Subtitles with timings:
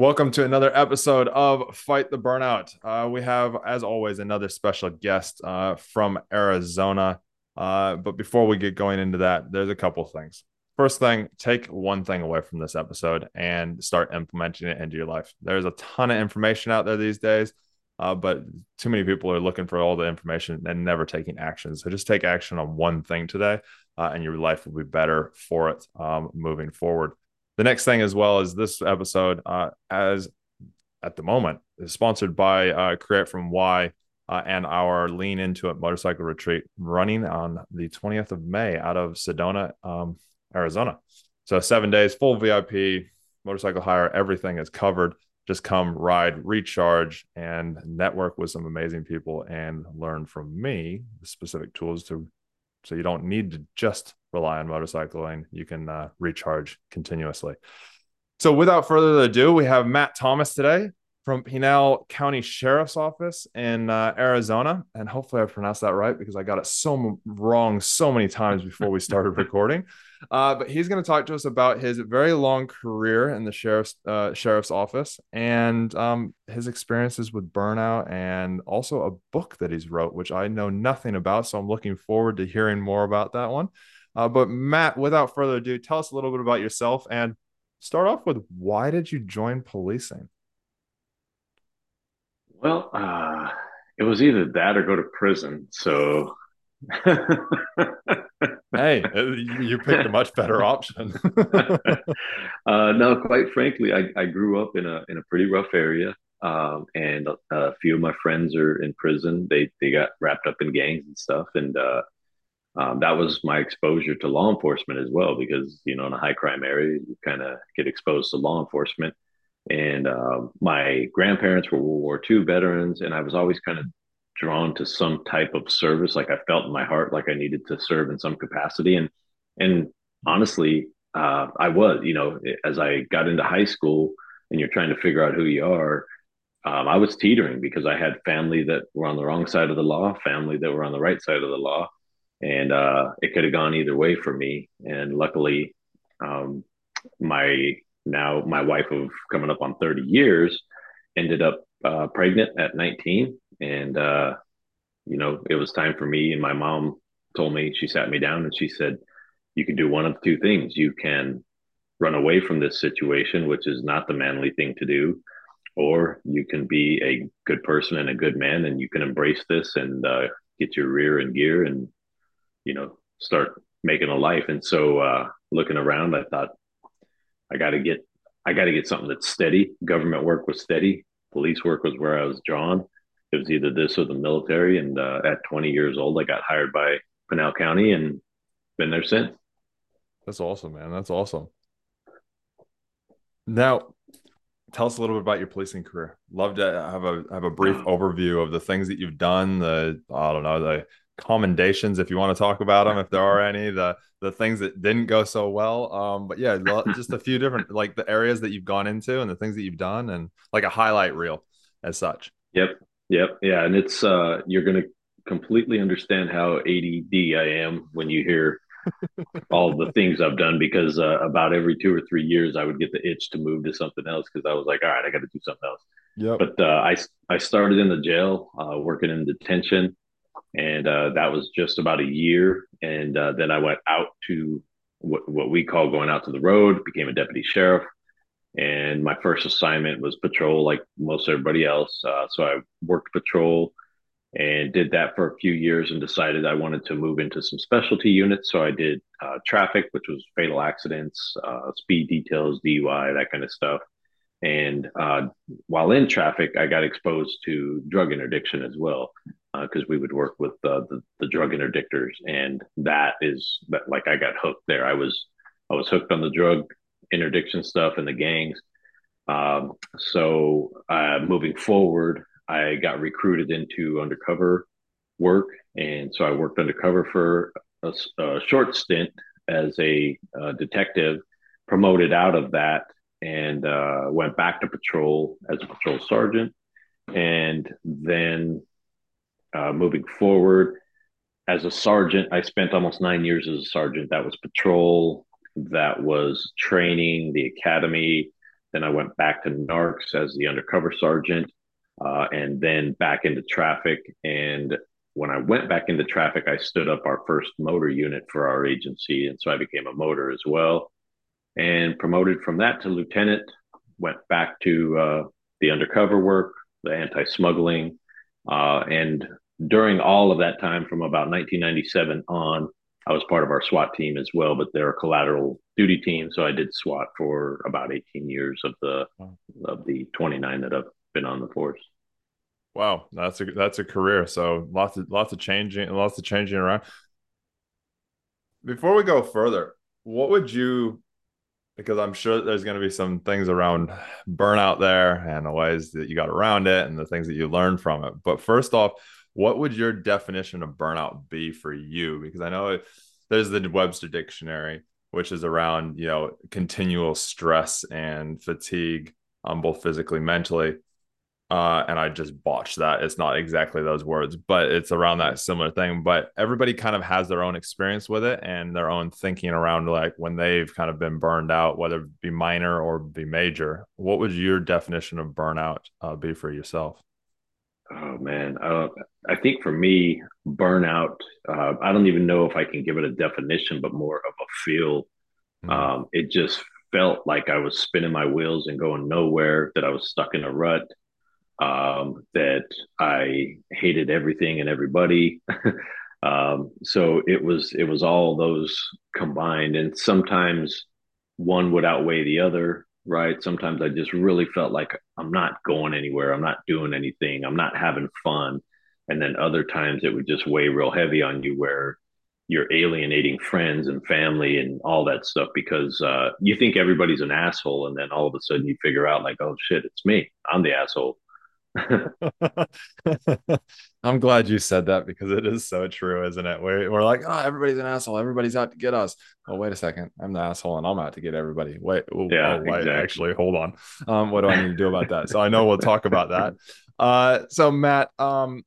[0.00, 2.72] Welcome to another episode of Fight the Burnout.
[2.84, 7.18] Uh, we have, as always, another special guest uh, from Arizona.
[7.56, 10.44] Uh, but before we get going into that, there's a couple things.
[10.76, 15.06] First thing, take one thing away from this episode and start implementing it into your
[15.06, 15.34] life.
[15.42, 17.52] There's a ton of information out there these days,
[17.98, 18.44] uh, but
[18.78, 21.74] too many people are looking for all the information and never taking action.
[21.74, 23.58] So just take action on one thing today,
[23.96, 27.14] uh, and your life will be better for it um, moving forward
[27.58, 30.28] the next thing as well is this episode uh, as
[31.02, 33.92] at the moment is sponsored by uh, create from y
[34.28, 38.96] uh, and our lean into it motorcycle retreat running on the 20th of may out
[38.96, 40.16] of sedona um,
[40.54, 40.98] arizona.
[41.44, 43.06] So seven days full vip
[43.44, 45.14] motorcycle hire everything is covered.
[45.48, 51.26] Just come ride recharge and network with some amazing people and learn from me the
[51.26, 52.28] specific tools to
[52.84, 55.44] so you don't need to just rely on motorcycling.
[55.50, 57.54] You can uh, recharge continuously.
[58.40, 60.90] So without further ado, we have Matt Thomas today
[61.28, 64.84] from Pinal County Sheriff's Office in uh, Arizona.
[64.94, 68.64] And hopefully I pronounced that right because I got it so wrong so many times
[68.64, 69.84] before we started recording.
[70.30, 73.52] Uh, but he's going to talk to us about his very long career in the
[73.52, 79.70] sheriff's uh, sheriff's office and um, his experiences with burnout, and also a book that
[79.70, 81.46] he's wrote, which I know nothing about.
[81.46, 83.68] So I'm looking forward to hearing more about that one.
[84.18, 87.36] Uh, but Matt, without further ado, tell us a little bit about yourself and
[87.78, 90.28] start off with why did you join policing?
[92.60, 93.50] Well, uh,
[93.96, 95.68] it was either that or go to prison.
[95.70, 96.34] So,
[97.04, 97.22] hey,
[98.74, 101.14] uh, you picked a much better option.
[102.66, 106.12] uh, no, quite frankly, I, I grew up in a in a pretty rough area,
[106.42, 109.46] um, and a, a, few of my friends are in prison.
[109.48, 112.02] They they got wrapped up in gangs and stuff, and uh,
[112.76, 115.36] um, that was my exposure to law enforcement as well.
[115.36, 118.60] Because you know, in a high crime area, you kind of get exposed to law
[118.60, 119.14] enforcement
[119.70, 123.86] and uh, my grandparents were World War II veterans, and I was always kind of
[124.36, 126.16] drawn to some type of service.
[126.16, 129.10] Like I felt in my heart like I needed to serve in some capacity, and
[129.58, 129.88] and
[130.26, 132.00] honestly, uh, I was.
[132.02, 134.12] You know, as I got into high school,
[134.50, 136.06] and you're trying to figure out who you are.
[136.64, 139.76] Um, I was teetering because I had family that were on the wrong side of
[139.76, 141.88] the law, family that were on the right side of the law,
[142.40, 144.68] and uh, it could have gone either way for me.
[144.84, 145.74] And luckily,
[146.20, 146.64] um,
[147.20, 147.74] my
[148.06, 150.62] now my wife of coming up on 30 years
[151.16, 154.34] ended up uh, pregnant at 19 and uh,
[155.06, 156.96] you know it was time for me and my mom
[157.36, 158.96] told me she sat me down and she said
[159.54, 161.44] you can do one of two things you can
[162.00, 165.20] run away from this situation which is not the manly thing to do
[165.76, 169.44] or you can be a good person and a good man and you can embrace
[169.48, 170.22] this and uh,
[170.58, 171.88] get your rear in gear and
[172.64, 176.50] you know start making a life and so uh, looking around i thought
[177.52, 178.06] I got to get
[178.46, 179.72] I got to get something that's steady.
[179.84, 181.04] Government work was steady.
[181.32, 182.84] Police work was where I was drawn.
[183.32, 184.78] It was either this or the military.
[184.78, 186.96] And uh, at 20 years old, I got hired by
[187.28, 188.22] Pinal County and
[188.78, 189.32] been there since.
[190.24, 190.90] That's awesome, man.
[190.90, 191.48] That's awesome.
[193.46, 193.94] Now,
[194.72, 196.18] tell us a little bit about your policing career.
[196.32, 199.58] Love to have a have a brief overview of the things that you've done.
[199.58, 200.86] The I don't know the
[201.18, 204.60] commendations if you want to talk about them if there are any the the things
[204.60, 206.58] that didn't go so well um but yeah
[206.94, 209.62] just a few different like the areas that you've gone into and the things that
[209.62, 211.44] you've done and like a highlight reel
[211.82, 212.70] as such yep
[213.08, 214.82] yep yeah and it's uh you're gonna
[215.28, 218.60] completely understand how ADD I am when you hear
[219.50, 222.80] all the things I've done because uh, about every two or three years I would
[222.80, 225.10] get the itch to move to something else because I was like, all right, I
[225.10, 225.84] got to do something else.
[226.16, 226.36] Yeah.
[226.38, 226.96] But uh, I
[227.28, 229.96] I started in the jail, uh, working in detention,
[230.54, 232.66] and uh, that was just about a year.
[232.82, 234.62] And uh, then I went out to
[234.98, 237.84] what, what we call going out to the road, became a deputy sheriff.
[238.56, 242.02] And my first assignment was patrol, like most everybody else.
[242.06, 243.72] Uh, so I worked patrol
[244.34, 247.58] and did that for a few years and decided I wanted to move into some
[247.58, 248.50] specialty units.
[248.50, 253.44] So I did uh, traffic, which was fatal accidents, uh, speed details, DUI, that kind
[253.44, 253.80] of stuff.
[254.42, 255.28] And uh,
[255.66, 259.10] while in traffic, I got exposed to drug interdiction as well
[259.62, 263.82] because uh, we would work with uh, the, the drug interdictors, and that is that
[263.88, 264.86] like I got hooked there.
[264.86, 265.26] I was
[265.70, 266.64] I was hooked on the drug
[267.12, 268.60] interdiction stuff and the gangs.
[269.28, 274.66] Um, so uh, moving forward, I got recruited into undercover
[275.18, 277.52] work, and so I worked undercover for
[277.82, 279.10] a, a short stint
[279.48, 280.18] as a
[280.58, 281.20] detective.
[281.66, 282.84] Promoted out of that
[283.20, 286.54] and uh, went back to patrol as a patrol sergeant,
[287.14, 288.62] and then
[289.54, 290.76] uh, moving forward.
[291.48, 294.10] As a sergeant, I spent almost nine years as a sergeant.
[294.10, 298.30] That was patrol, that was training, the academy,
[298.72, 301.50] Then I went back to NARCS as the undercover sergeant,
[302.04, 304.14] uh, and then back into traffic.
[304.24, 304.76] And
[305.14, 308.66] when I went back into traffic, I stood up our first motor unit for our
[308.66, 309.26] agency.
[309.26, 310.92] And so I became a motor as well
[311.56, 313.42] and promoted from that to lieutenant.
[313.98, 315.22] Went back to uh,
[315.60, 316.52] the undercover work,
[316.84, 317.98] the anti smuggling.
[318.48, 319.26] Uh, and
[319.66, 322.68] during all of that time, from about 1997 on,
[323.06, 326.30] I was part of our SWAT team as well, but they're a collateral duty team.
[326.32, 329.06] So I did SWAT for about 18 years of the
[329.64, 330.84] of the 29 that I've
[331.14, 331.80] been on the force.
[332.74, 334.26] Wow, that's a that's a career.
[334.26, 336.82] So lots of lots of changing, lots of changing around.
[338.64, 339.74] Before we go further,
[340.04, 341.02] what would you?
[341.78, 343.90] Because I'm sure there's going to be some things around
[344.28, 347.48] burnout there and the ways that you got around it and the things that you
[347.48, 348.12] learned from it.
[348.22, 348.92] But first off,
[349.32, 352.20] what would your definition of burnout be for you?
[352.20, 352.80] Because I know
[353.30, 354.82] there's the Webster Dictionary,
[355.12, 359.14] which is around you know continual stress and fatigue,
[359.44, 360.74] um, both physically, mentally
[361.50, 363.02] uh, and I just botched that.
[363.02, 366.02] It's not exactly those words, but it's around that similar thing.
[366.02, 369.86] But everybody kind of has their own experience with it and their own thinking around
[369.86, 373.86] like when they've kind of been burned out, whether it be minor or be major.
[373.96, 377.00] What would your definition of burnout uh, be for yourself?
[377.90, 378.88] Oh man, uh,
[379.26, 381.16] I think for me, burnout.
[381.48, 384.34] Uh, I don't even know if I can give it a definition, but more of
[384.38, 385.06] a feel.
[385.64, 385.70] Mm-hmm.
[385.70, 386.62] Um, it just
[386.92, 389.72] felt like I was spinning my wheels and going nowhere.
[389.74, 390.82] That I was stuck in a rut
[391.60, 392.64] um, that
[392.98, 395.40] I hated everything and everybody.
[396.22, 398.76] um, so it was it was all those
[399.16, 400.86] combined, and sometimes
[401.36, 402.86] one would outweigh the other.
[403.06, 403.42] Right.
[403.42, 406.34] Sometimes I just really felt like I'm not going anywhere.
[406.34, 407.42] I'm not doing anything.
[407.42, 408.60] I'm not having fun.
[409.08, 411.96] And then other times it would just weigh real heavy on you where
[412.48, 417.30] you're alienating friends and family and all that stuff because uh, you think everybody's an
[417.30, 420.30] asshole and then all of a sudden you figure out like oh shit it's me
[420.50, 421.18] i'm the asshole
[424.02, 426.62] I'm glad you said that because it is so true, isn't it?
[426.62, 428.18] We're, we're like, oh, everybody's an asshole.
[428.18, 429.16] Everybody's out to get us.
[429.46, 430.10] Oh, wait a second.
[430.20, 431.78] I'm the asshole and I'm out to get everybody.
[431.80, 433.02] Wait, oh, yeah, oh, wait, exactly.
[433.02, 433.74] actually, hold on.
[434.06, 435.28] Um, what do I need to do about that?
[435.28, 436.54] So I know we'll talk about that.
[437.00, 438.64] Uh, so Matt, um,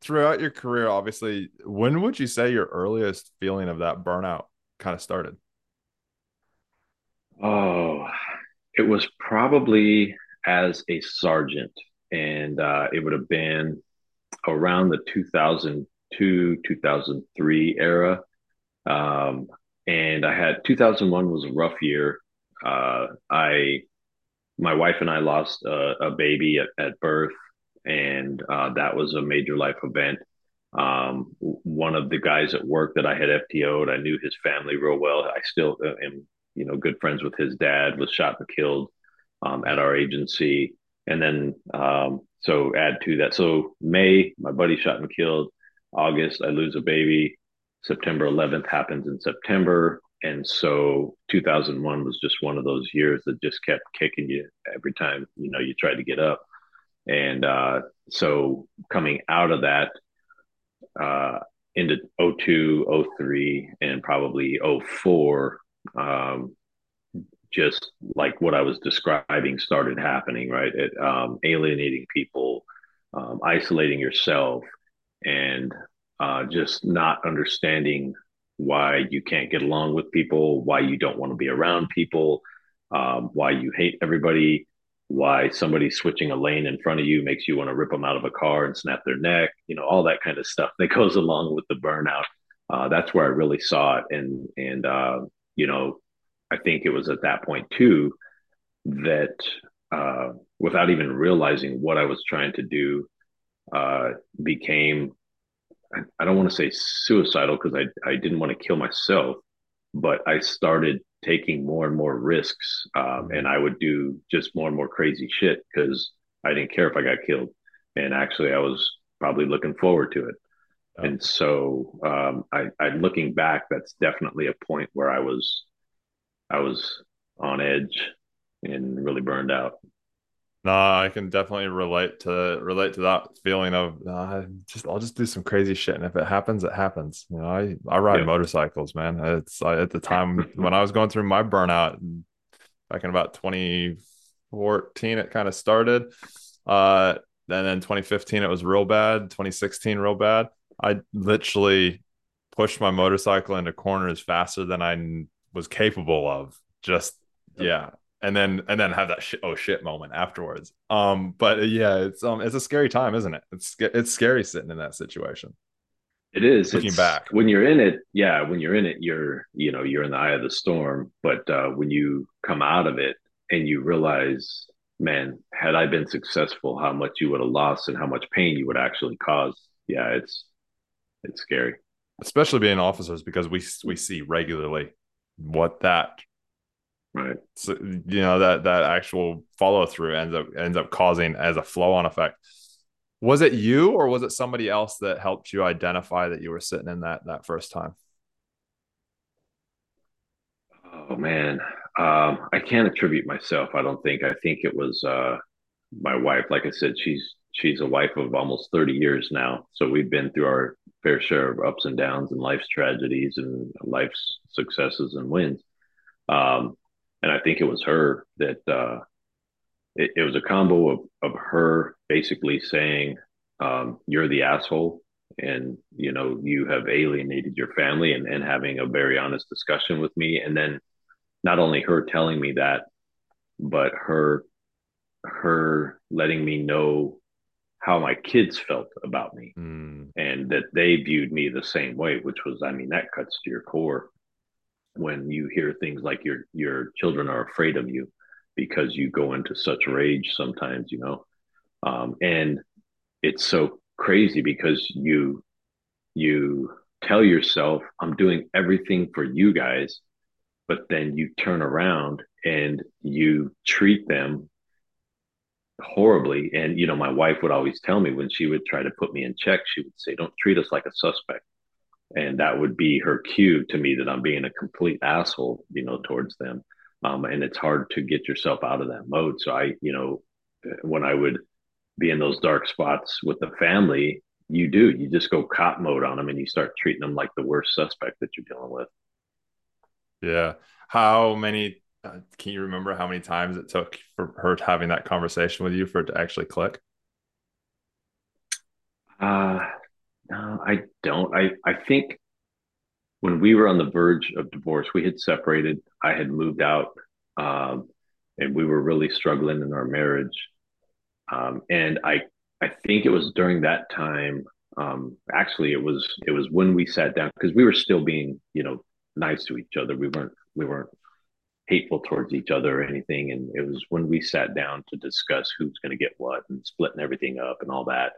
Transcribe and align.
throughout 0.00 0.40
your 0.40 0.50
career, 0.50 0.88
obviously, 0.88 1.50
when 1.66 2.00
would 2.00 2.18
you 2.18 2.26
say 2.26 2.50
your 2.50 2.64
earliest 2.64 3.30
feeling 3.40 3.68
of 3.68 3.80
that 3.80 3.98
burnout 3.98 4.44
kind 4.78 4.94
of 4.94 5.02
started? 5.02 5.36
Oh, 7.42 8.06
it 8.74 8.82
was 8.82 9.06
probably 9.18 10.16
as 10.46 10.84
a 10.88 11.00
sergeant, 11.00 11.72
and 12.10 12.60
uh, 12.60 12.88
it 12.92 13.02
would 13.02 13.12
have 13.12 13.28
been 13.28 13.82
around 14.46 14.88
the 14.88 14.98
2002 15.12 16.56
2003 16.66 17.76
era. 17.78 18.20
Um, 18.86 19.48
and 19.86 20.24
I 20.24 20.34
had 20.34 20.64
2001 20.64 21.30
was 21.30 21.44
a 21.44 21.52
rough 21.52 21.80
year. 21.80 22.18
Uh, 22.64 23.08
I, 23.30 23.80
my 24.58 24.74
wife 24.74 24.96
and 25.00 25.10
I 25.10 25.18
lost 25.18 25.64
a, 25.64 25.94
a 26.06 26.10
baby 26.12 26.58
at, 26.58 26.84
at, 26.84 27.00
birth, 27.00 27.32
and 27.84 28.40
uh, 28.48 28.74
that 28.74 28.96
was 28.96 29.14
a 29.14 29.22
major 29.22 29.56
life 29.56 29.76
event. 29.82 30.18
Um, 30.78 31.34
one 31.40 31.94
of 31.94 32.08
the 32.08 32.18
guys 32.18 32.54
at 32.54 32.64
work 32.66 32.94
that 32.94 33.06
I 33.06 33.14
had 33.14 33.28
FTO'd, 33.28 33.90
I 33.90 33.98
knew 33.98 34.18
his 34.22 34.36
family 34.42 34.76
real 34.76 34.98
well. 34.98 35.24
I 35.24 35.40
still 35.44 35.76
am, 35.82 36.26
you 36.54 36.64
know, 36.64 36.76
good 36.76 36.96
friends 37.00 37.22
with 37.22 37.36
his 37.36 37.56
dad. 37.56 37.98
Was 37.98 38.10
shot 38.10 38.36
and 38.38 38.48
killed 38.56 38.90
at 39.44 39.78
our 39.78 39.96
agency. 39.96 40.74
And 41.06 41.20
then, 41.20 41.54
um, 41.74 42.20
so 42.40 42.74
add 42.76 42.98
to 43.04 43.16
that. 43.18 43.34
So 43.34 43.74
May, 43.80 44.34
my 44.38 44.52
buddy 44.52 44.76
shot 44.76 45.00
and 45.00 45.10
killed. 45.14 45.50
August, 45.92 46.42
I 46.42 46.48
lose 46.48 46.74
a 46.76 46.80
baby. 46.80 47.36
September 47.84 48.26
11th 48.26 48.66
happens 48.66 49.06
in 49.06 49.20
September. 49.20 50.00
And 50.22 50.46
so 50.46 51.16
2001 51.30 52.04
was 52.04 52.18
just 52.22 52.36
one 52.40 52.56
of 52.56 52.64
those 52.64 52.88
years 52.94 53.22
that 53.26 53.42
just 53.42 53.64
kept 53.64 53.82
kicking 53.98 54.30
you 54.30 54.48
every 54.74 54.92
time, 54.92 55.26
you 55.36 55.50
know, 55.50 55.58
you 55.58 55.74
tried 55.74 55.96
to 55.96 56.04
get 56.04 56.20
up. 56.20 56.40
And 57.08 57.44
uh, 57.44 57.80
so 58.10 58.68
coming 58.90 59.20
out 59.28 59.50
of 59.50 59.62
that 59.62 59.90
uh, 61.00 61.40
into 61.74 61.96
02, 62.20 63.06
03, 63.18 63.70
and 63.80 64.02
probably 64.02 64.60
04, 65.02 65.58
um, 65.98 66.54
just 67.52 67.92
like 68.14 68.40
what 68.40 68.54
I 68.54 68.62
was 68.62 68.78
describing 68.78 69.58
started 69.58 69.98
happening, 69.98 70.50
right? 70.50 70.72
It, 70.74 70.92
um, 70.98 71.38
alienating 71.44 72.06
people, 72.14 72.64
um, 73.12 73.40
isolating 73.44 73.98
yourself, 73.98 74.64
and 75.24 75.72
uh, 76.20 76.44
just 76.44 76.84
not 76.84 77.26
understanding 77.26 78.14
why 78.56 79.04
you 79.10 79.22
can't 79.22 79.50
get 79.50 79.62
along 79.62 79.94
with 79.94 80.10
people, 80.12 80.64
why 80.64 80.80
you 80.80 80.96
don't 80.96 81.18
want 81.18 81.32
to 81.32 81.36
be 81.36 81.48
around 81.48 81.88
people, 81.94 82.42
um, 82.90 83.30
why 83.32 83.50
you 83.50 83.72
hate 83.76 83.98
everybody, 84.02 84.66
why 85.08 85.50
somebody 85.50 85.90
switching 85.90 86.30
a 86.30 86.36
lane 86.36 86.66
in 86.66 86.78
front 86.78 87.00
of 87.00 87.06
you 87.06 87.22
makes 87.22 87.48
you 87.48 87.56
want 87.56 87.68
to 87.68 87.74
rip 87.74 87.90
them 87.90 88.04
out 88.04 88.16
of 88.16 88.24
a 88.24 88.30
car 88.30 88.64
and 88.64 88.76
snap 88.76 89.00
their 89.04 89.18
neck, 89.18 89.50
you 89.66 89.74
know, 89.74 89.84
all 89.84 90.04
that 90.04 90.22
kind 90.22 90.38
of 90.38 90.46
stuff 90.46 90.70
that 90.78 90.88
goes 90.94 91.16
along 91.16 91.54
with 91.54 91.64
the 91.68 91.74
burnout. 91.74 92.24
Uh, 92.70 92.88
that's 92.88 93.12
where 93.12 93.24
I 93.24 93.28
really 93.28 93.60
saw 93.60 93.98
it, 93.98 94.04
and 94.10 94.48
and 94.56 94.86
uh, 94.86 95.20
you 95.56 95.66
know, 95.66 95.98
I 96.52 96.58
think 96.58 96.82
it 96.84 96.90
was 96.90 97.08
at 97.08 97.22
that 97.22 97.44
point 97.44 97.66
too 97.70 98.12
that 98.84 99.36
uh, 99.90 100.32
without 100.58 100.90
even 100.90 101.12
realizing 101.12 101.80
what 101.80 101.98
I 101.98 102.04
was 102.04 102.22
trying 102.28 102.52
to 102.54 102.62
do, 102.62 103.06
uh, 103.74 104.10
became 104.42 105.12
I 106.18 106.24
don't 106.24 106.36
want 106.36 106.48
to 106.50 106.56
say 106.56 106.70
suicidal 106.72 107.56
because 107.56 107.74
I, 107.74 108.08
I 108.08 108.16
didn't 108.16 108.38
want 108.38 108.50
to 108.50 108.64
kill 108.64 108.76
myself, 108.76 109.36
but 109.92 110.20
I 110.26 110.40
started 110.40 111.00
taking 111.24 111.66
more 111.66 111.86
and 111.86 111.96
more 111.96 112.18
risks. 112.18 112.86
Um, 112.94 113.28
and 113.30 113.46
I 113.46 113.58
would 113.58 113.78
do 113.78 114.18
just 114.30 114.54
more 114.54 114.68
and 114.68 114.76
more 114.76 114.88
crazy 114.88 115.28
shit 115.30 115.64
because 115.74 116.12
I 116.44 116.54
didn't 116.54 116.72
care 116.72 116.90
if 116.90 116.96
I 116.96 117.02
got 117.02 117.18
killed. 117.26 117.50
And 117.96 118.14
actually, 118.14 118.52
I 118.52 118.58
was 118.58 118.90
probably 119.20 119.44
looking 119.44 119.74
forward 119.74 120.12
to 120.12 120.28
it. 120.28 120.34
And 120.96 121.22
so, 121.22 121.98
um, 122.04 122.44
I, 122.52 122.66
I, 122.80 122.88
looking 122.96 123.32
back, 123.32 123.64
that's 123.70 123.94
definitely 124.00 124.46
a 124.48 124.66
point 124.66 124.90
where 124.92 125.10
I 125.10 125.20
was 125.20 125.64
I 126.52 126.58
was 126.58 127.02
on 127.40 127.60
edge 127.60 127.98
and 128.62 129.02
really 129.04 129.22
burned 129.22 129.50
out. 129.50 129.78
No, 130.64 130.70
I 130.70 131.10
can 131.12 131.28
definitely 131.28 131.66
relate 131.66 132.20
to 132.20 132.60
relate 132.62 132.94
to 132.94 133.00
that 133.00 133.26
feeling 133.42 133.74
of 133.74 133.96
uh, 134.06 134.42
just 134.66 134.86
I'll 134.86 135.00
just 135.00 135.16
do 135.16 135.26
some 135.26 135.42
crazy 135.42 135.74
shit, 135.74 135.96
and 135.96 136.04
if 136.04 136.14
it 136.14 136.26
happens, 136.26 136.62
it 136.62 136.72
happens. 136.72 137.26
You 137.30 137.38
know, 137.38 137.46
I 137.46 137.74
I 137.88 137.98
ride 137.98 138.20
yeah. 138.20 138.26
motorcycles, 138.26 138.94
man. 138.94 139.18
It's 139.24 139.60
at 139.60 139.90
the 139.90 139.98
time 139.98 140.52
when 140.54 140.72
I 140.72 140.80
was 140.80 140.92
going 140.92 141.08
through 141.08 141.24
my 141.24 141.42
burnout 141.42 141.98
back 142.88 143.02
in 143.02 143.10
about 143.10 143.34
2014, 143.34 145.18
it 145.18 145.30
kind 145.30 145.48
of 145.48 145.54
started. 145.54 146.12
Uh, 146.64 147.14
and 147.48 147.66
then 147.66 147.80
2015, 147.80 148.42
it 148.42 148.48
was 148.48 148.64
real 148.64 148.84
bad. 148.84 149.30
2016, 149.30 149.98
real 149.98 150.14
bad. 150.14 150.48
I 150.80 151.00
literally 151.12 152.02
pushed 152.54 152.80
my 152.80 152.90
motorcycle 152.90 153.56
into 153.56 153.72
corners 153.72 154.20
faster 154.20 154.64
than 154.64 154.80
I 154.80 154.94
was 155.52 155.68
capable 155.68 156.28
of. 156.28 156.58
Just 156.82 157.14
yeah, 157.56 157.90
and 158.22 158.36
then 158.36 158.62
and 158.68 158.78
then 158.78 158.92
have 158.92 159.08
that 159.08 159.22
sh- 159.22 159.34
oh 159.42 159.54
shit 159.54 159.82
moment 159.82 160.12
afterwards. 160.14 160.72
Um, 160.88 161.34
but 161.36 161.68
yeah, 161.68 161.96
it's 161.96 162.22
um 162.22 162.40
it's 162.40 162.54
a 162.54 162.60
scary 162.60 162.88
time, 162.88 163.14
isn't 163.14 163.34
it? 163.34 163.42
It's 163.52 163.76
it's 163.78 164.12
scary 164.12 164.44
sitting 164.44 164.70
in 164.70 164.78
that 164.78 164.94
situation. 164.94 165.54
It 166.32 166.44
is 166.44 166.72
looking 166.72 166.88
it's, 166.88 166.96
back 166.96 167.28
when 167.30 167.48
you're 167.48 167.66
in 167.66 167.80
it. 167.80 167.96
Yeah, 168.12 168.48
when 168.48 168.60
you're 168.60 168.76
in 168.76 168.86
it, 168.86 168.98
you're 169.00 169.46
you 169.54 169.72
know 169.72 169.82
you're 169.82 170.04
in 170.04 170.12
the 170.12 170.16
eye 170.16 170.32
of 170.32 170.42
the 170.42 170.50
storm. 170.50 171.12
But 171.22 171.48
uh, 171.50 171.68
when 171.70 171.90
you 171.90 172.26
come 172.46 172.62
out 172.62 172.86
of 172.86 172.98
it 172.98 173.16
and 173.50 173.68
you 173.68 173.82
realize, 173.82 174.66
man, 174.98 175.38
had 175.52 175.74
I 175.74 175.86
been 175.86 176.06
successful, 176.06 176.78
how 176.78 176.92
much 176.92 177.20
you 177.20 177.30
would 177.30 177.40
have 177.40 177.50
lost 177.50 177.88
and 177.88 177.98
how 177.98 178.06
much 178.06 178.24
pain 178.32 178.56
you 178.56 178.66
would 178.68 178.78
actually 178.78 179.16
cause. 179.16 179.60
Yeah, 179.88 180.08
it's 180.10 180.46
it's 181.24 181.42
scary, 181.42 181.74
especially 182.22 182.60
being 182.60 182.78
officers 182.78 183.22
because 183.22 183.48
we 183.48 183.62
we 183.84 183.96
see 183.96 184.22
regularly 184.22 184.90
what 185.36 185.80
that 185.80 186.20
right. 187.14 187.36
so, 187.54 187.76
you 187.80 188.20
know 188.20 188.38
that 188.38 188.64
that 188.64 188.84
actual 188.84 189.44
follow 189.58 189.86
through 189.86 190.16
ends 190.16 190.34
up 190.34 190.46
ends 190.56 190.76
up 190.76 190.90
causing 190.90 191.34
as 191.34 191.56
a 191.56 191.62
flow 191.62 191.94
on 191.94 192.06
effect. 192.06 192.36
Was 193.20 193.40
it 193.40 193.52
you 193.52 193.90
or 193.90 194.08
was 194.08 194.22
it 194.22 194.32
somebody 194.32 194.68
else 194.68 194.98
that 194.98 195.20
helped 195.20 195.52
you 195.52 195.62
identify 195.62 196.28
that 196.28 196.42
you 196.42 196.50
were 196.50 196.60
sitting 196.60 196.88
in 196.88 197.00
that 197.00 197.24
that 197.26 197.46
first 197.46 197.72
time? 197.72 197.94
Oh 201.10 201.16
man. 201.16 201.60
Um, 201.98 202.48
i 202.54 202.58
can't 202.58 202.88
attribute 202.88 203.26
myself. 203.26 203.70
I 203.74 203.82
don't 203.82 204.02
think 204.02 204.22
i 204.24 204.32
think 204.42 204.60
it 204.62 204.74
was 204.74 205.04
uh, 205.04 205.36
my 206.00 206.16
wife. 206.16 206.46
Like 206.50 206.66
i 206.66 206.70
said 206.70 206.94
she's 206.98 207.34
she's 207.52 207.80
a 207.80 207.86
wife 207.86 208.16
of 208.16 208.34
almost 208.34 208.70
30 208.72 208.92
years 208.92 209.28
now. 209.30 209.66
So 209.72 209.88
we've 209.88 210.10
been 210.10 210.30
through 210.32 210.46
our 210.46 210.76
fair 211.02 211.20
share 211.20 211.50
of 211.50 211.60
ups 211.60 211.84
and 211.84 211.96
downs 211.96 212.32
and 212.32 212.40
life's 212.40 212.68
tragedies 212.68 213.34
and 213.36 213.72
life's 213.82 214.38
successes 214.52 215.14
and 215.14 215.28
wins. 215.28 215.60
Um, 216.28 216.76
and 217.22 217.30
I 217.30 217.38
think 217.40 217.60
it 217.60 217.64
was 217.64 217.82
her 217.84 218.26
that 218.38 218.58
uh, 218.68 219.00
it, 219.94 220.12
it, 220.16 220.22
was 220.22 220.36
a 220.36 220.40
combo 220.40 220.90
of, 220.90 220.98
of 221.22 221.32
her 221.38 221.96
basically 222.08 222.60
saying, 222.60 223.16
um, 223.60 223.98
"You're 224.06 224.28
the 224.28 224.42
asshole," 224.42 225.00
and 225.38 225.78
you 225.96 226.12
know 226.12 226.40
you 226.42 226.66
have 226.66 226.88
alienated 226.88 227.56
your 227.56 227.72
family, 227.74 228.12
and, 228.12 228.26
and 228.26 228.42
having 228.42 228.78
a 228.78 228.86
very 228.86 229.18
honest 229.18 229.48
discussion 229.48 230.00
with 230.00 230.16
me, 230.16 230.40
and 230.44 230.56
then 230.56 230.80
not 231.44 231.58
only 231.58 231.82
her 231.82 232.04
telling 232.04 232.40
me 232.40 232.52
that, 232.52 232.82
but 233.58 233.92
her 233.94 234.44
her 235.24 236.00
letting 236.10 236.44
me 236.44 236.62
know 236.62 237.18
how 237.82 237.98
my 237.98 238.14
kids 238.14 238.58
felt 238.58 238.88
about 239.02 239.34
me 239.34 239.52
mm. 239.58 240.08
and 240.16 240.48
that 240.48 240.64
they 240.72 240.96
viewed 240.96 241.32
me 241.32 241.48
the 241.48 241.62
same 241.62 241.96
way 241.96 242.20
which 242.20 242.44
was 242.46 242.62
i 242.64 242.70
mean 242.70 242.88
that 242.88 243.10
cuts 243.14 243.38
to 243.42 243.50
your 243.50 243.62
core 243.62 244.08
when 244.94 245.30
you 245.30 245.48
hear 245.52 245.74
things 245.80 246.02
like 246.02 246.24
your 246.24 246.46
your 246.52 246.90
children 246.96 247.28
are 247.28 247.44
afraid 247.44 247.76
of 247.76 247.88
you 247.88 248.08
because 248.56 248.94
you 248.94 249.10
go 249.10 249.34
into 249.34 249.54
such 249.54 249.86
rage 249.86 250.32
sometimes 250.34 250.90
you 250.90 250.98
know 250.98 251.24
um, 251.84 252.14
and 252.22 252.60
it's 253.22 253.44
so 253.44 253.78
crazy 253.96 254.42
because 254.42 254.86
you 254.90 255.42
you 256.14 256.70
tell 257.02 257.24
yourself 257.24 257.82
i'm 258.00 258.14
doing 258.16 258.48
everything 258.54 259.10
for 259.14 259.24
you 259.24 259.52
guys 259.52 260.00
but 260.68 260.80
then 260.88 261.16
you 261.16 261.30
turn 261.36 261.62
around 261.62 262.22
and 262.44 262.82
you 263.02 263.54
treat 263.66 264.06
them 264.08 264.48
horribly 265.82 266.50
and 266.54 266.78
you 266.78 266.86
know 266.86 266.96
my 266.96 267.10
wife 267.10 267.38
would 267.42 267.50
always 267.50 267.80
tell 267.80 268.00
me 268.00 268.12
when 268.12 268.28
she 268.30 268.46
would 268.46 268.64
try 268.66 268.82
to 268.82 268.90
put 268.98 269.12
me 269.12 269.24
in 269.24 269.34
check 269.38 269.60
she 269.66 269.82
would 269.82 269.92
say 269.96 270.14
don't 270.14 270.32
treat 270.40 270.58
us 270.58 270.68
like 270.72 270.86
a 270.86 270.92
suspect 270.94 271.44
and 272.14 272.40
that 272.40 272.58
would 272.58 272.76
be 272.76 272.98
her 273.00 273.18
cue 273.18 273.64
to 273.66 273.78
me 273.78 273.96
that 273.96 274.08
I'm 274.08 274.22
being 274.22 274.44
a 274.44 274.50
complete 274.50 274.98
asshole, 275.02 275.64
you 275.72 275.84
know, 275.84 275.98
towards 275.98 276.36
them. 276.36 276.62
Um, 277.02 277.24
and 277.24 277.42
it's 277.42 277.58
hard 277.58 277.90
to 277.90 278.02
get 278.02 278.28
yourself 278.28 278.60
out 278.62 278.80
of 278.80 278.88
that 278.88 279.08
mode. 279.08 279.40
So 279.40 279.52
I, 279.52 279.72
you 279.80 279.92
know, 279.92 280.22
when 280.82 281.04
I 281.04 281.14
would 281.14 281.38
be 281.98 282.10
in 282.10 282.18
those 282.18 282.38
dark 282.40 282.68
spots 282.68 283.20
with 283.24 283.38
the 283.40 283.50
family, 283.58 284.22
you 284.48 284.70
do, 284.70 284.90
you 284.90 285.08
just 285.08 285.30
go 285.30 285.42
cop 285.42 285.80
mode 285.80 286.04
on 286.04 286.16
them 286.16 286.28
and 286.28 286.38
you 286.38 286.46
start 286.46 286.72
treating 286.78 287.00
them 287.00 287.14
like 287.14 287.30
the 287.36 287.42
worst 287.42 287.74
suspect 287.74 288.20
that 288.20 288.30
you're 288.36 288.44
dealing 288.48 288.70
with. 288.70 288.88
Yeah. 290.20 290.54
How 290.88 291.34
many, 291.34 291.81
uh, 292.04 292.18
can 292.38 292.52
you 292.52 292.62
remember 292.62 292.94
how 292.94 293.06
many 293.06 293.20
times 293.20 293.56
it 293.56 293.68
took 293.68 293.98
for 294.16 294.34
her 294.38 294.56
having 294.64 294.88
that 294.88 295.04
conversation 295.04 295.64
with 295.64 295.72
you 295.72 295.86
for 295.86 296.00
it 296.00 296.06
to 296.06 296.18
actually 296.20 296.46
click? 296.46 296.80
Uh, 299.20 299.60
no, 300.28 300.58
I 300.66 300.80
don't. 301.02 301.34
I, 301.36 301.50
I 301.64 301.74
think 301.74 302.18
when 303.20 303.40
we 303.40 303.54
were 303.54 303.68
on 303.68 303.78
the 303.78 303.90
verge 303.90 304.32
of 304.36 304.50
divorce, 304.50 304.88
we 304.94 305.04
had 305.04 305.20
separated. 305.20 305.78
I 306.02 306.14
had 306.14 306.28
moved 306.28 306.60
out, 306.60 306.88
um, 307.36 307.88
and 308.38 308.54
we 308.54 308.64
were 308.64 308.82
really 308.82 309.08
struggling 309.08 309.62
in 309.62 309.72
our 309.72 309.84
marriage. 309.84 310.36
Um, 311.30 311.62
and 311.70 312.00
I, 312.04 312.22
I 312.60 312.68
think 312.84 313.06
it 313.06 313.10
was 313.10 313.32
during 313.36 313.60
that 313.60 313.90
time. 313.90 314.44
Um, 314.76 315.16
actually, 315.32 315.72
it 315.72 315.82
was 315.82 316.08
it 316.26 316.32
was 316.32 316.48
when 316.50 316.74
we 316.74 316.84
sat 316.84 317.14
down 317.14 317.30
because 317.34 317.54
we 317.54 317.64
were 317.64 317.72
still 317.72 318.02
being, 318.02 318.40
you 318.54 318.64
know, 318.64 318.82
nice 319.14 319.44
to 319.44 319.56
each 319.56 319.76
other. 319.80 319.96
We 319.96 320.08
weren't 320.08 320.32
we 320.56 320.64
weren't 320.64 320.88
hateful 321.72 322.00
towards 322.00 322.34
each 322.34 322.50
other 322.50 322.80
or 322.80 322.84
anything. 322.84 323.32
And 323.32 323.50
it 323.54 323.66
was 323.66 323.82
when 323.88 324.06
we 324.06 324.20
sat 324.20 324.54
down 324.54 324.84
to 324.88 324.96
discuss 324.98 325.50
who's 325.56 325.78
going 325.82 325.96
to 325.96 326.04
get 326.04 326.12
what 326.18 326.42
and 326.50 326.60
splitting 326.66 327.00
everything 327.00 327.38
up 327.38 327.58
and 327.62 327.70
all 327.70 327.84
that 327.86 328.12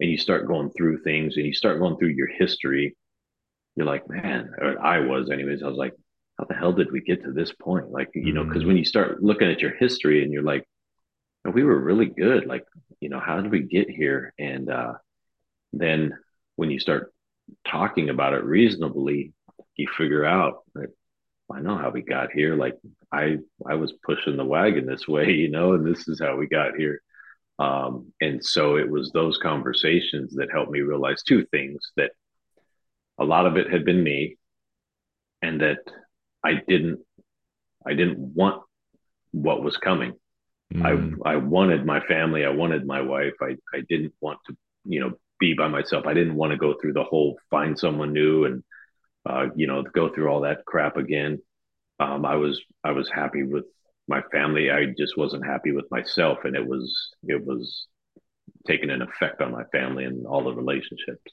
and 0.00 0.10
you 0.10 0.18
start 0.18 0.46
going 0.46 0.70
through 0.70 1.02
things 1.02 1.36
and 1.36 1.46
you 1.46 1.54
start 1.54 1.80
going 1.80 1.96
through 1.96 2.08
your 2.08 2.28
history, 2.28 2.96
you're 3.74 3.86
like, 3.86 4.08
man, 4.08 4.50
or 4.58 4.78
I 4.78 5.00
was, 5.00 5.30
anyways. 5.30 5.62
I 5.62 5.68
was 5.68 5.76
like, 5.76 5.94
how 6.38 6.44
the 6.44 6.54
hell 6.54 6.72
did 6.72 6.92
we 6.92 7.00
get 7.00 7.24
to 7.24 7.32
this 7.32 7.52
point? 7.52 7.90
Like, 7.90 8.10
you 8.14 8.32
know, 8.32 8.44
because 8.44 8.62
mm. 8.62 8.68
when 8.68 8.76
you 8.76 8.84
start 8.84 9.22
looking 9.22 9.50
at 9.50 9.60
your 9.60 9.74
history 9.74 10.22
and 10.22 10.32
you're 10.32 10.42
like, 10.42 10.64
we 11.52 11.64
were 11.64 11.78
really 11.78 12.06
good. 12.06 12.46
Like, 12.46 12.64
you 13.00 13.08
know, 13.08 13.20
how 13.20 13.40
did 13.40 13.50
we 13.50 13.62
get 13.62 13.88
here? 13.88 14.34
And 14.38 14.70
uh, 14.70 14.94
then 15.72 16.12
when 16.56 16.70
you 16.70 16.78
start 16.78 17.12
talking 17.66 18.10
about 18.10 18.34
it 18.34 18.44
reasonably, 18.44 19.32
you 19.76 19.88
figure 19.96 20.24
out 20.24 20.64
that 20.74 20.90
I 21.52 21.60
know 21.60 21.76
how 21.76 21.90
we 21.90 22.02
got 22.02 22.30
here. 22.32 22.56
Like 22.56 22.76
I 23.12 23.38
I 23.66 23.74
was 23.74 23.94
pushing 24.04 24.36
the 24.36 24.44
wagon 24.44 24.86
this 24.86 25.08
way, 25.08 25.30
you 25.32 25.50
know, 25.50 25.72
and 25.72 25.86
this 25.86 26.08
is 26.08 26.20
how 26.20 26.36
we 26.36 26.46
got 26.46 26.76
here. 26.76 27.00
Um, 27.58 28.12
and 28.20 28.44
so 28.44 28.76
it 28.76 28.88
was 28.88 29.10
those 29.10 29.38
conversations 29.38 30.34
that 30.36 30.52
helped 30.52 30.70
me 30.70 30.80
realize 30.80 31.22
two 31.22 31.44
things 31.46 31.90
that 31.96 32.12
a 33.18 33.24
lot 33.24 33.46
of 33.46 33.56
it 33.56 33.68
had 33.68 33.84
been 33.84 34.02
me 34.02 34.36
and 35.42 35.60
that 35.60 35.78
I 36.44 36.62
didn't 36.68 37.00
I 37.86 37.94
didn't 37.94 38.18
want 38.18 38.62
what 39.32 39.62
was 39.62 39.76
coming. 39.76 40.14
Mm. 40.72 41.16
I 41.24 41.32
I 41.32 41.36
wanted 41.36 41.84
my 41.84 42.00
family, 42.00 42.44
I 42.44 42.50
wanted 42.50 42.86
my 42.86 43.00
wife. 43.00 43.34
I 43.40 43.56
I 43.74 43.82
didn't 43.88 44.14
want 44.20 44.38
to, 44.46 44.56
you 44.84 45.00
know, 45.00 45.12
be 45.40 45.54
by 45.54 45.68
myself. 45.68 46.06
I 46.06 46.14
didn't 46.14 46.34
want 46.34 46.52
to 46.52 46.58
go 46.58 46.74
through 46.80 46.92
the 46.92 47.04
whole 47.04 47.38
find 47.50 47.78
someone 47.78 48.12
new 48.12 48.44
and 48.44 48.62
uh, 49.28 49.46
you 49.54 49.66
know, 49.66 49.82
go 49.82 50.08
through 50.08 50.28
all 50.28 50.40
that 50.40 50.64
crap 50.64 50.96
again. 50.96 51.40
Um, 52.00 52.24
I 52.24 52.36
was 52.36 52.60
I 52.82 52.92
was 52.92 53.10
happy 53.10 53.42
with 53.42 53.64
my 54.08 54.22
family. 54.32 54.70
I 54.70 54.86
just 54.98 55.18
wasn't 55.18 55.46
happy 55.46 55.72
with 55.72 55.84
myself, 55.90 56.38
and 56.44 56.56
it 56.56 56.66
was 56.66 57.10
it 57.24 57.44
was 57.44 57.86
taking 58.66 58.90
an 58.90 59.02
effect 59.02 59.40
on 59.40 59.52
my 59.52 59.64
family 59.64 60.04
and 60.04 60.26
all 60.26 60.42
the 60.42 60.54
relationships. 60.54 61.32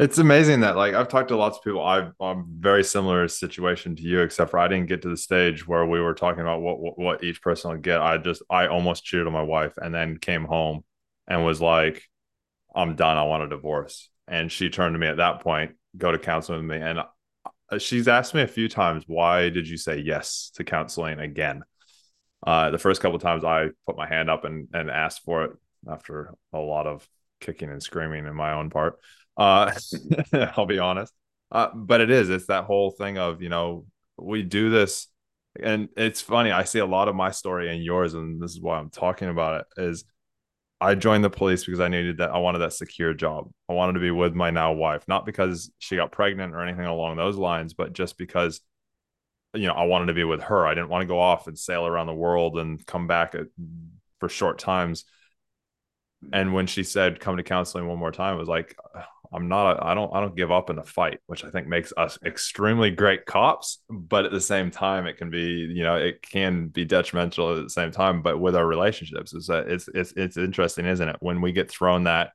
It's 0.00 0.18
amazing 0.18 0.60
that 0.60 0.76
like 0.76 0.94
I've 0.94 1.08
talked 1.08 1.28
to 1.28 1.36
lots 1.36 1.58
of 1.58 1.62
people. 1.62 1.84
i 1.84 2.10
am 2.20 2.46
very 2.58 2.82
similar 2.82 3.28
situation 3.28 3.94
to 3.94 4.02
you, 4.02 4.20
except 4.20 4.50
for 4.50 4.58
I 4.58 4.66
didn't 4.66 4.88
get 4.88 5.02
to 5.02 5.08
the 5.08 5.16
stage 5.16 5.68
where 5.68 5.86
we 5.86 6.00
were 6.00 6.14
talking 6.14 6.40
about 6.40 6.62
what, 6.62 6.80
what, 6.80 6.98
what 6.98 7.24
each 7.24 7.40
person 7.40 7.70
would 7.70 7.82
get. 7.82 8.00
I 8.00 8.18
just 8.18 8.42
I 8.50 8.66
almost 8.66 9.04
cheated 9.04 9.28
on 9.28 9.32
my 9.32 9.42
wife, 9.42 9.74
and 9.76 9.94
then 9.94 10.18
came 10.18 10.46
home 10.46 10.82
and 11.28 11.44
was 11.44 11.60
like, 11.60 12.02
"I'm 12.74 12.96
done. 12.96 13.18
I 13.18 13.22
want 13.22 13.44
a 13.44 13.48
divorce." 13.48 14.10
And 14.26 14.50
she 14.50 14.68
turned 14.68 14.94
to 14.94 14.98
me 14.98 15.06
at 15.06 15.18
that 15.18 15.40
point, 15.40 15.76
go 15.96 16.12
to 16.12 16.18
counseling 16.18 16.66
with 16.66 16.78
me, 16.78 16.86
and 16.86 17.00
uh, 17.00 17.78
she's 17.78 18.08
asked 18.08 18.34
me 18.34 18.42
a 18.42 18.46
few 18.48 18.68
times, 18.68 19.04
"Why 19.06 19.48
did 19.50 19.68
you 19.68 19.76
say 19.76 19.98
yes 19.98 20.50
to 20.54 20.64
counseling 20.64 21.18
again?" 21.18 21.62
Uh, 22.46 22.70
the 22.70 22.78
first 22.78 23.00
couple 23.00 23.18
times 23.18 23.44
I 23.44 23.68
put 23.86 23.96
my 23.96 24.06
hand 24.06 24.28
up 24.28 24.44
and, 24.44 24.68
and 24.72 24.90
asked 24.90 25.22
for 25.24 25.44
it 25.44 25.50
after 25.90 26.34
a 26.52 26.58
lot 26.58 26.86
of 26.86 27.08
kicking 27.40 27.70
and 27.70 27.82
screaming 27.82 28.26
in 28.26 28.34
my 28.34 28.52
own 28.52 28.70
part. 28.70 28.98
Uh, 29.36 29.72
I'll 30.56 30.66
be 30.66 30.78
honest. 30.78 31.12
Uh, 31.50 31.68
but 31.74 32.00
it 32.00 32.10
is, 32.10 32.30
it's 32.30 32.46
that 32.46 32.64
whole 32.64 32.90
thing 32.90 33.16
of, 33.16 33.40
you 33.40 33.48
know, 33.48 33.86
we 34.16 34.42
do 34.42 34.70
this 34.70 35.08
and 35.60 35.88
it's 35.96 36.20
funny. 36.20 36.50
I 36.50 36.64
see 36.64 36.80
a 36.80 36.86
lot 36.86 37.08
of 37.08 37.14
my 37.14 37.30
story 37.30 37.72
and 37.72 37.82
yours, 37.82 38.14
and 38.14 38.42
this 38.42 38.52
is 38.52 38.60
why 38.60 38.78
I'm 38.78 38.90
talking 38.90 39.28
about 39.28 39.60
it 39.60 39.82
is 39.82 40.04
I 40.80 40.94
joined 40.94 41.24
the 41.24 41.30
police 41.30 41.64
because 41.64 41.80
I 41.80 41.88
needed 41.88 42.18
that. 42.18 42.30
I 42.30 42.38
wanted 42.38 42.58
that 42.58 42.72
secure 42.72 43.14
job. 43.14 43.50
I 43.68 43.72
wanted 43.72 43.94
to 43.94 44.00
be 44.00 44.10
with 44.10 44.34
my 44.34 44.50
now 44.50 44.72
wife, 44.72 45.04
not 45.08 45.24
because 45.24 45.70
she 45.78 45.96
got 45.96 46.12
pregnant 46.12 46.54
or 46.54 46.60
anything 46.60 46.84
along 46.84 47.16
those 47.16 47.36
lines, 47.36 47.72
but 47.72 47.92
just 47.92 48.18
because 48.18 48.60
you 49.54 49.68
know, 49.68 49.72
I 49.72 49.84
wanted 49.84 50.06
to 50.06 50.14
be 50.14 50.24
with 50.24 50.42
her. 50.42 50.66
I 50.66 50.74
didn't 50.74 50.88
want 50.88 51.02
to 51.02 51.06
go 51.06 51.20
off 51.20 51.46
and 51.46 51.58
sail 51.58 51.86
around 51.86 52.08
the 52.08 52.14
world 52.14 52.58
and 52.58 52.84
come 52.84 53.06
back 53.06 53.34
at, 53.34 53.46
for 54.18 54.28
short 54.28 54.58
times. 54.58 55.04
And 56.32 56.52
when 56.52 56.66
she 56.66 56.82
said, 56.82 57.20
come 57.20 57.36
to 57.36 57.42
counseling 57.42 57.86
one 57.86 57.98
more 57.98 58.12
time, 58.12 58.34
it 58.34 58.40
was 58.40 58.48
like, 58.48 58.76
I'm 59.34 59.48
not 59.48 59.76
a, 59.76 59.84
I 59.84 59.94
don't 59.94 60.14
I 60.14 60.20
don't 60.20 60.36
give 60.36 60.52
up 60.52 60.70
in 60.70 60.76
the 60.76 60.84
fight, 60.84 61.18
which 61.26 61.44
I 61.44 61.50
think 61.50 61.66
makes 61.66 61.92
us 61.96 62.18
extremely 62.24 62.90
great 62.90 63.26
cops. 63.26 63.80
But 63.90 64.24
at 64.24 64.30
the 64.30 64.40
same 64.40 64.70
time, 64.70 65.06
it 65.06 65.16
can 65.16 65.30
be 65.30 65.40
you 65.74 65.82
know 65.82 65.96
it 65.96 66.22
can 66.22 66.68
be 66.68 66.84
detrimental 66.84 67.58
at 67.58 67.62
the 67.64 67.70
same 67.70 67.90
time. 67.90 68.22
But 68.22 68.38
with 68.38 68.54
our 68.54 68.66
relationships, 68.66 69.34
is 69.34 69.48
that 69.48 69.68
it's 69.68 69.88
it's 69.94 70.12
it's 70.16 70.36
interesting, 70.36 70.86
isn't 70.86 71.08
it? 71.08 71.16
When 71.20 71.40
we 71.40 71.52
get 71.52 71.70
thrown 71.70 72.04
that 72.04 72.30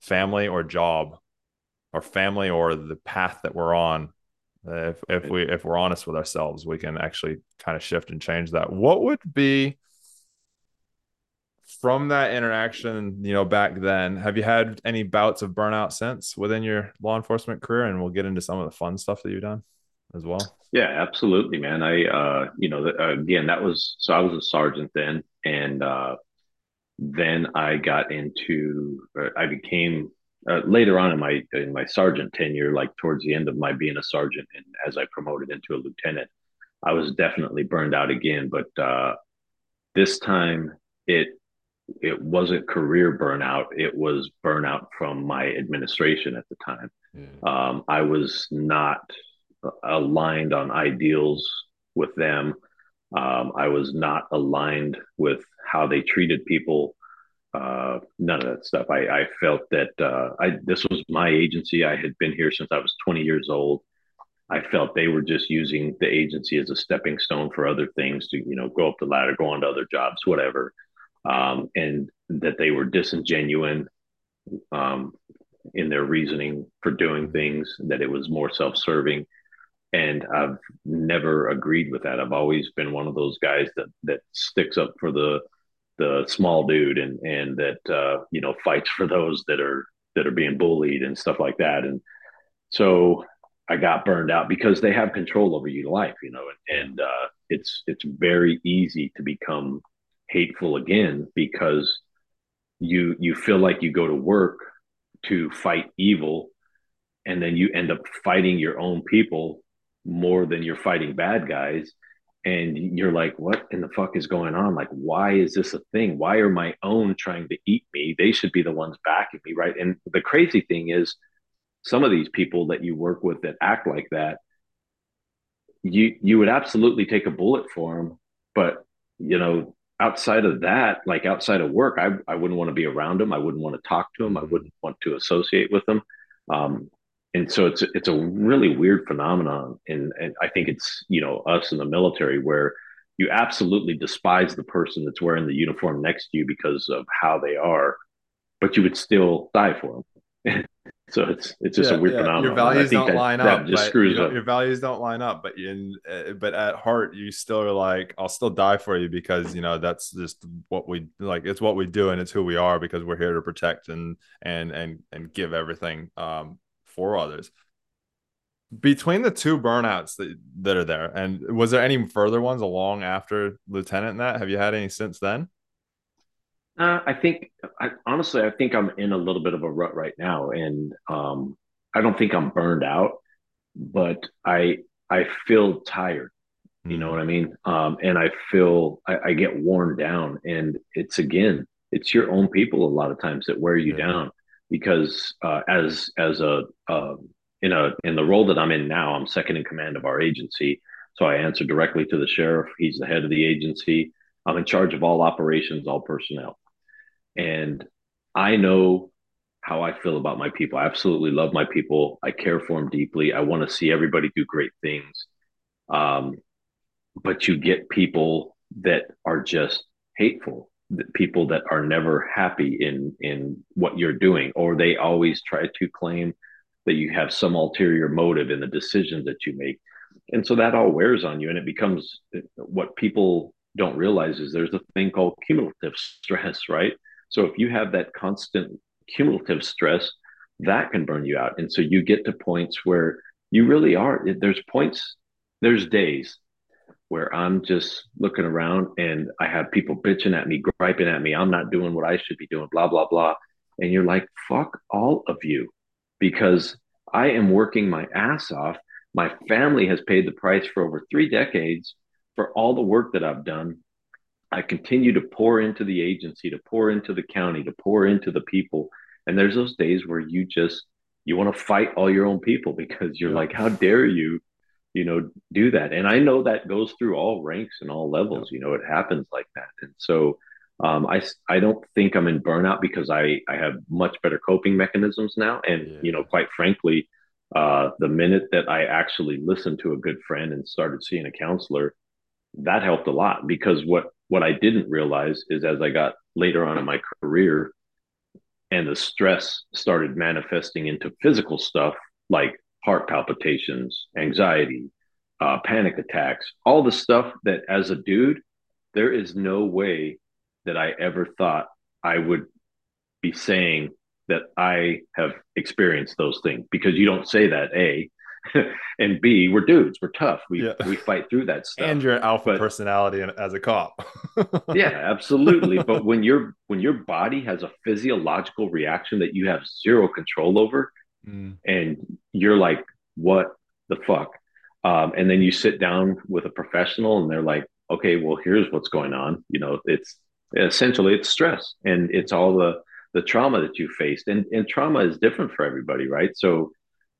family 0.00 0.48
or 0.48 0.64
job, 0.64 1.18
or 1.92 2.02
family 2.02 2.50
or 2.50 2.74
the 2.74 2.96
path 2.96 3.40
that 3.44 3.54
we're 3.54 3.74
on, 3.74 4.12
if 4.66 5.02
if 5.08 5.28
we 5.28 5.42
if 5.42 5.64
we're 5.64 5.78
honest 5.78 6.06
with 6.06 6.16
ourselves, 6.16 6.66
we 6.66 6.78
can 6.78 6.98
actually 6.98 7.38
kind 7.58 7.76
of 7.76 7.82
shift 7.82 8.10
and 8.10 8.20
change 8.20 8.52
that. 8.52 8.72
What 8.72 9.02
would 9.02 9.20
be 9.32 9.78
from 11.82 12.08
that 12.08 12.32
interaction, 12.32 13.24
you 13.24 13.34
know, 13.34 13.44
back 13.44 13.78
then, 13.80 14.16
have 14.16 14.36
you 14.36 14.44
had 14.44 14.80
any 14.84 15.02
bouts 15.02 15.42
of 15.42 15.50
burnout 15.50 15.92
since 15.92 16.36
within 16.36 16.62
your 16.62 16.92
law 17.02 17.16
enforcement 17.16 17.60
career? 17.60 17.86
And 17.86 18.00
we'll 18.00 18.10
get 18.10 18.24
into 18.24 18.40
some 18.40 18.60
of 18.60 18.70
the 18.70 18.76
fun 18.76 18.96
stuff 18.96 19.20
that 19.22 19.30
you've 19.32 19.42
done 19.42 19.64
as 20.14 20.24
well. 20.24 20.38
Yeah, 20.70 20.86
absolutely, 20.86 21.58
man. 21.58 21.82
I, 21.82 22.04
uh, 22.04 22.50
you 22.56 22.68
know, 22.68 22.86
uh, 22.86 23.18
again, 23.18 23.48
that 23.48 23.62
was 23.62 23.96
so 23.98 24.14
I 24.14 24.20
was 24.20 24.38
a 24.38 24.48
sergeant 24.48 24.92
then, 24.94 25.24
and 25.44 25.82
uh, 25.82 26.16
then 27.00 27.48
I 27.56 27.76
got 27.78 28.12
into, 28.12 29.02
uh, 29.20 29.30
I 29.36 29.46
became 29.46 30.12
uh, 30.48 30.60
later 30.64 31.00
on 31.00 31.10
in 31.10 31.18
my 31.18 31.42
in 31.52 31.72
my 31.72 31.84
sergeant 31.84 32.32
tenure, 32.32 32.72
like 32.72 32.96
towards 32.96 33.24
the 33.24 33.34
end 33.34 33.48
of 33.48 33.56
my 33.56 33.72
being 33.72 33.96
a 33.96 34.02
sergeant, 34.04 34.46
and 34.54 34.64
as 34.86 34.96
I 34.96 35.04
promoted 35.10 35.50
into 35.50 35.74
a 35.74 35.82
lieutenant, 35.82 36.30
I 36.82 36.92
was 36.92 37.12
definitely 37.14 37.64
burned 37.64 37.94
out 37.94 38.10
again. 38.10 38.48
But 38.48 38.82
uh, 38.82 39.16
this 39.96 40.20
time, 40.20 40.72
it 41.08 41.28
it 42.00 42.20
wasn't 42.20 42.68
career 42.68 43.18
burnout 43.18 43.66
it 43.76 43.94
was 43.94 44.30
burnout 44.44 44.86
from 44.96 45.24
my 45.24 45.46
administration 45.46 46.36
at 46.36 46.44
the 46.48 46.56
time. 46.64 46.90
Yeah. 47.14 47.26
um, 47.42 47.84
i 47.88 48.02
was 48.02 48.48
not 48.50 49.00
aligned 49.84 50.52
on 50.54 50.70
ideals 50.70 51.48
with 51.94 52.14
them. 52.16 52.54
Um, 53.16 53.52
i 53.56 53.68
was 53.68 53.92
not 53.94 54.24
aligned 54.32 54.96
with 55.16 55.44
how 55.70 55.86
they 55.86 56.02
treated 56.02 56.44
people 56.46 56.94
uh, 57.54 57.98
none 58.18 58.40
of 58.40 58.46
that 58.46 58.64
stuff. 58.64 58.86
I, 58.88 59.06
I 59.08 59.26
felt 59.38 59.60
that 59.70 59.90
uh, 60.00 60.30
I, 60.40 60.56
this 60.64 60.86
was 60.86 61.04
my 61.10 61.28
agency. 61.28 61.84
I 61.84 61.96
had 61.96 62.16
been 62.16 62.32
here 62.32 62.50
since 62.50 62.68
i 62.72 62.78
was 62.78 62.94
20 63.04 63.20
years 63.20 63.50
old. 63.50 63.82
I 64.48 64.62
felt 64.70 64.94
they 64.94 65.08
were 65.08 65.20
just 65.20 65.50
using 65.50 65.94
the 66.00 66.06
agency 66.06 66.56
as 66.56 66.70
a 66.70 66.76
stepping 66.76 67.18
stone 67.18 67.50
for 67.54 67.66
other 67.66 67.88
things 67.94 68.28
to, 68.28 68.38
you 68.38 68.56
know, 68.56 68.70
go 68.70 68.88
up 68.88 68.94
the 69.00 69.04
ladder, 69.04 69.34
go 69.36 69.50
on 69.50 69.60
to 69.60 69.68
other 69.68 69.86
jobs, 69.90 70.24
whatever 70.24 70.72
um, 71.24 71.68
and 71.74 72.10
that 72.28 72.58
they 72.58 72.70
were 72.70 72.86
disingenuine 72.86 73.86
um, 74.72 75.12
in 75.74 75.88
their 75.88 76.04
reasoning 76.04 76.66
for 76.82 76.90
doing 76.90 77.30
things, 77.30 77.76
that 77.80 78.02
it 78.02 78.10
was 78.10 78.28
more 78.28 78.50
self 78.50 78.76
serving. 78.76 79.26
And 79.92 80.24
I've 80.34 80.56
never 80.84 81.50
agreed 81.50 81.92
with 81.92 82.02
that. 82.04 82.18
I've 82.18 82.32
always 82.32 82.70
been 82.72 82.92
one 82.92 83.06
of 83.06 83.14
those 83.14 83.38
guys 83.38 83.68
that 83.76 83.86
that 84.04 84.20
sticks 84.32 84.78
up 84.78 84.94
for 84.98 85.12
the 85.12 85.40
the 85.98 86.24
small 86.26 86.66
dude 86.66 86.98
and 86.98 87.18
and 87.20 87.56
that 87.58 87.94
uh, 87.94 88.24
you 88.30 88.40
know 88.40 88.54
fights 88.64 88.90
for 88.90 89.06
those 89.06 89.44
that 89.48 89.60
are 89.60 89.86
that 90.16 90.26
are 90.26 90.32
being 90.32 90.58
bullied 90.58 91.02
and 91.02 91.18
stuff 91.18 91.38
like 91.38 91.58
that. 91.58 91.84
And 91.84 92.00
so 92.70 93.24
I 93.68 93.76
got 93.76 94.04
burned 94.04 94.30
out 94.30 94.48
because 94.48 94.80
they 94.80 94.92
have 94.92 95.12
control 95.12 95.54
over 95.54 95.68
your 95.68 95.90
life, 95.90 96.14
you 96.22 96.30
know, 96.30 96.44
and, 96.68 96.78
and 96.80 97.00
uh, 97.00 97.28
it's 97.48 97.82
it's 97.86 98.04
very 98.04 98.60
easy 98.64 99.12
to 99.16 99.22
become 99.22 99.80
hateful 100.32 100.76
again 100.76 101.28
because 101.34 102.00
you 102.80 103.14
you 103.18 103.34
feel 103.34 103.58
like 103.58 103.82
you 103.82 103.92
go 103.92 104.06
to 104.06 104.14
work 104.14 104.58
to 105.26 105.50
fight 105.50 105.90
evil 105.96 106.48
and 107.24 107.40
then 107.40 107.56
you 107.56 107.70
end 107.72 107.92
up 107.92 108.00
fighting 108.24 108.58
your 108.58 108.80
own 108.80 109.02
people 109.02 109.60
more 110.04 110.46
than 110.46 110.62
you're 110.62 110.76
fighting 110.76 111.14
bad 111.14 111.48
guys. 111.48 111.92
And 112.44 112.76
you're 112.98 113.12
like 113.12 113.38
what 113.38 113.68
in 113.70 113.80
the 113.80 113.88
fuck 113.94 114.16
is 114.16 114.26
going 114.26 114.56
on? 114.56 114.74
Like 114.74 114.88
why 114.90 115.34
is 115.34 115.54
this 115.54 115.74
a 115.74 115.80
thing? 115.92 116.18
Why 116.18 116.36
are 116.36 116.50
my 116.50 116.74
own 116.82 117.14
trying 117.16 117.48
to 117.48 117.58
eat 117.66 117.84
me? 117.94 118.16
They 118.18 118.32
should 118.32 118.50
be 118.50 118.62
the 118.62 118.72
ones 118.72 118.96
backing 119.04 119.40
me 119.44 119.54
right? 119.56 119.74
And 119.78 119.96
the 120.12 120.20
crazy 120.20 120.62
thing 120.62 120.90
is 120.90 121.14
some 121.84 122.02
of 122.02 122.10
these 122.10 122.28
people 122.32 122.68
that 122.68 122.82
you 122.82 122.96
work 122.96 123.22
with 123.22 123.42
that 123.42 123.56
act 123.60 123.86
like 123.86 124.08
that 124.10 124.38
you 125.82 126.16
you 126.22 126.38
would 126.38 126.48
absolutely 126.48 127.06
take 127.06 127.26
a 127.26 127.30
bullet 127.30 127.66
for 127.74 127.96
them 127.96 128.18
but 128.54 128.84
you 129.18 129.38
know 129.38 129.74
outside 130.02 130.44
of 130.44 130.60
that, 130.62 130.98
like 131.06 131.26
outside 131.26 131.60
of 131.60 131.70
work, 131.70 131.96
I, 131.98 132.10
I 132.26 132.34
wouldn't 132.34 132.58
want 132.58 132.68
to 132.68 132.74
be 132.74 132.86
around 132.86 133.20
them. 133.20 133.32
I 133.32 133.38
wouldn't 133.38 133.62
want 133.62 133.76
to 133.76 133.88
talk 133.88 134.08
to 134.18 134.24
them. 134.24 134.36
I 134.36 134.42
wouldn't 134.42 134.74
want 134.82 134.96
to 135.02 135.14
associate 135.14 135.70
with 135.70 135.86
them. 135.86 136.02
Um, 136.52 136.90
and 137.34 137.50
so 137.50 137.66
it's 137.66 137.82
it's 137.94 138.08
a 138.08 138.18
really 138.18 138.76
weird 138.76 139.06
phenomenon, 139.06 139.78
and 139.88 140.12
and 140.20 140.34
I 140.42 140.48
think 140.48 140.68
it's 140.68 141.04
you 141.08 141.20
know 141.22 141.38
us 141.38 141.72
in 141.72 141.78
the 141.78 141.84
military 141.84 142.42
where 142.42 142.74
you 143.16 143.30
absolutely 143.30 143.94
despise 143.94 144.54
the 144.54 144.64
person 144.64 145.04
that's 145.04 145.22
wearing 145.22 145.46
the 145.46 145.54
uniform 145.54 146.02
next 146.02 146.28
to 146.28 146.38
you 146.38 146.44
because 146.46 146.88
of 146.90 147.06
how 147.22 147.38
they 147.38 147.56
are, 147.56 147.96
but 148.60 148.76
you 148.76 148.82
would 148.82 148.96
still 148.96 149.50
die 149.54 149.74
for 149.80 150.02
them. 150.44 150.64
So 151.12 151.24
it's 151.24 151.54
it's 151.60 151.76
just 151.76 151.90
yeah, 151.90 151.98
a 151.98 152.00
weird 152.00 152.14
yeah. 152.14 152.20
phenomenon. 152.22 152.44
Your 152.44 152.54
values 152.54 152.90
don't 152.90 153.06
that, 153.06 153.16
line 153.16 153.40
up. 153.40 153.66
Just 153.66 153.86
screws 153.86 154.18
up. 154.18 154.32
Your 154.32 154.42
values 154.42 154.80
don't 154.80 154.98
line 154.98 155.20
up, 155.20 155.42
but 155.42 155.58
in 155.58 155.94
uh, 156.10 156.32
but 156.32 156.54
at 156.54 156.76
heart, 156.76 157.14
you 157.14 157.30
still 157.30 157.60
are 157.60 157.70
like, 157.70 158.14
I'll 158.16 158.30
still 158.30 158.48
die 158.48 158.78
for 158.78 158.96
you 158.96 159.10
because 159.10 159.54
you 159.54 159.60
know 159.60 159.76
that's 159.76 160.10
just 160.10 160.42
what 160.68 160.88
we 160.88 161.08
like. 161.18 161.44
It's 161.44 161.60
what 161.60 161.76
we 161.76 161.86
do, 161.86 162.08
and 162.10 162.20
it's 162.20 162.30
who 162.30 162.42
we 162.42 162.56
are 162.56 162.80
because 162.80 163.04
we're 163.04 163.18
here 163.18 163.34
to 163.34 163.42
protect 163.42 163.90
and 163.90 164.16
and 164.40 164.70
and 164.70 165.00
and 165.12 165.32
give 165.34 165.52
everything 165.52 166.10
um, 166.16 166.58
for 166.86 167.18
others. 167.18 167.50
Between 168.80 169.20
the 169.20 169.30
two 169.30 169.58
burnouts 169.58 170.16
that, 170.16 170.34
that 170.62 170.78
are 170.78 170.84
there, 170.84 171.04
and 171.14 171.42
was 171.54 171.70
there 171.72 171.82
any 171.82 172.08
further 172.08 172.40
ones 172.40 172.62
along 172.62 173.02
after 173.02 173.58
Lieutenant? 173.68 174.16
that 174.16 174.38
have 174.38 174.48
you 174.48 174.56
had 174.56 174.72
any 174.72 174.88
since 174.88 175.18
then? 175.18 175.48
Uh, 176.78 177.00
I 177.06 177.12
think, 177.12 177.50
I, 177.80 177.90
honestly, 178.06 178.42
I 178.42 178.50
think 178.50 178.74
I'm 178.74 178.90
in 178.96 179.12
a 179.12 179.16
little 179.16 179.42
bit 179.42 179.54
of 179.54 179.62
a 179.62 179.70
rut 179.70 179.94
right 179.94 180.14
now, 180.18 180.50
and 180.50 180.92
um, 181.08 181.56
I 181.94 182.00
don't 182.00 182.16
think 182.16 182.34
I'm 182.34 182.50
burned 182.50 182.84
out, 182.84 183.18
but 183.76 184.24
I 184.44 184.78
I 185.10 185.26
feel 185.46 185.80
tired. 185.80 186.30
You 186.84 186.98
know 186.98 187.06
hmm. 187.06 187.12
what 187.12 187.20
I 187.20 187.24
mean? 187.24 187.54
Um, 187.64 187.96
and 188.02 188.18
I 188.18 188.30
feel 188.50 189.00
I, 189.06 189.18
I, 189.26 189.32
get 189.34 189.62
worn 189.62 189.96
down, 189.96 190.38
and 190.44 190.78
it's 190.94 191.18
again, 191.18 191.66
it's 191.92 192.12
your 192.12 192.30
own 192.30 192.48
people 192.48 192.86
a 192.86 192.90
lot 192.90 193.10
of 193.10 193.20
times 193.20 193.46
that 193.46 193.60
wear 193.60 193.76
you 193.76 193.96
yeah. 193.96 194.06
down 194.06 194.30
because 194.70 195.34
uh, 195.42 195.60
as 195.68 196.10
as 196.18 196.40
a 196.40 196.62
uh, 196.88 197.14
in 197.60 197.72
a 197.72 197.90
in 198.02 198.16
the 198.16 198.24
role 198.24 198.46
that 198.46 198.58
I'm 198.58 198.72
in 198.72 198.88
now, 198.88 199.14
I'm 199.14 199.26
second 199.26 199.58
in 199.58 199.64
command 199.64 199.96
of 199.96 200.04
our 200.04 200.20
agency, 200.20 200.80
so 201.14 201.26
I 201.26 201.36
answer 201.36 201.64
directly 201.64 202.04
to 202.06 202.16
the 202.16 202.26
sheriff. 202.26 202.70
He's 202.78 202.98
the 202.98 203.06
head 203.06 203.24
of 203.24 203.30
the 203.30 203.44
agency. 203.44 204.12
I'm 204.44 204.56
in 204.56 204.64
charge 204.64 204.92
of 204.94 205.04
all 205.04 205.22
operations, 205.22 205.86
all 205.86 206.00
personnel. 206.00 206.58
And 207.36 207.84
I 208.34 208.56
know 208.56 209.10
how 209.60 209.82
I 209.82 209.92
feel 209.92 210.16
about 210.16 210.38
my 210.38 210.50
people. 210.50 210.78
I 210.78 210.86
absolutely 210.86 211.30
love 211.30 211.52
my 211.52 211.64
people. 211.64 212.18
I 212.22 212.32
care 212.32 212.60
for 212.60 212.80
them 212.80 212.90
deeply. 212.90 213.32
I 213.32 213.40
want 213.40 213.66
to 213.66 213.74
see 213.74 213.92
everybody 213.92 214.30
do 214.34 214.44
great 214.44 214.72
things. 214.82 215.26
Um, 215.88 216.36
but 217.22 217.46
you 217.46 217.58
get 217.58 217.88
people 217.88 218.56
that 218.80 219.04
are 219.24 219.40
just 219.40 219.84
hateful, 220.16 220.70
people 221.14 221.48
that 221.48 221.62
are 221.70 221.84
never 221.84 222.28
happy 222.34 222.76
in 222.80 223.14
in 223.20 223.64
what 223.74 223.98
you're 223.98 224.12
doing, 224.14 224.52
or 224.56 224.76
they 224.76 224.96
always 224.96 225.42
try 225.42 225.66
to 225.66 225.88
claim 225.88 226.34
that 226.86 226.94
you 226.94 227.12
have 227.12 227.32
some 227.32 227.54
ulterior 227.54 228.08
motive 228.08 228.50
in 228.50 228.60
the 228.60 228.66
decisions 228.66 229.26
that 229.26 229.46
you 229.46 229.56
make. 229.56 229.78
And 230.32 230.46
so 230.46 230.56
that 230.56 230.74
all 230.74 230.90
wears 230.90 231.24
on 231.24 231.40
you, 231.40 231.48
and 231.48 231.58
it 231.58 231.66
becomes 231.66 232.20
what 232.56 232.96
people 232.96 233.54
don't 233.76 233.96
realize 233.96 234.40
is 234.40 234.52
there's 234.52 234.74
a 234.74 234.80
thing 234.94 235.10
called 235.10 235.38
cumulative 235.46 235.94
stress, 235.96 236.62
right? 236.68 236.94
So 237.32 237.46
if 237.46 237.58
you 237.58 237.70
have 237.70 237.92
that 237.92 238.12
constant 238.12 238.78
cumulative 239.08 239.64
stress, 239.64 240.10
that 240.60 240.92
can 240.92 241.06
burn 241.06 241.24
you 241.24 241.38
out. 241.38 241.54
And 241.58 241.72
so 241.72 241.80
you 241.80 242.02
get 242.02 242.24
to 242.26 242.32
points 242.32 242.80
where 242.84 243.18
you 243.50 243.66
really 243.66 243.96
are. 243.96 244.24
There's 244.38 244.62
points, 244.70 245.16
there's 245.60 245.88
days 245.88 246.38
where 247.08 247.34
I'm 247.34 247.64
just 247.64 248.08
looking 248.18 248.44
around 248.44 248.88
and 248.98 249.28
I 249.40 249.46
have 249.48 249.70
people 249.72 249.96
bitching 249.96 250.38
at 250.38 250.46
me, 250.46 250.62
griping 250.78 251.08
at 251.08 251.20
me. 251.20 251.34
I'm 251.34 251.50
not 251.50 251.70
doing 251.70 251.94
what 251.94 252.06
I 252.06 252.18
should 252.18 252.36
be 252.38 252.46
doing, 252.46 252.68
blah, 252.70 252.88
blah, 252.88 253.08
blah. 253.08 253.34
And 253.78 253.90
you're 253.90 254.04
like, 254.04 254.26
fuck 254.48 254.78
all 254.90 255.22
of 255.26 255.38
you 255.42 255.70
because 256.20 256.76
I 257.12 257.30
am 257.30 257.50
working 257.50 257.88
my 257.88 258.06
ass 258.14 258.52
off. 258.52 258.76
My 259.14 259.32
family 259.48 259.86
has 259.88 260.00
paid 260.06 260.26
the 260.26 260.32
price 260.32 260.66
for 260.66 260.86
over 260.86 261.06
three 261.10 261.28
decades 261.28 261.94
for 262.36 262.52
all 262.52 262.74
the 262.74 262.82
work 262.82 263.12
that 263.12 263.24
I've 263.24 263.44
done. 263.44 263.78
I 264.52 264.62
continue 264.62 265.12
to 265.14 265.22
pour 265.22 265.60
into 265.60 265.84
the 265.84 266.02
agency, 266.02 266.50
to 266.50 266.58
pour 266.66 266.90
into 266.90 267.14
the 267.14 267.22
county, 267.22 267.64
to 267.64 267.72
pour 267.72 268.06
into 268.06 268.30
the 268.30 268.42
people. 268.42 268.90
And 269.26 269.38
there's 269.38 269.54
those 269.54 269.76
days 269.76 270.06
where 270.06 270.20
you 270.20 270.44
just 270.46 270.84
you 271.24 271.36
want 271.36 271.54
to 271.54 271.60
fight 271.62 271.90
all 271.96 272.10
your 272.10 272.26
own 272.26 272.40
people 272.40 272.72
because 272.76 273.20
you're 273.20 273.32
yeah. 273.32 273.36
like, 273.36 273.52
how 273.52 273.68
dare 273.68 274.06
you, 274.06 274.40
you 274.94 275.04
know, 275.04 275.30
do 275.52 275.70
that? 275.72 275.92
And 275.92 276.06
I 276.06 276.18
know 276.18 276.42
that 276.44 276.68
goes 276.68 276.94
through 276.98 277.16
all 277.16 277.42
ranks 277.42 277.76
and 277.80 277.90
all 277.90 278.10
levels. 278.10 278.48
Yeah. 278.50 278.56
You 278.58 278.60
know, 278.60 278.74
it 278.74 278.82
happens 278.88 279.26
like 279.32 279.46
that. 279.56 279.70
And 279.82 279.94
so 279.98 280.38
Um, 280.80 281.06
I 281.06 281.22
I 281.48 281.60
don't 281.60 281.84
think 281.94 282.16
I'm 282.16 282.28
in 282.28 282.40
burnout 282.42 282.80
because 282.80 283.08
I 283.10 283.40
I 283.48 283.56
have 283.56 283.74
much 283.88 284.16
better 284.22 284.38
coping 284.38 284.76
mechanisms 284.76 285.34
now, 285.36 285.60
and 285.66 285.82
yeah. 285.88 285.98
you 286.02 286.12
know, 286.12 286.24
quite 286.24 286.48
frankly, 286.56 287.08
uh, 287.54 287.90
the 287.98 288.08
minute 288.08 288.44
that 288.52 288.68
I 288.68 288.84
actually 288.86 289.38
listened 289.44 289.78
to 289.80 289.92
a 289.92 289.98
good 289.98 290.18
friend 290.26 290.52
and 290.52 290.66
started 290.66 291.04
seeing 291.04 291.26
a 291.26 291.30
counselor, 291.32 291.94
that 292.54 292.82
helped 292.82 293.06
a 293.06 293.12
lot 293.12 293.46
because 293.46 293.84
what 293.84 294.06
what 294.28 294.42
I 294.42 294.52
didn't 294.52 294.90
realize 294.90 295.42
is 295.48 295.64
as 295.64 295.80
I 295.82 295.90
got 295.90 296.14
later 296.34 296.64
on 296.64 296.78
in 296.78 296.84
my 296.84 297.00
career 297.22 297.72
and 298.70 298.88
the 298.88 298.96
stress 298.96 299.64
started 299.74 300.16
manifesting 300.16 300.86
into 300.86 301.12
physical 301.20 301.58
stuff 301.58 301.94
like 302.30 302.58
heart 302.84 303.08
palpitations, 303.08 304.06
anxiety, 304.16 304.90
uh, 305.40 305.58
panic 305.64 305.98
attacks, 305.98 306.50
all 306.64 306.82
the 306.82 306.92
stuff 306.92 307.32
that 307.44 307.60
as 307.68 307.90
a 307.90 307.96
dude, 307.96 308.40
there 308.94 309.12
is 309.12 309.34
no 309.34 309.64
way 309.64 310.18
that 310.64 310.76
I 310.76 310.92
ever 310.98 311.28
thought 311.36 311.66
I 312.02 312.18
would 312.18 312.46
be 313.20 313.32
saying 313.32 313.90
that 314.28 314.42
I 314.56 315.00
have 315.14 315.32
experienced 315.56 316.16
those 316.16 316.40
things 316.42 316.64
because 316.70 316.94
you 316.94 317.04
don't 317.04 317.28
say 317.28 317.48
that, 317.48 317.74
A. 317.74 318.08
and 318.98 319.20
B, 319.20 319.48
we're 319.48 319.64
dudes, 319.64 319.98
we're 320.00 320.10
tough. 320.10 320.42
We 320.50 320.64
yeah. 320.64 320.74
we 320.86 320.96
fight 320.96 321.28
through 321.30 321.46
that 321.46 321.66
stuff. 321.66 321.88
And 321.88 322.02
you're 322.02 322.16
an 322.16 322.22
alpha 322.22 322.52
but, 322.52 322.58
personality 322.58 323.22
as 323.38 323.54
a 323.54 323.60
cop. 323.60 324.04
yeah, 324.74 325.10
absolutely. 325.10 325.78
But 325.82 326.04
when 326.04 326.22
your 326.22 326.54
when 326.66 326.80
your 326.80 326.94
body 326.94 327.42
has 327.42 327.62
a 327.62 327.70
physiological 327.84 328.70
reaction 328.70 329.20
that 329.20 329.34
you 329.34 329.48
have 329.48 329.66
zero 329.66 330.08
control 330.08 330.58
over, 330.58 330.92
mm. 331.26 331.56
and 331.64 332.18
you're 332.32 332.56
like, 332.56 332.84
what 333.16 333.52
the 333.88 333.96
fuck? 334.06 334.32
Um, 334.84 335.12
and 335.16 335.30
then 335.30 335.40
you 335.42 335.52
sit 335.52 335.78
down 335.78 336.18
with 336.28 336.44
a 336.44 336.50
professional 336.50 337.22
and 337.22 337.30
they're 337.30 337.42
like, 337.42 337.66
okay, 337.90 338.16
well, 338.16 338.36
here's 338.42 338.70
what's 338.72 338.88
going 338.88 339.12
on. 339.12 339.44
You 339.48 339.60
know, 339.60 339.78
it's 339.84 340.16
essentially 340.56 341.14
it's 341.14 341.28
stress 341.28 341.74
and 341.84 342.10
it's 342.10 342.32
all 342.32 342.56
the 342.56 342.82
the 343.14 343.22
trauma 343.22 343.60
that 343.60 343.78
you 343.78 343.88
faced 343.98 344.28
and 344.28 344.44
and 344.52 344.68
trauma 344.68 345.00
is 345.00 345.18
different 345.18 345.52
for 345.52 345.64
everybody 345.64 346.08
right 346.08 346.30
so 346.34 346.70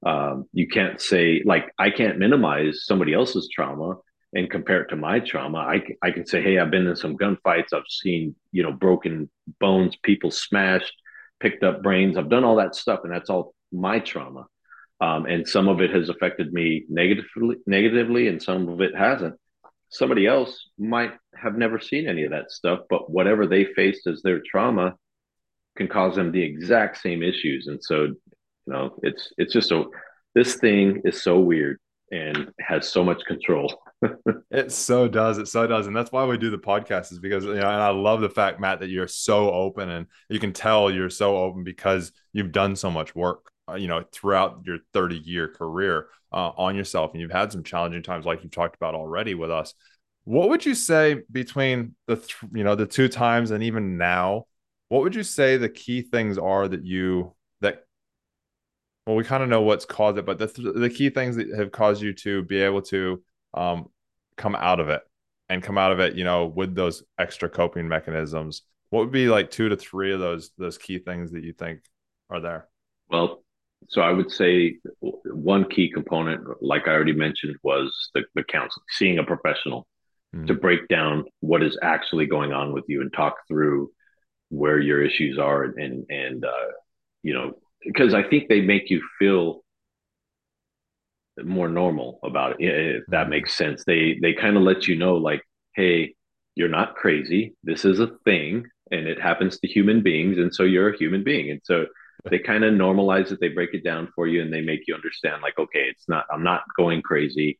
um, 0.04 0.46
you 0.52 0.66
can't 0.66 1.00
say 1.00 1.42
like 1.44 1.72
i 1.78 1.90
can't 1.90 2.18
minimize 2.18 2.84
somebody 2.84 3.14
else's 3.14 3.48
trauma 3.52 3.94
and 4.34 4.50
compare 4.50 4.80
it 4.80 4.88
to 4.88 4.96
my 4.96 5.20
trauma. 5.20 5.58
I, 5.58 5.82
I 6.02 6.10
can 6.10 6.26
say 6.26 6.42
hey 6.42 6.58
i've 6.58 6.70
been 6.70 6.86
in 6.86 6.96
some 6.96 7.16
gunfights. 7.16 7.72
I've 7.72 7.82
seen 7.88 8.34
you 8.50 8.62
know 8.62 8.72
broken 8.72 9.30
bones 9.60 9.96
people 10.02 10.30
smashed 10.30 10.94
picked 11.40 11.64
up 11.64 11.82
brains. 11.82 12.16
I've 12.16 12.30
done 12.30 12.44
all 12.44 12.56
that 12.56 12.74
stuff 12.74 13.00
and 13.04 13.12
that's 13.12 13.28
all 13.28 13.54
my 13.72 13.98
trauma. 13.98 14.46
Um, 15.00 15.26
and 15.26 15.46
some 15.46 15.66
of 15.66 15.80
it 15.80 15.90
has 15.90 16.08
affected 16.08 16.52
me 16.52 16.84
negatively 16.88 17.56
negatively 17.66 18.28
and 18.28 18.42
some 18.42 18.68
of 18.68 18.80
it 18.80 18.96
hasn't. 18.96 19.34
Somebody 19.90 20.26
else 20.26 20.70
might 20.78 21.12
have 21.34 21.56
never 21.56 21.78
seen 21.78 22.08
any 22.08 22.22
of 22.24 22.30
that 22.30 22.50
stuff, 22.50 22.80
but 22.88 23.10
whatever 23.10 23.46
they 23.46 23.64
faced 23.64 24.06
as 24.06 24.22
their 24.22 24.40
trauma 24.40 24.94
can 25.76 25.88
cause 25.88 26.16
them 26.16 26.32
the 26.32 26.42
exact 26.42 26.98
same 26.98 27.22
issues. 27.22 27.66
And 27.66 27.82
so, 27.82 28.14
you 28.66 28.72
know, 28.72 28.98
it's 29.02 29.32
it's 29.38 29.52
just 29.52 29.70
a 29.72 29.84
this 30.34 30.56
thing 30.56 31.02
is 31.04 31.22
so 31.22 31.38
weird 31.38 31.78
and 32.12 32.52
has 32.60 32.88
so 32.88 33.02
much 33.02 33.24
control. 33.24 33.82
it 34.50 34.70
so 34.70 35.08
does. 35.08 35.38
It 35.38 35.48
so 35.48 35.66
does. 35.66 35.86
And 35.86 35.96
that's 35.96 36.12
why 36.12 36.26
we 36.26 36.36
do 36.36 36.50
the 36.50 36.58
podcast 36.58 37.10
is 37.10 37.18
because, 37.18 37.44
you 37.44 37.54
know, 37.54 37.60
and 37.60 37.82
I 37.82 37.88
love 37.88 38.20
the 38.20 38.28
fact, 38.28 38.60
Matt, 38.60 38.80
that 38.80 38.90
you're 38.90 39.08
so 39.08 39.50
open 39.50 39.88
and 39.88 40.06
you 40.28 40.38
can 40.38 40.52
tell 40.52 40.90
you're 40.90 41.08
so 41.08 41.38
open 41.38 41.64
because 41.64 42.12
you've 42.34 42.52
done 42.52 42.76
so 42.76 42.90
much 42.90 43.14
work, 43.14 43.50
uh, 43.68 43.74
you 43.74 43.88
know, 43.88 44.04
throughout 44.12 44.60
your 44.64 44.78
30 44.92 45.16
year 45.24 45.48
career 45.48 46.08
uh, 46.32 46.50
on 46.56 46.76
yourself. 46.76 47.12
And 47.12 47.20
you've 47.22 47.32
had 47.32 47.50
some 47.50 47.64
challenging 47.64 48.02
times, 48.02 48.26
like 48.26 48.42
you've 48.42 48.52
talked 48.52 48.76
about 48.76 48.94
already 48.94 49.34
with 49.34 49.50
us. 49.50 49.72
What 50.24 50.50
would 50.50 50.66
you 50.66 50.74
say 50.74 51.22
between 51.32 51.94
the, 52.06 52.16
th- 52.16 52.36
you 52.52 52.62
know, 52.62 52.74
the 52.74 52.86
two 52.86 53.08
times 53.08 53.50
and 53.50 53.62
even 53.62 53.96
now, 53.96 54.44
what 54.88 55.02
would 55.02 55.14
you 55.14 55.22
say 55.22 55.56
the 55.56 55.70
key 55.70 56.02
things 56.02 56.36
are 56.36 56.68
that 56.68 56.84
you, 56.84 57.34
well, 59.06 59.16
we 59.16 59.24
kind 59.24 59.42
of 59.42 59.48
know 59.48 59.62
what's 59.62 59.84
caused 59.84 60.18
it, 60.18 60.26
but 60.26 60.38
the, 60.38 60.46
th- 60.46 60.74
the 60.74 60.90
key 60.90 61.10
things 61.10 61.36
that 61.36 61.48
have 61.56 61.72
caused 61.72 62.02
you 62.02 62.12
to 62.14 62.42
be 62.44 62.60
able 62.60 62.82
to 62.82 63.22
um, 63.54 63.86
come 64.36 64.54
out 64.54 64.80
of 64.80 64.88
it 64.88 65.02
and 65.48 65.62
come 65.62 65.76
out 65.76 65.92
of 65.92 66.00
it, 66.00 66.14
you 66.14 66.24
know, 66.24 66.46
with 66.46 66.74
those 66.74 67.02
extra 67.18 67.48
coping 67.48 67.88
mechanisms. 67.88 68.62
What 68.90 69.00
would 69.00 69.12
be 69.12 69.28
like 69.28 69.50
two 69.50 69.68
to 69.68 69.76
three 69.76 70.12
of 70.12 70.20
those 70.20 70.50
those 70.58 70.78
key 70.78 70.98
things 70.98 71.32
that 71.32 71.42
you 71.42 71.52
think 71.52 71.80
are 72.30 72.40
there? 72.40 72.68
Well, 73.08 73.42
so 73.88 74.00
I 74.02 74.12
would 74.12 74.30
say 74.30 74.76
one 75.00 75.68
key 75.68 75.90
component, 75.90 76.62
like 76.62 76.86
I 76.86 76.92
already 76.92 77.14
mentioned, 77.14 77.56
was 77.62 78.10
the, 78.14 78.22
the 78.34 78.44
counseling, 78.44 78.84
seeing 78.90 79.18
a 79.18 79.24
professional 79.24 79.86
mm. 80.34 80.46
to 80.46 80.54
break 80.54 80.86
down 80.88 81.24
what 81.40 81.62
is 81.62 81.76
actually 81.82 82.26
going 82.26 82.52
on 82.52 82.72
with 82.72 82.84
you 82.86 83.00
and 83.00 83.12
talk 83.12 83.36
through 83.48 83.90
where 84.50 84.78
your 84.78 85.02
issues 85.02 85.38
are 85.38 85.64
and 85.64 85.78
and, 85.78 86.06
and 86.10 86.44
uh, 86.44 86.70
you 87.22 87.34
know 87.34 87.54
because 87.84 88.14
I 88.14 88.22
think 88.22 88.48
they 88.48 88.60
make 88.60 88.90
you 88.90 89.02
feel 89.18 89.62
more 91.42 91.68
normal 91.68 92.18
about 92.22 92.60
it 92.60 92.96
if 92.96 93.04
that 93.08 93.22
mm-hmm. 93.22 93.30
makes 93.30 93.54
sense. 93.54 93.84
They 93.84 94.18
they 94.20 94.34
kind 94.34 94.56
of 94.56 94.62
let 94.62 94.86
you 94.86 94.96
know 94.96 95.16
like 95.16 95.42
hey 95.74 96.14
you're 96.54 96.68
not 96.68 96.94
crazy. 96.94 97.54
This 97.62 97.84
is 97.84 98.00
a 98.00 98.10
thing 98.24 98.66
and 98.90 99.06
it 99.06 99.20
happens 99.20 99.58
to 99.58 99.66
human 99.68 100.02
beings 100.02 100.38
and 100.38 100.54
so 100.54 100.64
you're 100.64 100.92
a 100.92 100.98
human 100.98 101.24
being. 101.24 101.50
And 101.50 101.60
so 101.64 101.86
they 102.30 102.38
kind 102.38 102.62
of 102.62 102.74
normalize 102.74 103.32
it 103.32 103.40
they 103.40 103.48
break 103.48 103.70
it 103.72 103.82
down 103.82 104.08
for 104.14 104.26
you 104.26 104.42
and 104.42 104.52
they 104.52 104.60
make 104.60 104.82
you 104.86 104.94
understand 104.94 105.42
like 105.42 105.58
okay 105.58 105.86
it's 105.88 106.08
not 106.08 106.24
i'm 106.30 106.42
not 106.42 106.62
going 106.76 107.02
crazy. 107.02 107.58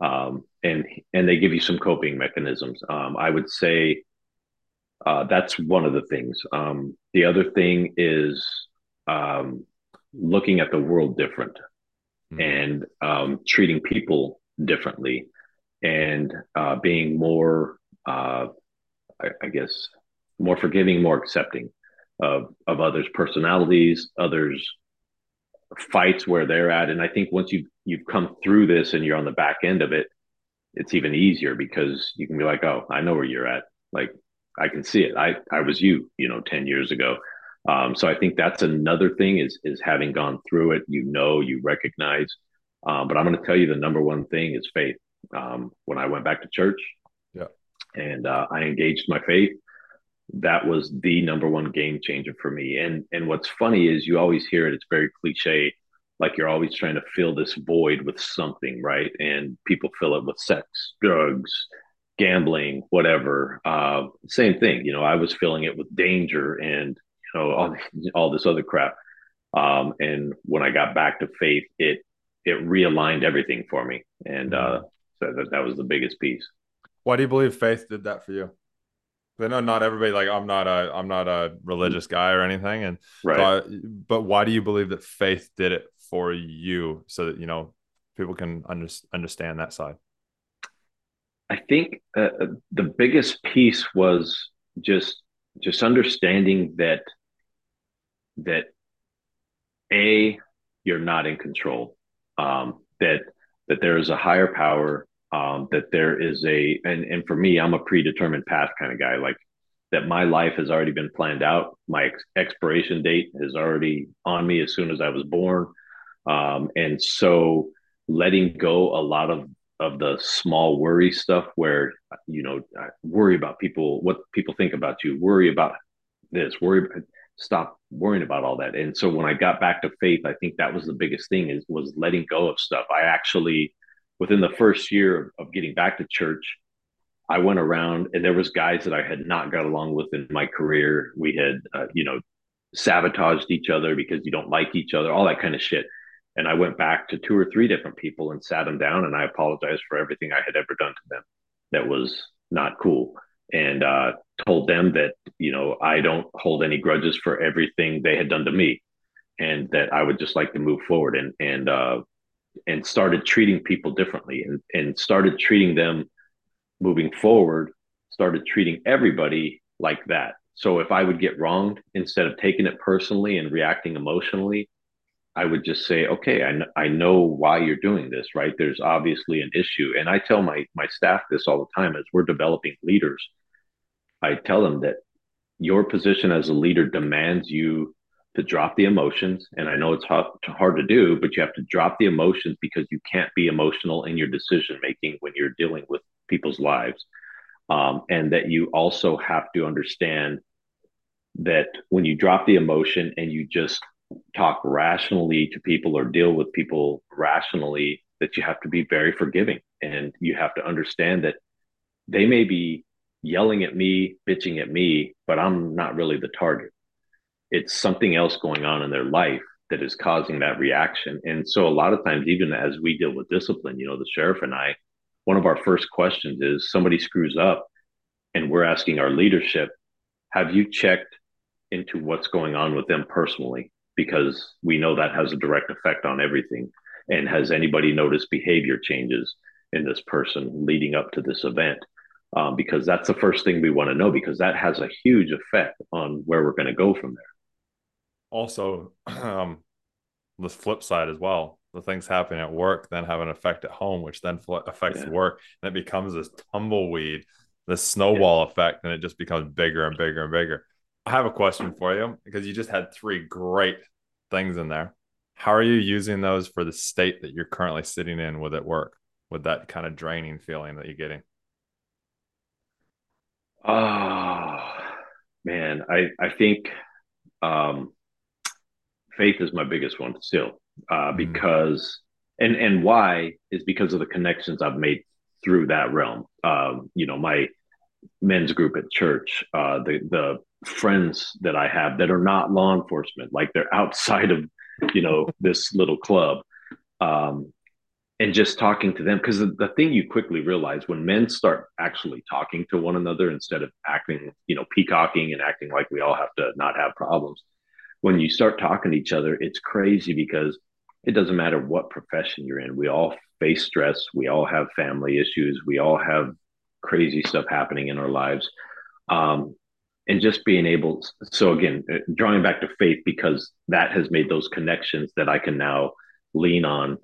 Um, 0.00 0.44
and 0.62 0.86
and 1.12 1.28
they 1.28 1.38
give 1.38 1.52
you 1.52 1.60
some 1.60 1.78
coping 1.78 2.16
mechanisms. 2.16 2.80
Um, 2.88 3.16
i 3.16 3.28
would 3.28 3.50
say 3.50 4.02
uh, 5.06 5.24
that's 5.24 5.58
one 5.58 5.84
of 5.84 5.92
the 5.92 6.06
things. 6.10 6.40
Um, 6.52 6.96
the 7.14 7.24
other 7.24 7.50
thing 7.52 7.94
is 7.96 8.46
um, 9.10 9.64
looking 10.14 10.60
at 10.60 10.70
the 10.70 10.78
world 10.78 11.16
different 11.16 11.56
mm-hmm. 12.32 12.40
and 12.40 12.86
um, 13.00 13.40
treating 13.46 13.80
people 13.80 14.40
differently 14.62 15.26
and 15.82 16.32
uh, 16.54 16.76
being 16.76 17.18
more, 17.18 17.76
uh, 18.06 18.46
I, 19.20 19.28
I, 19.42 19.48
guess, 19.48 19.88
more 20.38 20.56
forgiving, 20.56 21.02
more 21.02 21.16
accepting 21.16 21.70
of, 22.22 22.54
of 22.66 22.80
others' 22.80 23.06
personalities, 23.14 24.10
others' 24.18 24.64
fights 25.90 26.26
where 26.26 26.46
they're 26.46 26.70
at. 26.70 26.90
And 26.90 27.00
I 27.00 27.08
think 27.08 27.30
once 27.32 27.52
you 27.52 27.66
you've 27.84 28.06
come 28.10 28.36
through 28.44 28.66
this 28.66 28.92
and 28.92 29.04
you're 29.04 29.16
on 29.16 29.24
the 29.24 29.32
back 29.32 29.58
end 29.64 29.82
of 29.82 29.92
it, 29.92 30.06
it's 30.74 30.94
even 30.94 31.14
easier 31.14 31.54
because 31.54 32.12
you 32.16 32.26
can 32.26 32.38
be 32.38 32.44
like, 32.44 32.62
oh, 32.62 32.86
I 32.90 33.00
know 33.00 33.14
where 33.14 33.24
you're 33.24 33.46
at. 33.46 33.64
Like 33.92 34.10
I 34.58 34.68
can 34.68 34.84
see 34.84 35.02
it. 35.02 35.16
I 35.16 35.36
I 35.50 35.60
was 35.60 35.80
you, 35.80 36.10
you 36.16 36.28
know, 36.28 36.40
ten 36.40 36.66
years 36.66 36.90
ago. 36.90 37.16
Um, 37.68 37.94
so 37.94 38.08
I 38.08 38.14
think 38.14 38.36
that's 38.36 38.62
another 38.62 39.14
thing 39.16 39.38
is 39.38 39.58
is 39.64 39.80
having 39.84 40.12
gone 40.12 40.38
through 40.48 40.72
it, 40.72 40.82
you 40.88 41.04
know, 41.04 41.40
you 41.40 41.60
recognize. 41.62 42.26
Um, 42.86 43.08
but 43.08 43.16
I'm 43.16 43.26
going 43.26 43.38
to 43.38 43.44
tell 43.44 43.56
you 43.56 43.66
the 43.66 43.76
number 43.76 44.00
one 44.00 44.26
thing 44.26 44.54
is 44.54 44.70
faith. 44.72 44.96
Um, 45.36 45.70
when 45.84 45.98
I 45.98 46.06
went 46.06 46.24
back 46.24 46.40
to 46.42 46.48
church, 46.50 46.80
yeah, 47.34 47.48
and 47.94 48.26
uh, 48.26 48.46
I 48.50 48.62
engaged 48.62 49.04
my 49.08 49.20
faith, 49.26 49.50
that 50.34 50.66
was 50.66 50.92
the 51.02 51.20
number 51.22 51.48
one 51.48 51.70
game 51.70 52.00
changer 52.02 52.32
for 52.40 52.50
me. 52.50 52.78
And 52.78 53.04
and 53.12 53.28
what's 53.28 53.48
funny 53.48 53.88
is 53.88 54.06
you 54.06 54.18
always 54.18 54.46
hear 54.46 54.66
it; 54.66 54.74
it's 54.74 54.86
very 54.88 55.10
cliche, 55.20 55.74
like 56.18 56.38
you're 56.38 56.48
always 56.48 56.74
trying 56.74 56.94
to 56.94 57.02
fill 57.14 57.34
this 57.34 57.54
void 57.54 58.02
with 58.02 58.18
something, 58.18 58.80
right? 58.82 59.12
And 59.20 59.58
people 59.66 59.90
fill 59.98 60.14
it 60.16 60.24
with 60.24 60.38
sex, 60.38 60.66
drugs, 61.02 61.52
gambling, 62.18 62.84
whatever. 62.88 63.60
Uh, 63.64 64.06
same 64.28 64.58
thing, 64.58 64.86
you 64.86 64.92
know. 64.92 65.04
I 65.04 65.16
was 65.16 65.34
filling 65.34 65.64
it 65.64 65.76
with 65.76 65.94
danger 65.94 66.54
and 66.54 66.96
you 67.34 67.40
know 67.40 67.52
all 67.52 67.76
all 68.14 68.30
this 68.30 68.46
other 68.46 68.62
crap. 68.62 68.94
Um, 69.52 69.94
and 69.98 70.34
when 70.44 70.62
I 70.62 70.70
got 70.70 70.94
back 70.94 71.20
to 71.20 71.28
faith, 71.38 71.64
it 71.78 72.00
it 72.44 72.64
realigned 72.64 73.24
everything 73.24 73.64
for 73.68 73.84
me, 73.84 74.04
and 74.24 74.54
uh, 74.54 74.82
so 75.20 75.32
that 75.32 75.50
that 75.50 75.64
was 75.64 75.76
the 75.76 75.84
biggest 75.84 76.20
piece. 76.20 76.46
Why 77.02 77.16
do 77.16 77.22
you 77.22 77.28
believe 77.28 77.54
faith 77.54 77.86
did 77.88 78.04
that 78.04 78.24
for 78.24 78.32
you? 78.32 78.50
I 79.40 79.48
know 79.48 79.60
not 79.60 79.82
everybody 79.82 80.12
like 80.12 80.28
I'm 80.28 80.46
not 80.46 80.66
a 80.66 80.90
I'm 80.94 81.08
not 81.08 81.28
a 81.28 81.56
religious 81.64 82.06
guy 82.06 82.32
or 82.32 82.42
anything, 82.42 82.84
and 82.84 82.98
right. 83.24 83.62
but 84.06 84.22
why 84.22 84.44
do 84.44 84.52
you 84.52 84.62
believe 84.62 84.90
that 84.90 85.02
faith 85.02 85.50
did 85.56 85.72
it 85.72 85.84
for 86.10 86.32
you 86.32 87.04
so 87.06 87.26
that 87.26 87.38
you 87.38 87.46
know 87.46 87.74
people 88.16 88.34
can 88.34 88.64
under, 88.68 88.88
understand 89.12 89.58
that 89.58 89.72
side? 89.72 89.96
I 91.48 91.56
think 91.68 92.02
uh, 92.16 92.28
uh 92.40 92.46
the 92.72 92.94
biggest 92.96 93.42
piece 93.42 93.86
was 93.94 94.50
just 94.80 95.22
just 95.62 95.82
understanding 95.82 96.74
that 96.76 97.02
that 98.44 98.64
a 99.92 100.38
you're 100.84 100.98
not 100.98 101.26
in 101.26 101.36
control 101.36 101.96
um, 102.38 102.80
that 103.00 103.20
that 103.68 103.80
there 103.80 103.98
is 103.98 104.10
a 104.10 104.16
higher 104.16 104.52
power 104.54 105.06
um, 105.32 105.68
that 105.70 105.90
there 105.92 106.20
is 106.20 106.44
a 106.44 106.80
and 106.84 107.04
and 107.04 107.24
for 107.26 107.36
me 107.36 107.58
i'm 107.58 107.74
a 107.74 107.78
predetermined 107.78 108.46
path 108.46 108.70
kind 108.78 108.92
of 108.92 108.98
guy 108.98 109.16
like 109.16 109.36
that 109.92 110.06
my 110.06 110.24
life 110.24 110.54
has 110.56 110.70
already 110.70 110.92
been 110.92 111.10
planned 111.14 111.42
out. 111.42 111.76
My 111.88 112.04
ex- 112.04 112.24
expiration 112.36 113.02
date 113.02 113.30
is 113.34 113.54
already 113.54 114.08
on 114.24 114.46
me 114.46 114.60
as 114.60 114.74
soon 114.74 114.90
as 114.90 115.00
i 115.00 115.08
was 115.08 115.24
born. 115.24 115.66
Um, 116.26 116.70
and 116.76 117.02
so 117.02 117.70
letting 118.08 118.56
go 118.56 118.94
a 118.96 119.02
lot 119.02 119.30
of 119.30 119.48
of 119.78 119.98
the 119.98 120.18
small 120.20 120.78
worry 120.78 121.10
stuff 121.10 121.46
where 121.56 121.94
you 122.26 122.42
know 122.42 122.60
worry 123.02 123.34
about 123.34 123.58
people 123.58 124.02
what 124.02 124.18
people 124.32 124.54
think 124.56 124.74
about 124.74 125.02
you 125.02 125.18
worry 125.18 125.50
about 125.50 125.72
this 126.30 126.60
worry 126.60 126.86
stop 127.40 127.78
worrying 127.90 128.22
about 128.22 128.44
all 128.44 128.58
that. 128.58 128.74
And 128.74 128.96
so 128.96 129.08
when 129.08 129.26
i 129.26 129.34
got 129.34 129.60
back 129.60 129.82
to 129.82 129.90
faith 130.00 130.20
i 130.24 130.34
think 130.34 130.54
that 130.56 130.74
was 130.74 130.84
the 130.86 130.92
biggest 130.92 131.28
thing 131.28 131.50
is 131.50 131.64
was 131.68 131.92
letting 131.96 132.26
go 132.28 132.48
of 132.48 132.60
stuff. 132.60 132.86
I 132.90 133.02
actually 133.02 133.74
within 134.18 134.40
the 134.40 134.50
first 134.50 134.92
year 134.92 135.32
of 135.38 135.52
getting 135.52 135.74
back 135.74 135.98
to 135.98 136.06
church 136.08 136.58
i 137.28 137.38
went 137.38 137.58
around 137.58 138.08
and 138.12 138.24
there 138.24 138.34
was 138.34 138.50
guys 138.50 138.84
that 138.84 138.94
i 138.94 139.02
had 139.02 139.26
not 139.26 139.50
got 139.50 139.64
along 139.66 139.94
with 139.94 140.08
in 140.12 140.26
my 140.30 140.46
career. 140.46 141.12
We 141.16 141.34
had 141.36 141.60
uh, 141.74 141.86
you 141.94 142.04
know 142.04 142.20
sabotaged 142.74 143.50
each 143.50 143.68
other 143.70 143.96
because 143.96 144.20
you 144.24 144.30
don't 144.30 144.48
like 144.48 144.74
each 144.74 144.94
other 144.94 145.12
all 145.12 145.24
that 145.24 145.40
kind 145.40 145.54
of 145.54 145.62
shit. 145.62 145.86
And 146.36 146.46
I 146.46 146.54
went 146.54 146.78
back 146.78 147.08
to 147.08 147.18
two 147.18 147.36
or 147.36 147.50
three 147.50 147.66
different 147.66 147.96
people 147.96 148.30
and 148.30 148.44
sat 148.44 148.64
them 148.64 148.78
down 148.78 149.04
and 149.04 149.16
I 149.16 149.24
apologized 149.24 149.82
for 149.88 149.98
everything 149.98 150.32
I 150.32 150.42
had 150.46 150.56
ever 150.56 150.76
done 150.78 150.92
to 150.92 151.08
them 151.10 151.22
that 151.72 151.88
was 151.88 152.28
not 152.50 152.78
cool. 152.78 153.14
And 153.52 153.82
uh, 153.82 154.12
told 154.46 154.68
them 154.68 154.92
that, 154.92 155.14
you 155.38 155.52
know, 155.52 155.76
I 155.82 156.00
don't 156.00 156.26
hold 156.34 156.62
any 156.62 156.78
grudges 156.78 157.18
for 157.22 157.40
everything 157.40 158.00
they 158.02 158.16
had 158.16 158.28
done 158.28 158.44
to 158.44 158.52
me 158.52 158.80
and 159.38 159.68
that 159.70 159.92
I 159.92 160.02
would 160.02 160.18
just 160.18 160.36
like 160.36 160.52
to 160.52 160.58
move 160.58 160.80
forward 160.86 161.16
and, 161.16 161.32
and, 161.40 161.68
uh, 161.68 162.00
and 162.66 162.86
started 162.86 163.26
treating 163.26 163.60
people 163.60 163.92
differently 163.92 164.44
and, 164.44 164.60
and 164.72 164.98
started 164.98 165.38
treating 165.38 165.74
them 165.74 166.08
moving 166.80 167.10
forward, 167.12 167.72
started 168.10 168.46
treating 168.46 168.80
everybody 168.86 169.62
like 169.78 170.04
that. 170.06 170.34
So 170.54 170.78
if 170.78 170.92
I 170.92 171.02
would 171.02 171.20
get 171.20 171.38
wronged, 171.38 171.80
instead 171.94 172.26
of 172.26 172.36
taking 172.38 172.66
it 172.66 172.78
personally 172.78 173.38
and 173.38 173.50
reacting 173.50 173.96
emotionally, 173.96 174.68
I 175.40 175.46
would 175.46 175.64
just 175.64 175.86
say, 175.86 176.06
okay, 176.06 176.42
I, 176.44 176.82
I 176.82 176.88
know 176.88 177.20
why 177.20 177.60
you're 177.60 177.76
doing 177.76 178.10
this, 178.10 178.34
right? 178.34 178.52
There's 178.58 178.78
obviously 178.78 179.40
an 179.40 179.48
issue. 179.54 179.94
And 179.98 180.06
I 180.06 180.18
tell 180.18 180.42
my, 180.42 180.66
my 180.74 180.86
staff 180.88 181.22
this 181.30 181.48
all 181.48 181.60
the 181.60 181.80
time 181.82 181.96
as 181.96 182.04
we're 182.12 182.24
developing 182.24 182.76
leaders. 182.82 183.26
I 184.20 184.34
tell 184.34 184.60
them 184.60 184.80
that 184.82 184.96
your 185.58 185.84
position 185.84 186.30
as 186.30 186.50
a 186.50 186.52
leader 186.52 186.86
demands 186.86 187.48
you 187.48 187.94
to 188.36 188.42
drop 188.42 188.76
the 188.76 188.84
emotions. 188.84 189.46
And 189.56 189.66
I 189.66 189.76
know 189.76 189.94
it's 189.94 190.04
hard, 190.04 190.26
hard 190.44 190.76
to 190.76 190.82
do, 190.82 191.18
but 191.18 191.34
you 191.34 191.42
have 191.42 191.54
to 191.54 191.64
drop 191.70 191.96
the 191.98 192.04
emotions 192.04 192.58
because 192.60 192.86
you 192.90 193.00
can't 193.10 193.30
be 193.34 193.46
emotional 193.46 194.04
in 194.04 194.18
your 194.18 194.28
decision 194.28 194.78
making 194.82 195.16
when 195.20 195.32
you're 195.34 195.54
dealing 195.56 195.84
with 195.88 196.02
people's 196.28 196.60
lives. 196.60 197.06
Um, 197.70 198.02
and 198.10 198.34
that 198.34 198.50
you 198.50 198.66
also 198.74 199.16
have 199.16 199.44
to 199.54 199.64
understand 199.64 200.40
that 201.36 201.68
when 201.88 202.04
you 202.04 202.14
drop 202.14 202.44
the 202.44 202.56
emotion 202.56 203.14
and 203.16 203.32
you 203.32 203.46
just 203.46 203.80
talk 204.36 204.60
rationally 204.64 205.48
to 205.52 205.60
people 205.60 205.96
or 205.96 206.04
deal 206.04 206.32
with 206.32 206.52
people 206.52 207.02
rationally 207.12 208.02
that 208.20 208.36
you 208.36 208.42
have 208.42 208.60
to 208.60 208.68
be 208.68 208.86
very 208.88 209.12
forgiving. 209.12 209.60
And 209.82 210.14
you 210.20 210.36
have 210.36 210.54
to 210.54 210.66
understand 210.66 211.24
that 211.24 211.36
they 212.08 212.26
may 212.26 212.44
be 212.44 212.84
yelling 213.22 213.64
at 213.64 213.76
me 213.76 214.16
bitching 214.28 214.60
at 214.60 214.70
me 214.70 215.12
but 215.26 215.38
i'm 215.38 215.74
not 215.74 215.94
really 215.94 216.18
the 216.18 216.30
target. 216.38 216.70
It's 217.50 217.74
something 217.74 218.14
else 218.14 218.36
going 218.36 218.64
on 218.64 218.82
in 218.82 218.90
their 218.90 219.04
life 219.04 219.42
that 219.70 219.82
is 219.82 219.94
causing 219.94 220.38
that 220.38 220.58
reaction. 220.58 221.20
And 221.24 221.48
so 221.48 221.66
a 221.66 221.68
lot 221.68 221.92
of 221.92 222.04
times 222.04 222.26
even 222.28 222.52
as 222.52 222.78
we 222.82 222.96
deal 222.96 223.14
with 223.14 223.28
discipline 223.28 223.78
you 223.78 223.86
know 223.86 223.98
the 223.98 224.06
sheriff 224.14 224.42
and 224.42 224.54
i 224.54 224.74
one 225.24 225.36
of 225.36 225.46
our 225.46 225.56
first 225.56 225.90
questions 225.90 226.40
is 226.40 226.70
somebody 226.70 226.98
screws 226.98 227.36
up 227.38 227.66
and 228.34 228.50
we're 228.50 228.64
asking 228.64 228.98
our 228.98 229.10
leadership 229.10 229.68
have 230.30 230.54
you 230.54 230.70
checked 230.70 231.14
into 231.70 231.98
what's 231.98 232.28
going 232.28 232.54
on 232.54 232.74
with 232.74 232.86
them 232.86 233.04
personally 233.08 233.70
because 234.04 234.54
we 234.62 234.78
know 234.78 234.96
that 234.96 235.14
has 235.14 235.30
a 235.30 235.36
direct 235.36 235.70
effect 235.70 236.06
on 236.06 236.22
everything. 236.22 236.70
And 237.08 237.28
has 237.28 237.50
anybody 237.50 237.92
noticed 237.92 238.30
behavior 238.30 238.78
changes 238.78 239.34
in 239.74 239.84
this 239.84 240.00
person 240.06 240.64
leading 240.64 240.94
up 240.94 241.10
to 241.12 241.20
this 241.20 241.44
event? 241.44 241.80
Um, 242.34 242.56
because 242.56 242.86
that's 242.86 243.08
the 243.08 243.14
first 243.14 243.44
thing 243.44 243.60
we 243.60 243.70
want 243.70 243.90
to 243.90 243.94
know 243.94 244.10
because 244.10 244.38
that 244.38 244.56
has 244.56 244.78
a 244.78 244.88
huge 245.04 245.32
effect 245.32 245.82
on 245.92 246.22
where 246.24 246.42
we're 246.42 246.54
going 246.54 246.68
to 246.68 246.72
go 246.72 246.94
from 246.94 247.14
there. 247.14 247.24
Also, 248.30 248.92
um, 249.06 249.58
the 250.38 250.48
flip 250.48 250.82
side 250.82 251.10
as 251.10 251.18
well, 251.18 251.58
the 251.74 251.82
things 251.82 252.06
happening 252.06 252.40
at 252.40 252.52
work 252.52 252.88
then 252.88 253.04
have 253.04 253.20
an 253.20 253.28
effect 253.28 253.64
at 253.64 253.70
home, 253.70 254.02
which 254.02 254.22
then 254.22 254.38
fl- 254.38 254.56
affects 254.56 255.00
yeah. 255.00 255.10
work, 255.10 255.40
and 255.62 255.68
it 255.68 255.84
becomes 255.84 256.14
this 256.14 256.30
tumbleweed, 256.52 257.24
this 257.66 257.82
snowball 257.82 258.44
yeah. 258.44 258.50
effect, 258.50 258.84
and 258.84 258.92
it 258.92 259.02
just 259.02 259.18
becomes 259.18 259.52
bigger 259.52 259.86
and 259.86 259.98
bigger 259.98 260.22
and 260.22 260.32
bigger. 260.32 260.64
I 261.10 261.14
have 261.14 261.26
a 261.26 261.30
question 261.32 261.74
for 261.76 261.92
you 261.92 262.16
because 262.24 262.46
you 262.46 262.52
just 262.52 262.70
had 262.70 262.94
three 262.94 263.26
great 263.26 263.78
things 264.30 264.56
in 264.56 264.68
there. 264.68 264.94
How 265.34 265.52
are 265.52 265.62
you 265.62 265.72
using 265.72 266.20
those 266.20 266.46
for 266.46 266.62
the 266.62 266.72
state 266.72 267.22
that 267.22 267.32
you're 267.32 267.46
currently 267.46 267.82
sitting 267.82 268.20
in 268.20 268.38
with 268.38 268.54
at 268.54 268.64
work, 268.64 268.92
with 269.28 269.42
that 269.42 269.66
kind 269.66 269.88
of 269.88 269.96
draining 269.96 270.38
feeling 270.38 270.76
that 270.76 270.86
you're 270.86 270.94
getting? 270.94 271.22
Oh 273.64 274.56
man, 275.44 275.82
I 275.90 276.10
I 276.24 276.30
think 276.30 276.68
um, 277.42 277.92
faith 279.16 279.40
is 279.40 279.52
my 279.52 279.64
biggest 279.64 279.98
one 279.98 280.14
still 280.22 280.60
uh, 280.88 280.94
mm-hmm. 280.94 281.16
because 281.16 281.98
and 282.38 282.54
and 282.54 282.84
why 282.84 283.32
is 283.50 283.64
because 283.64 283.94
of 283.94 283.98
the 283.98 284.06
connections 284.06 284.62
I've 284.62 284.76
made 284.76 285.02
through 285.42 285.66
that 285.68 285.92
realm. 285.92 286.26
Um, 286.44 286.88
you 286.94 287.06
know, 287.06 287.18
my 287.18 287.48
men's 288.22 288.52
group 288.52 288.76
at 288.76 288.90
church, 288.90 289.44
uh, 289.54 289.78
the 289.82 290.00
the 290.08 290.38
friends 290.64 291.32
that 291.40 291.56
I 291.56 291.68
have 291.68 291.98
that 291.98 292.10
are 292.10 292.22
not 292.22 292.52
law 292.52 292.74
enforcement, 292.74 293.32
like 293.32 293.50
they're 293.52 293.74
outside 293.74 294.30
of, 294.30 294.44
you 294.94 295.02
know, 295.02 295.28
this 295.40 295.74
little 295.74 295.96
club. 295.96 296.38
Um, 297.00 297.52
and 298.20 298.34
just 298.34 298.58
talking 298.58 298.94
to 298.94 299.02
them 299.02 299.16
because 299.16 299.38
the, 299.38 299.54
the, 299.58 299.68
thing 299.68 299.94
you 299.94 300.06
quickly 300.06 300.42
realize 300.42 300.86
when 300.86 301.06
men 301.06 301.28
start 301.30 301.68
actually 301.80 302.22
talking 302.28 302.66
to 302.68 302.78
one 302.78 302.94
another 302.94 303.30
instead 303.30 303.62
of 303.62 303.70
acting 303.86 304.30
you 304.46 304.54
know 304.54 304.64
peacocking 304.74 305.32
and 305.32 305.40
acting 305.40 305.70
like 305.70 305.90
we 305.90 306.02
all 306.02 306.14
have 306.14 306.28
to 306.36 306.50
not 306.54 306.76
have 306.76 306.94
problems 306.94 307.42
when 308.02 308.20
you 308.20 308.28
start 308.28 308.60
talking 308.60 308.92
to 308.92 308.98
each 308.98 309.12
other 309.12 309.38
it's 309.40 309.58
crazy 309.58 310.12
because 310.12 310.58
it 311.04 311.12
doesn't 311.12 311.36
matter 311.36 311.58
what 311.58 311.88
profession 311.88 312.46
you're 312.46 312.60
in 312.60 312.76
we 312.76 312.88
all 312.88 313.14
face 313.40 313.64
stress 313.64 314.04
we 314.14 314.28
all 314.28 314.44
have 314.44 314.66
family 314.76 315.18
issues 315.18 315.62
we 315.66 315.78
all 315.78 315.96
have 315.96 316.34
crazy 316.82 317.22
stuff 317.22 317.44
happening 317.48 317.88
in 317.88 317.98
our 317.98 318.08
lives. 318.08 318.48
Um, 319.08 319.54
and 320.08 320.20
just 320.20 320.44
being 320.44 320.66
able 320.66 321.04
so 321.30 321.52
again 321.52 321.84
uh, 321.92 321.98
drawing 322.14 322.42
back 322.42 322.60
to 322.60 322.68
faith 322.78 322.98
because 323.04 323.52
that 323.68 323.92
has 323.92 324.10
made 324.10 324.28
those 324.28 324.48
connections 324.48 325.12
that 325.16 325.28
i 325.28 325.38
can 325.38 325.56
now 325.56 325.92
lean 326.34 326.64
on 326.64 326.96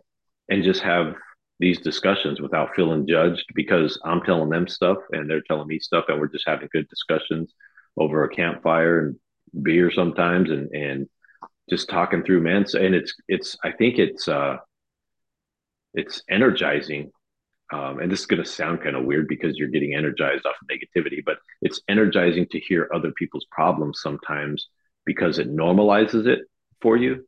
and 0.48 0.64
just 0.64 0.82
have 0.82 1.14
these 1.60 1.78
discussions 1.78 2.40
without 2.40 2.74
feeling 2.74 3.06
judged 3.06 3.44
because 3.54 4.00
i'm 4.04 4.22
telling 4.22 4.48
them 4.48 4.66
stuff 4.66 4.98
and 5.12 5.28
they're 5.28 5.42
telling 5.42 5.68
me 5.68 5.78
stuff 5.78 6.06
and 6.08 6.18
we're 6.18 6.26
just 6.26 6.48
having 6.48 6.68
good 6.72 6.88
discussions 6.88 7.52
over 7.96 8.24
a 8.24 8.28
campfire 8.28 9.06
and 9.06 9.16
beer 9.62 9.90
sometimes 9.90 10.50
and 10.50 10.70
and 10.74 11.08
just 11.68 11.88
talking 11.88 12.22
through 12.22 12.40
man. 12.40 12.64
And 12.74 12.94
it's 12.94 13.14
it's 13.28 13.56
i 13.64 13.72
think 13.72 13.98
it's 13.98 14.28
uh 14.28 14.56
it's 15.94 16.22
energizing 16.28 17.10
um, 17.72 17.98
and 17.98 18.10
this 18.10 18.20
is 18.20 18.26
going 18.26 18.42
to 18.42 18.48
sound 18.48 18.82
kind 18.82 18.96
of 18.96 19.04
weird 19.04 19.26
because 19.28 19.56
you're 19.56 19.68
getting 19.68 19.94
energized 19.94 20.46
off 20.46 20.54
of 20.60 20.68
negativity, 20.68 21.24
but 21.24 21.38
it's 21.62 21.80
energizing 21.88 22.46
to 22.50 22.60
hear 22.60 22.88
other 22.94 23.10
people's 23.12 23.46
problems 23.50 24.00
sometimes 24.00 24.68
because 25.04 25.38
it 25.38 25.50
normalizes 25.50 26.26
it 26.26 26.40
for 26.80 26.96
you. 26.96 27.26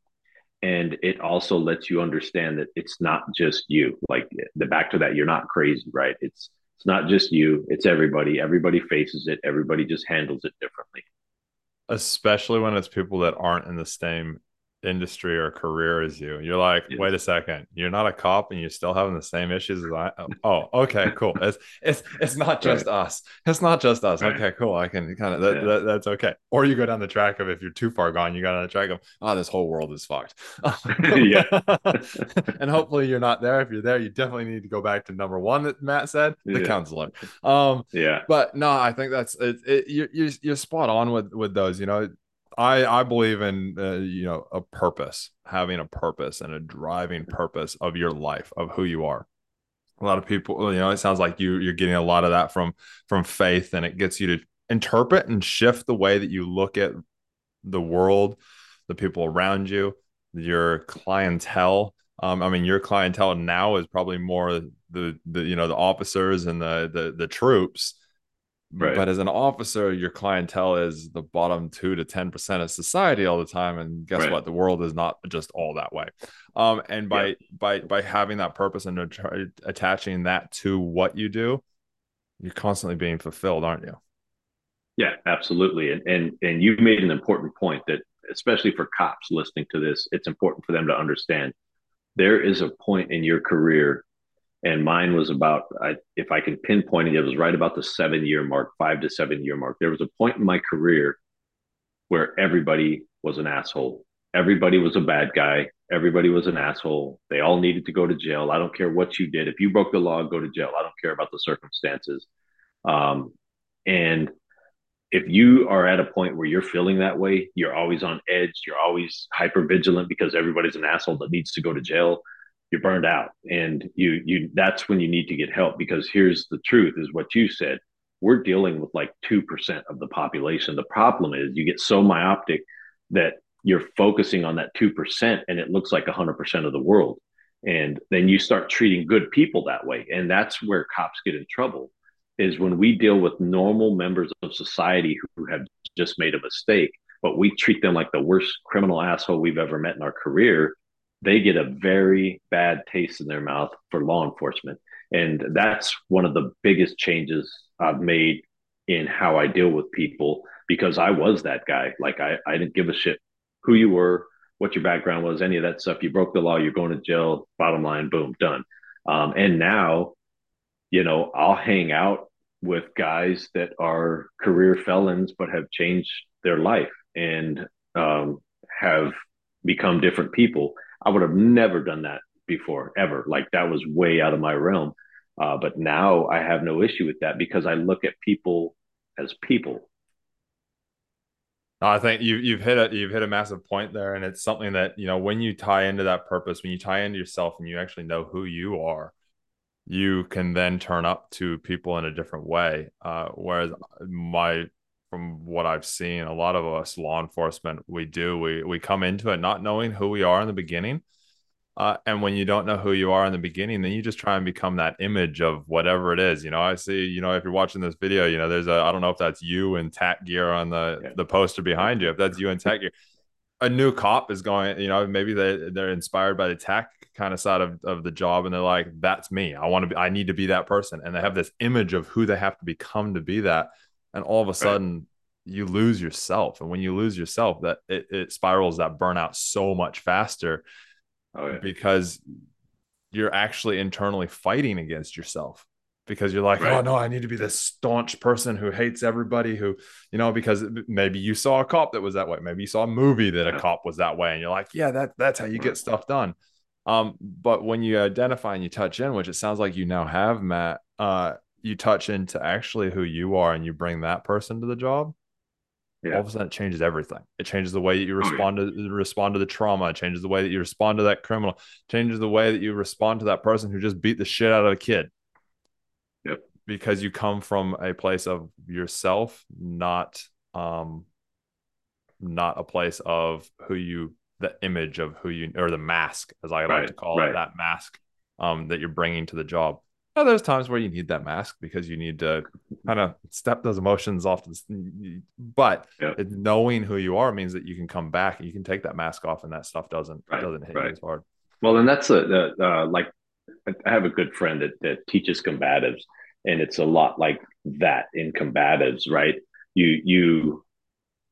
And 0.62 0.96
it 1.02 1.20
also 1.20 1.56
lets 1.56 1.88
you 1.88 2.00
understand 2.00 2.58
that 2.58 2.68
it's 2.74 3.00
not 3.00 3.22
just 3.34 3.64
you. 3.68 3.98
Like 4.08 4.28
the 4.56 4.66
back 4.66 4.90
to 4.92 4.98
that, 4.98 5.14
you're 5.14 5.26
not 5.26 5.48
crazy, 5.48 5.86
right? 5.92 6.16
It's 6.20 6.50
it's 6.76 6.86
not 6.86 7.08
just 7.08 7.32
you, 7.32 7.64
it's 7.68 7.86
everybody. 7.86 8.40
Everybody 8.40 8.80
faces 8.80 9.26
it, 9.26 9.40
everybody 9.44 9.84
just 9.84 10.06
handles 10.06 10.44
it 10.44 10.52
differently. 10.60 11.02
Especially 11.88 12.60
when 12.60 12.76
it's 12.76 12.86
people 12.86 13.20
that 13.20 13.34
aren't 13.36 13.66
in 13.66 13.76
the 13.76 13.86
same 13.86 14.40
industry 14.82 15.36
or 15.36 15.50
career 15.50 16.02
as 16.02 16.20
you. 16.20 16.38
You're 16.40 16.56
like, 16.56 16.84
yes. 16.88 16.98
wait 16.98 17.14
a 17.14 17.18
second, 17.18 17.66
you're 17.74 17.90
not 17.90 18.06
a 18.06 18.12
cop 18.12 18.52
and 18.52 18.60
you're 18.60 18.70
still 18.70 18.94
having 18.94 19.14
the 19.14 19.22
same 19.22 19.50
issues 19.50 19.84
as 19.84 19.92
I. 19.92 20.10
Oh, 20.44 20.68
okay, 20.72 21.12
cool. 21.16 21.36
It's 21.40 21.58
it's 21.82 22.02
it's 22.20 22.36
not 22.36 22.62
just 22.68 22.86
right. 22.86 22.94
us. 22.94 23.22
It's 23.46 23.60
not 23.60 23.80
just 23.80 24.04
us. 24.04 24.22
Right. 24.22 24.34
Okay, 24.34 24.52
cool. 24.56 24.74
I 24.74 24.88
can 24.88 25.14
kind 25.16 25.34
of 25.34 25.40
that, 25.40 25.56
yeah. 25.56 25.62
that, 25.62 25.84
that's 25.84 26.06
okay. 26.06 26.34
Or 26.50 26.64
you 26.64 26.74
go 26.74 26.86
down 26.86 27.00
the 27.00 27.06
track 27.06 27.40
of 27.40 27.48
if 27.48 27.60
you're 27.60 27.70
too 27.70 27.90
far 27.90 28.12
gone, 28.12 28.34
you 28.34 28.42
go 28.42 28.52
down 28.52 28.62
the 28.62 28.68
track 28.68 28.90
of 28.90 29.00
oh, 29.20 29.34
this 29.34 29.48
whole 29.48 29.68
world 29.68 29.92
is 29.92 30.04
fucked. 30.04 30.34
yeah. 31.02 31.44
and 32.60 32.70
hopefully 32.70 33.08
you're 33.08 33.20
not 33.20 33.40
there. 33.40 33.60
If 33.60 33.70
you're 33.70 33.82
there, 33.82 33.98
you 33.98 34.10
definitely 34.10 34.44
need 34.44 34.62
to 34.62 34.68
go 34.68 34.80
back 34.80 35.06
to 35.06 35.12
number 35.12 35.38
one 35.38 35.64
that 35.64 35.82
Matt 35.82 36.08
said, 36.08 36.34
the 36.44 36.60
yeah. 36.60 36.66
counselor. 36.66 37.10
Um, 37.42 37.84
yeah. 37.92 38.22
But 38.28 38.54
no, 38.54 38.70
I 38.70 38.92
think 38.92 39.10
that's 39.10 39.34
it. 39.36 39.56
it 39.66 39.88
you're, 39.88 40.08
you're 40.12 40.30
you're 40.42 40.56
spot 40.56 40.88
on 40.88 41.12
with 41.12 41.32
with 41.32 41.54
those. 41.54 41.80
You 41.80 41.86
know 41.86 42.08
I 42.58 42.84
I 42.86 43.04
believe 43.04 43.40
in 43.42 43.76
uh, 43.78 43.94
you 43.94 44.24
know 44.24 44.46
a 44.52 44.60
purpose, 44.60 45.30
having 45.46 45.80
a 45.80 45.86
purpose 45.86 46.42
and 46.42 46.52
a 46.54 46.60
driving 46.60 47.26
purpose 47.26 47.76
of 47.80 47.96
your 47.96 48.12
life 48.12 48.52
of 48.56 48.72
who 48.72 48.84
you 48.84 49.06
are. 49.06 49.26
A 50.00 50.06
lot 50.06 50.18
of 50.18 50.26
people, 50.26 50.72
you 50.72 50.80
know, 50.80 50.90
it 50.90 50.98
sounds 50.98 51.20
like 51.20 51.40
you 51.40 51.58
you're 51.58 51.74
getting 51.74 51.94
a 51.94 52.02
lot 52.02 52.24
of 52.24 52.30
that 52.32 52.52
from 52.52 52.74
from 53.08 53.24
faith, 53.24 53.74
and 53.74 53.86
it 53.86 53.98
gets 53.98 54.20
you 54.20 54.38
to 54.38 54.44
interpret 54.70 55.28
and 55.28 55.44
shift 55.44 55.86
the 55.86 55.94
way 55.96 56.18
that 56.18 56.30
you 56.30 56.48
look 56.48 56.78
at 56.78 56.92
the 57.64 57.80
world, 57.80 58.36
the 58.88 58.94
people 58.96 59.24
around 59.24 59.70
you, 59.70 59.94
your 60.34 60.80
clientele, 60.80 61.94
Um, 62.22 62.42
I 62.42 62.50
mean, 62.50 62.64
your 62.64 62.80
clientele 62.80 63.34
now 63.36 63.76
is 63.76 63.86
probably 63.86 64.18
more 64.18 64.60
the 64.90 65.18
the 65.26 65.42
you 65.42 65.56
know 65.56 65.68
the 65.68 65.76
officers 65.76 66.46
and 66.46 66.60
the 66.62 66.90
the 66.92 67.14
the 67.16 67.28
troops. 67.28 67.94
Right. 68.70 68.94
But 68.94 69.08
as 69.08 69.16
an 69.16 69.28
officer, 69.28 69.92
your 69.94 70.10
clientele 70.10 70.76
is 70.76 71.08
the 71.08 71.22
bottom 71.22 71.70
two 71.70 71.94
to 71.94 72.04
ten 72.04 72.30
percent 72.30 72.62
of 72.62 72.70
society 72.70 73.24
all 73.24 73.38
the 73.38 73.46
time, 73.46 73.78
and 73.78 74.06
guess 74.06 74.20
right. 74.20 74.30
what? 74.30 74.44
The 74.44 74.52
world 74.52 74.82
is 74.82 74.92
not 74.92 75.16
just 75.26 75.50
all 75.54 75.74
that 75.74 75.92
way. 75.92 76.08
Um, 76.54 76.82
and 76.88 77.08
by 77.08 77.28
yeah. 77.28 77.34
by 77.56 77.80
by 77.80 78.02
having 78.02 78.38
that 78.38 78.54
purpose 78.54 78.84
and 78.84 78.98
attaching 79.64 80.24
that 80.24 80.50
to 80.52 80.78
what 80.78 81.16
you 81.16 81.30
do, 81.30 81.62
you're 82.40 82.52
constantly 82.52 82.96
being 82.96 83.18
fulfilled, 83.18 83.64
aren't 83.64 83.84
you? 83.84 83.96
Yeah, 84.98 85.14
absolutely. 85.24 85.92
And 85.92 86.02
and 86.06 86.32
and 86.42 86.62
you 86.62 86.76
made 86.78 87.02
an 87.02 87.10
important 87.10 87.56
point 87.56 87.82
that 87.86 88.00
especially 88.30 88.72
for 88.72 88.86
cops 88.94 89.28
listening 89.30 89.64
to 89.70 89.80
this, 89.80 90.06
it's 90.12 90.28
important 90.28 90.66
for 90.66 90.72
them 90.72 90.86
to 90.88 90.98
understand 90.98 91.54
there 92.16 92.42
is 92.42 92.60
a 92.60 92.68
point 92.68 93.12
in 93.12 93.24
your 93.24 93.40
career 93.40 94.04
and 94.64 94.84
mine 94.84 95.14
was 95.14 95.30
about 95.30 95.64
I, 95.80 95.94
if 96.16 96.32
i 96.32 96.40
can 96.40 96.56
pinpoint 96.56 97.08
it 97.08 97.14
it 97.14 97.22
was 97.22 97.36
right 97.36 97.54
about 97.54 97.74
the 97.74 97.82
seven 97.82 98.26
year 98.26 98.42
mark 98.42 98.72
five 98.78 99.00
to 99.02 99.10
seven 99.10 99.44
year 99.44 99.56
mark. 99.56 99.76
There 99.80 99.90
was 99.90 100.00
a 100.00 100.08
point 100.18 100.36
in 100.36 100.44
my 100.44 100.58
career 100.58 101.18
where 102.08 102.38
everybody 102.38 103.02
was 103.22 103.38
an 103.38 103.46
asshole. 103.46 104.04
Everybody 104.34 104.78
was 104.78 104.96
a 104.96 105.00
bad 105.00 105.30
guy. 105.34 105.68
Everybody 105.90 106.28
was 106.28 106.46
an 106.46 106.56
asshole. 106.56 107.20
They 107.30 107.40
all 107.40 107.60
needed 107.60 107.86
to 107.86 107.92
go 107.92 108.06
to 108.06 108.14
jail. 108.14 108.50
I 108.50 108.58
don't 108.58 108.74
care 108.74 108.90
what 108.90 109.18
you 109.18 109.30
did. 109.30 109.48
If 109.48 109.60
you 109.60 109.70
broke 109.70 109.92
the 109.92 109.98
law 109.98 110.22
go 110.22 110.40
to 110.40 110.50
jail. 110.50 110.72
I 110.78 110.82
don't 110.82 110.94
care 111.00 111.12
about 111.12 111.30
the 111.30 111.38
circumstances. 111.38 112.26
Um, 112.84 113.32
and 113.86 114.30
if 115.10 115.24
you 115.26 115.68
are 115.68 115.86
at 115.86 116.00
a 116.00 116.04
point 116.04 116.36
where 116.36 116.46
you're 116.46 116.60
feeling 116.60 116.98
that 116.98 117.18
way 117.18 117.48
you're 117.54 117.74
always 117.74 118.02
on 118.02 118.20
edge. 118.28 118.62
You're 118.66 118.78
always 118.78 119.26
hyper 119.32 119.64
vigilant 119.66 120.08
because 120.08 120.34
everybody's 120.34 120.76
an 120.76 120.84
asshole 120.84 121.18
that 121.18 121.30
needs 121.30 121.52
to 121.52 121.62
go 121.62 121.72
to 121.72 121.80
jail 121.80 122.20
you're 122.70 122.80
burned 122.80 123.06
out. 123.06 123.30
And 123.50 123.88
you 123.94 124.22
you 124.24 124.50
that's 124.54 124.88
when 124.88 125.00
you 125.00 125.08
need 125.08 125.28
to 125.28 125.36
get 125.36 125.52
help 125.52 125.78
because 125.78 126.08
here's 126.12 126.46
the 126.50 126.58
truth 126.64 126.94
is 126.96 127.12
what 127.12 127.34
you 127.34 127.48
said. 127.48 127.78
We're 128.20 128.42
dealing 128.42 128.80
with 128.80 128.90
like 128.94 129.12
2% 129.30 129.42
of 129.88 130.00
the 130.00 130.08
population. 130.08 130.74
The 130.74 130.82
problem 130.90 131.34
is 131.34 131.50
you 131.54 131.64
get 131.64 131.78
so 131.78 132.02
myopic 132.02 132.62
that 133.10 133.34
you're 133.62 133.84
focusing 133.96 134.44
on 134.44 134.56
that 134.56 134.74
2% 134.74 135.42
and 135.46 135.58
it 135.60 135.70
looks 135.70 135.92
like 135.92 136.06
100% 136.06 136.66
of 136.66 136.72
the 136.72 136.82
world. 136.82 137.18
And 137.64 138.00
then 138.10 138.28
you 138.28 138.40
start 138.40 138.70
treating 138.70 139.06
good 139.06 139.30
people 139.30 139.64
that 139.64 139.86
way. 139.86 140.08
And 140.12 140.28
that's 140.28 140.60
where 140.60 140.86
cops 140.94 141.20
get 141.24 141.36
in 141.36 141.46
trouble 141.48 141.92
is 142.38 142.58
when 142.58 142.76
we 142.76 142.96
deal 142.96 143.18
with 143.18 143.38
normal 143.38 143.94
members 143.94 144.32
of 144.42 144.52
society 144.52 145.16
who 145.36 145.46
have 145.46 145.62
just 145.96 146.18
made 146.18 146.34
a 146.34 146.42
mistake 146.42 146.90
but 147.22 147.36
we 147.36 147.54
treat 147.56 147.82
them 147.82 147.94
like 147.94 148.12
the 148.12 148.20
worst 148.20 148.52
criminal 148.64 149.02
asshole 149.02 149.40
we've 149.40 149.58
ever 149.58 149.78
met 149.78 149.96
in 149.96 150.02
our 150.02 150.12
career 150.12 150.74
they 151.22 151.40
get 151.40 151.56
a 151.56 151.64
very 151.64 152.40
bad 152.50 152.82
taste 152.90 153.20
in 153.20 153.26
their 153.26 153.40
mouth 153.40 153.70
for 153.90 154.04
law 154.04 154.24
enforcement. 154.24 154.78
And 155.10 155.42
that's 155.52 155.96
one 156.08 156.24
of 156.24 156.34
the 156.34 156.52
biggest 156.62 156.98
changes 156.98 157.52
I've 157.80 158.00
made 158.00 158.42
in 158.86 159.06
how 159.06 159.36
I 159.38 159.46
deal 159.46 159.68
with 159.68 159.90
people 159.92 160.42
because 160.68 160.98
I 160.98 161.10
was 161.10 161.42
that 161.42 161.62
guy. 161.66 161.94
Like 161.98 162.20
I, 162.20 162.36
I 162.46 162.58
didn't 162.58 162.74
give 162.74 162.88
a 162.88 162.94
shit 162.94 163.18
who 163.62 163.74
you 163.74 163.90
were, 163.90 164.26
what 164.58 164.74
your 164.74 164.84
background 164.84 165.24
was, 165.24 165.42
any 165.42 165.56
of 165.56 165.62
that 165.62 165.80
stuff. 165.80 166.02
You 166.02 166.10
broke 166.10 166.34
the 166.34 166.40
law, 166.40 166.56
you're 166.56 166.72
going 166.72 166.92
to 166.92 167.00
jail. 167.00 167.48
Bottom 167.58 167.82
line, 167.82 168.10
boom, 168.10 168.34
done. 168.38 168.64
Um, 169.08 169.34
and 169.36 169.58
now, 169.58 170.12
you 170.90 171.04
know, 171.04 171.30
I'll 171.34 171.56
hang 171.56 171.90
out 171.92 172.30
with 172.62 172.84
guys 172.96 173.48
that 173.54 173.70
are 173.78 174.26
career 174.40 174.74
felons 174.74 175.32
but 175.38 175.48
have 175.50 175.70
changed 175.70 176.10
their 176.42 176.58
life 176.58 176.90
and 177.14 177.66
um, 177.94 178.38
have 178.80 179.12
become 179.64 180.00
different 180.00 180.32
people. 180.32 180.74
I 181.04 181.10
would 181.10 181.22
have 181.22 181.34
never 181.34 181.82
done 181.82 182.02
that 182.02 182.20
before, 182.46 182.92
ever. 182.96 183.24
Like 183.26 183.48
that 183.52 183.70
was 183.70 183.84
way 183.86 184.20
out 184.20 184.34
of 184.34 184.40
my 184.40 184.52
realm. 184.52 184.92
Uh, 185.40 185.56
but 185.56 185.78
now 185.78 186.26
I 186.26 186.38
have 186.38 186.62
no 186.62 186.82
issue 186.82 187.06
with 187.06 187.20
that 187.20 187.38
because 187.38 187.64
I 187.66 187.74
look 187.74 188.04
at 188.04 188.14
people 188.24 188.74
as 189.18 189.34
people. 189.42 189.88
I 191.80 192.00
think 192.00 192.22
you, 192.22 192.36
you've 192.36 192.62
hit 192.62 192.76
a 192.76 192.94
you've 192.94 193.12
hit 193.12 193.22
a 193.22 193.28
massive 193.28 193.64
point 193.64 193.92
there, 193.92 194.16
and 194.16 194.24
it's 194.24 194.42
something 194.42 194.72
that 194.72 194.98
you 194.98 195.06
know 195.06 195.18
when 195.18 195.40
you 195.40 195.54
tie 195.54 195.84
into 195.84 196.04
that 196.04 196.26
purpose, 196.26 196.62
when 196.62 196.72
you 196.72 196.78
tie 196.78 197.02
into 197.02 197.18
yourself, 197.18 197.54
and 197.60 197.68
you 197.68 197.78
actually 197.78 198.02
know 198.02 198.24
who 198.24 198.44
you 198.44 198.80
are, 198.80 199.12
you 199.86 200.24
can 200.24 200.54
then 200.54 200.80
turn 200.80 201.04
up 201.04 201.30
to 201.30 201.58
people 201.58 201.96
in 201.98 202.04
a 202.04 202.12
different 202.14 202.48
way. 202.48 202.88
Uh, 203.00 203.28
whereas 203.34 203.70
my 204.00 204.64
from 205.10 205.44
what 205.46 205.66
I've 205.66 205.84
seen, 205.84 206.22
a 206.22 206.34
lot 206.34 206.56
of 206.56 206.66
us 206.66 206.98
law 206.98 207.20
enforcement, 207.20 207.80
we 207.86 208.04
do 208.04 208.38
we 208.38 208.62
we 208.62 208.78
come 208.78 209.02
into 209.02 209.30
it 209.30 209.38
not 209.38 209.62
knowing 209.62 209.92
who 209.92 210.08
we 210.08 210.22
are 210.22 210.40
in 210.40 210.46
the 210.46 210.52
beginning. 210.52 211.02
Uh, 211.76 211.96
and 212.06 212.20
when 212.20 212.34
you 212.34 212.44
don't 212.44 212.66
know 212.66 212.76
who 212.76 212.92
you 212.92 213.12
are 213.12 213.24
in 213.24 213.30
the 213.30 213.38
beginning, 213.38 213.82
then 213.82 213.92
you 213.92 214.02
just 214.02 214.18
try 214.18 214.34
and 214.34 214.44
become 214.44 214.76
that 214.76 214.96
image 214.98 215.40
of 215.40 215.62
whatever 215.68 216.12
it 216.12 216.18
is. 216.18 216.42
You 216.42 216.50
know, 216.50 216.60
I 216.60 216.74
see, 216.74 217.04
you 217.04 217.20
know, 217.20 217.36
if 217.36 217.44
you're 217.44 217.52
watching 217.52 217.80
this 217.80 217.94
video, 217.94 218.26
you 218.26 218.36
know, 218.36 218.48
there's 218.48 218.66
a, 218.66 218.72
I 218.72 218.90
don't 218.90 219.00
know 219.00 219.10
if 219.10 219.16
that's 219.16 219.42
you 219.42 219.76
in 219.76 219.92
tack 219.92 220.24
gear 220.24 220.50
on 220.52 220.70
the, 220.70 220.98
yeah. 221.00 221.10
the 221.14 221.24
poster 221.24 221.62
behind 221.62 222.00
you. 222.00 222.10
If 222.10 222.16
that's 222.16 222.36
you 222.36 222.48
in 222.48 222.58
tech 222.58 222.80
gear, 222.80 222.90
a 223.60 223.68
new 223.68 223.92
cop 223.92 224.32
is 224.32 224.42
going, 224.42 224.80
you 224.80 224.88
know, 224.88 225.06
maybe 225.06 225.34
they, 225.34 225.70
they're 225.70 225.92
inspired 225.92 226.36
by 226.36 226.48
the 226.48 226.56
tech 226.56 226.90
kind 227.14 227.32
of 227.32 227.38
side 227.38 227.60
of, 227.60 227.78
of 227.84 228.02
the 228.02 228.10
job. 228.10 228.44
And 228.44 228.52
they're 228.52 228.60
like, 228.60 228.88
that's 228.98 229.30
me. 229.30 229.54
I 229.54 229.68
want 229.68 229.84
to 229.84 229.86
be, 229.86 229.94
I 229.94 230.08
need 230.08 230.26
to 230.26 230.34
be 230.34 230.46
that 230.46 230.66
person. 230.66 231.00
And 231.04 231.14
they 231.14 231.20
have 231.20 231.36
this 231.36 231.52
image 231.60 231.94
of 231.94 232.08
who 232.08 232.26
they 232.26 232.36
have 232.36 232.58
to 232.58 232.64
become 232.64 233.14
to 233.14 233.20
be 233.20 233.42
that 233.42 233.68
and 234.14 234.24
all 234.24 234.42
of 234.42 234.48
a 234.48 234.54
sudden 234.54 234.94
right. 234.94 235.54
you 235.54 235.66
lose 235.66 236.00
yourself 236.00 236.60
and 236.60 236.70
when 236.70 236.80
you 236.80 236.94
lose 236.96 237.16
yourself 237.16 237.60
that 237.62 237.78
it, 237.88 238.06
it 238.10 238.32
spirals 238.32 238.78
that 238.78 238.98
burnout 238.98 239.34
so 239.34 239.74
much 239.74 240.00
faster 240.00 240.64
oh, 241.34 241.48
yeah. 241.48 241.58
because 241.58 242.20
you're 243.12 243.34
actually 243.34 243.78
internally 243.78 244.26
fighting 244.26 244.78
against 244.78 245.16
yourself 245.16 245.66
because 246.08 246.32
you're 246.32 246.42
like, 246.42 246.60
oh, 246.60 246.64
right. 246.64 246.72
oh 246.74 246.80
no, 246.80 246.96
I 246.96 247.06
need 247.06 247.22
to 247.22 247.28
be 247.28 247.36
this 247.36 247.58
staunch 247.58 248.18
person 248.18 248.56
who 248.56 248.70
hates 248.70 249.02
everybody 249.02 249.54
who, 249.54 249.76
you 250.10 250.18
know, 250.18 250.32
because 250.32 250.64
maybe 250.88 251.18
you 251.18 251.34
saw 251.34 251.60
a 251.60 251.64
cop 251.64 251.92
that 251.92 252.00
was 252.00 252.14
that 252.14 252.28
way. 252.28 252.38
Maybe 252.40 252.62
you 252.62 252.66
saw 252.66 252.82
a 252.82 252.88
movie 252.88 253.30
that 253.30 253.46
a 253.46 253.60
cop 253.60 253.82
was 253.84 253.98
that 253.98 254.16
way. 254.16 254.32
And 254.32 254.40
you're 254.40 254.50
like, 254.50 254.68
yeah, 254.72 254.90
that 254.90 255.12
that's 255.18 255.38
how 255.38 255.46
you 255.46 255.58
get 255.58 255.76
stuff 255.76 256.06
done. 256.06 256.34
Um, 256.86 257.16
but 257.20 257.62
when 257.62 257.82
you 257.82 258.00
identify 258.00 258.54
and 258.54 258.64
you 258.64 258.70
touch 258.70 258.98
in, 258.98 259.12
which 259.12 259.28
it 259.28 259.34
sounds 259.34 259.58
like 259.58 259.76
you 259.76 259.84
now 259.84 260.06
have, 260.06 260.42
Matt, 260.42 260.80
uh, 260.98 261.34
you 261.62 261.76
touch 261.76 262.10
into 262.10 262.44
actually 262.44 262.90
who 262.90 263.02
you 263.02 263.36
are 263.36 263.52
and 263.52 263.64
you 263.64 263.72
bring 263.72 264.02
that 264.02 264.24
person 264.24 264.60
to 264.60 264.66
the 264.66 264.76
job, 264.76 265.14
yeah. 266.02 266.14
all 266.14 266.20
of 266.20 266.28
a 266.28 266.30
sudden 266.30 266.46
it 266.46 266.52
changes 266.52 266.82
everything. 266.82 267.20
It 267.38 267.46
changes 267.46 267.72
the 267.72 267.80
way 267.80 267.98
that 267.98 268.04
you 268.04 268.14
respond 268.14 268.58
oh, 268.58 268.70
to 268.70 268.90
respond 268.90 269.34
to 269.34 269.38
the 269.38 269.46
trauma. 269.46 269.86
It 269.86 269.96
changes 269.96 270.22
the 270.22 270.28
way 270.28 270.42
that 270.42 270.50
you 270.50 270.58
respond 270.58 270.98
to 270.98 271.04
that 271.04 271.22
criminal. 271.22 271.58
Changes 271.90 272.18
the 272.18 272.28
way 272.28 272.52
that 272.52 272.62
you 272.62 272.72
respond 272.74 273.20
to 273.20 273.26
that 273.26 273.42
person 273.42 273.70
who 273.70 273.80
just 273.80 274.00
beat 274.00 274.18
the 274.18 274.24
shit 274.24 274.52
out 274.52 274.66
of 274.66 274.72
a 274.72 274.76
kid. 274.76 275.10
Yep. 276.24 276.40
Because 276.66 277.02
you 277.02 277.10
come 277.10 277.40
from 277.40 277.74
a 277.74 277.94
place 277.94 278.26
of 278.26 278.50
yourself, 278.66 279.44
not 279.58 280.22
um, 280.54 281.04
not 282.20 282.58
a 282.58 282.64
place 282.64 283.00
of 283.04 283.48
who 283.66 283.74
you, 283.74 284.14
the 284.40 284.54
image 284.62 284.98
of 284.98 285.14
who 285.22 285.28
you, 285.28 285.52
or 285.56 285.70
the 285.70 285.78
mask, 285.78 286.32
as 286.44 286.52
I 286.52 286.64
right. 286.64 286.80
like 286.80 286.88
to 286.88 286.94
call 286.94 287.16
right. 287.16 287.30
it, 287.30 287.32
that 287.34 287.56
mask 287.56 287.98
um, 288.38 288.68
that 288.68 288.80
you're 288.80 288.88
bringing 288.88 289.26
to 289.26 289.36
the 289.36 289.44
job 289.44 289.80
know, 290.18 290.24
there's 290.24 290.42
times 290.42 290.68
where 290.68 290.78
you 290.78 290.88
need 290.88 291.08
that 291.08 291.24
mask 291.24 291.56
because 291.60 291.88
you 291.88 291.96
need 291.96 292.18
to 292.20 292.44
kind 292.86 293.00
of 293.00 293.14
step 293.30 293.62
those 293.62 293.78
emotions 293.78 294.26
off. 294.26 294.46
But 295.38 295.86
yeah. 296.00 296.14
knowing 296.18 296.82
who 296.82 296.96
you 296.96 297.16
are 297.16 297.32
means 297.32 297.52
that 297.54 297.66
you 297.66 297.74
can 297.74 297.88
come 297.88 298.10
back 298.10 298.38
and 298.38 298.46
you 298.46 298.52
can 298.52 298.64
take 298.64 298.82
that 298.82 298.96
mask 298.96 299.24
off, 299.24 299.44
and 299.44 299.52
that 299.52 299.66
stuff 299.66 299.88
doesn't 299.90 300.24
right. 300.30 300.40
doesn't 300.40 300.66
hit 300.66 300.74
right. 300.74 300.86
you 300.86 300.92
as 300.92 301.00
hard. 301.00 301.22
Well, 301.62 301.76
and 301.78 301.88
that's 301.88 302.10
a, 302.10 302.52
uh, 302.60 302.86
like 302.86 303.10
I 303.66 303.90
have 303.90 304.04
a 304.04 304.10
good 304.10 304.34
friend 304.34 304.62
that, 304.62 304.72
that 304.80 305.06
teaches 305.08 305.42
combatives, 305.42 306.02
and 306.44 306.60
it's 306.60 306.78
a 306.78 306.84
lot 306.84 307.18
like 307.18 307.40
that 307.64 308.06
in 308.14 308.32
combatives, 308.32 309.10
right? 309.10 309.36
You 309.74 310.00
you 310.04 310.64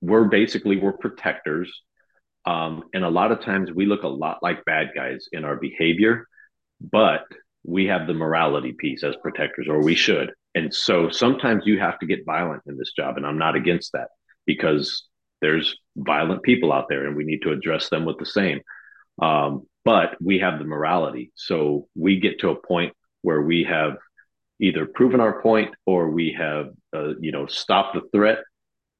we're 0.01 0.25
basically 0.25 0.77
we're 0.77 0.93
protectors, 0.93 1.73
um, 2.45 2.85
and 2.95 3.05
a 3.05 3.11
lot 3.11 3.33
of 3.33 3.41
times 3.41 3.71
we 3.73 3.87
look 3.87 4.03
a 4.03 4.09
lot 4.09 4.39
like 4.43 4.65
bad 4.65 4.91
guys 4.95 5.29
in 5.33 5.45
our 5.45 5.57
behavior, 5.57 6.27
but 6.81 7.25
we 7.67 7.87
have 7.87 8.07
the 8.07 8.15
morality 8.15 8.73
piece 8.73 9.03
as 9.03 9.17
protectors, 9.17 9.67
or 9.69 9.83
we 9.83 9.95
should. 9.95 10.33
And 10.55 10.73
so 10.73 11.11
sometimes 11.11 11.65
you 11.67 11.79
have 11.81 11.99
to 11.99 12.07
get 12.07 12.25
violent 12.25 12.63
in 12.67 12.79
this 12.79 12.93
job. 12.97 13.17
And 13.17 13.27
I'm 13.27 13.39
not 13.39 13.57
against 13.57 13.93
that 13.93 14.09
because 14.47 15.05
there's 15.43 15.77
violent 15.97 16.43
people 16.43 16.73
out 16.73 16.87
there 16.89 17.07
and 17.07 17.17
we 17.17 17.25
need 17.25 17.43
to 17.43 17.53
address 17.53 17.89
them 17.89 18.05
with 18.05 18.19
the 18.19 18.27
same. 18.27 18.61
Um, 19.21 19.67
but 19.85 20.17
we 20.21 20.39
have 20.39 20.59
the 20.59 20.65
morality. 20.65 21.33
So 21.35 21.89
we 21.95 22.21
get 22.21 22.41
to 22.41 22.51
a 22.51 22.67
point 22.67 22.95
where 23.23 23.43
we 23.43 23.65
have 23.65 23.97
either 24.61 24.87
proven 24.87 25.21
our 25.21 25.43
point 25.43 25.75
or 25.85 26.11
we 26.11 26.35
have, 26.39 26.71
uh, 26.97 27.17
you 27.21 27.33
know, 27.33 27.47
stopped 27.47 27.95
the 27.95 28.09
threat. 28.13 28.39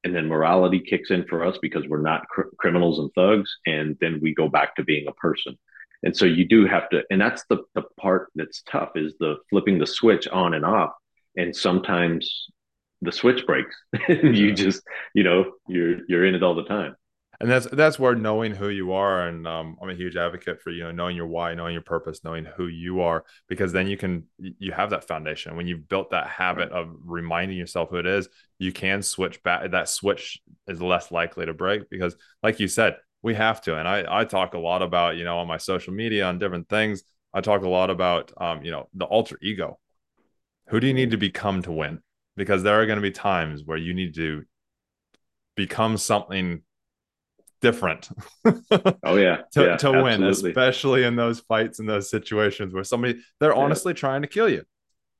And 0.03 0.15
then 0.15 0.27
morality 0.27 0.79
kicks 0.79 1.09
in 1.09 1.25
for 1.25 1.43
us 1.43 1.57
because 1.61 1.85
we're 1.87 2.01
not 2.01 2.27
cr- 2.29 2.53
criminals 2.57 2.99
and 2.99 3.09
thugs. 3.15 3.57
And 3.65 3.97
then 3.99 4.19
we 4.21 4.33
go 4.33 4.47
back 4.47 4.75
to 4.75 4.83
being 4.83 5.07
a 5.07 5.13
person 5.13 5.57
and 6.03 6.15
so 6.15 6.25
you 6.25 6.47
do 6.47 6.65
have 6.67 6.89
to 6.89 7.03
and 7.09 7.19
that's 7.19 7.43
the 7.49 7.63
the 7.75 7.83
part 7.99 8.29
that's 8.35 8.61
tough 8.69 8.91
is 8.95 9.15
the 9.19 9.37
flipping 9.49 9.79
the 9.79 9.87
switch 9.87 10.27
on 10.27 10.53
and 10.53 10.65
off. 10.65 10.91
And 11.35 11.55
sometimes 11.55 12.47
the 13.01 13.11
switch 13.11 13.45
breaks. 13.45 13.75
You 14.09 14.53
just 14.53 14.81
you 15.13 15.23
know 15.23 15.53
you're 15.67 15.99
you're 16.07 16.25
in 16.25 16.35
it 16.35 16.43
all 16.43 16.55
the 16.55 16.65
time. 16.65 16.95
And 17.39 17.49
that's 17.51 17.67
that's 17.67 17.99
where 17.99 18.15
knowing 18.15 18.55
who 18.55 18.69
you 18.69 18.93
are 18.93 19.27
and 19.27 19.47
um, 19.47 19.77
i'm 19.79 19.91
a 19.91 19.93
huge 19.93 20.15
advocate 20.15 20.59
for 20.59 20.71
you 20.71 20.83
know 20.83 20.91
knowing 20.91 21.15
your 21.15 21.27
why 21.27 21.53
knowing 21.53 21.73
your 21.73 21.83
purpose 21.83 22.23
knowing 22.23 22.45
who 22.45 22.65
you 22.65 23.01
are 23.01 23.25
because 23.47 23.71
then 23.71 23.85
you 23.85 23.95
can 23.95 24.23
you 24.39 24.71
have 24.71 24.89
that 24.89 25.07
foundation. 25.07 25.55
When 25.55 25.67
you've 25.67 25.87
built 25.87 26.09
that 26.11 26.27
habit 26.27 26.71
of 26.71 26.89
reminding 27.05 27.57
yourself 27.57 27.89
who 27.89 27.97
it 27.97 28.07
is 28.07 28.27
you 28.57 28.71
can 28.71 29.03
switch 29.03 29.43
back 29.43 29.69
that 29.69 29.89
switch 29.89 30.41
is 30.67 30.81
less 30.81 31.11
likely 31.11 31.45
to 31.45 31.53
break 31.53 31.89
because 31.91 32.15
like 32.41 32.59
you 32.59 32.67
said 32.67 32.95
we 33.23 33.33
have 33.33 33.61
to 33.61 33.77
and 33.77 33.87
i 33.87 34.19
i 34.19 34.23
talk 34.23 34.53
a 34.53 34.59
lot 34.59 34.81
about 34.81 35.17
you 35.17 35.23
know 35.23 35.39
on 35.39 35.47
my 35.47 35.57
social 35.57 35.93
media 35.93 36.25
on 36.25 36.39
different 36.39 36.69
things 36.69 37.03
i 37.33 37.41
talk 37.41 37.63
a 37.63 37.69
lot 37.69 37.89
about 37.89 38.31
um, 38.37 38.63
you 38.63 38.71
know 38.71 38.87
the 38.93 39.05
alter 39.05 39.37
ego 39.41 39.79
who 40.69 40.79
do 40.79 40.87
you 40.87 40.93
need 40.93 41.11
to 41.11 41.17
become 41.17 41.61
to 41.61 41.71
win 41.71 41.99
because 42.35 42.63
there 42.63 42.79
are 42.79 42.85
going 42.85 42.97
to 42.97 43.01
be 43.01 43.11
times 43.11 43.63
where 43.65 43.77
you 43.77 43.93
need 43.93 44.15
to 44.15 44.43
become 45.55 45.97
something 45.97 46.61
different. 47.61 48.09
oh 49.03 49.15
yeah, 49.15 49.41
to, 49.51 49.63
yeah, 49.63 49.77
to 49.77 50.03
win, 50.03 50.23
especially 50.23 51.03
in 51.03 51.15
those 51.15 51.39
fights 51.41 51.79
and 51.79 51.89
those 51.89 52.09
situations 52.09 52.73
where 52.73 52.83
somebody 52.83 53.19
they're 53.39 53.53
yeah. 53.53 53.61
honestly 53.61 53.93
trying 53.93 54.21
to 54.21 54.27
kill 54.27 54.47
you. 54.47 54.63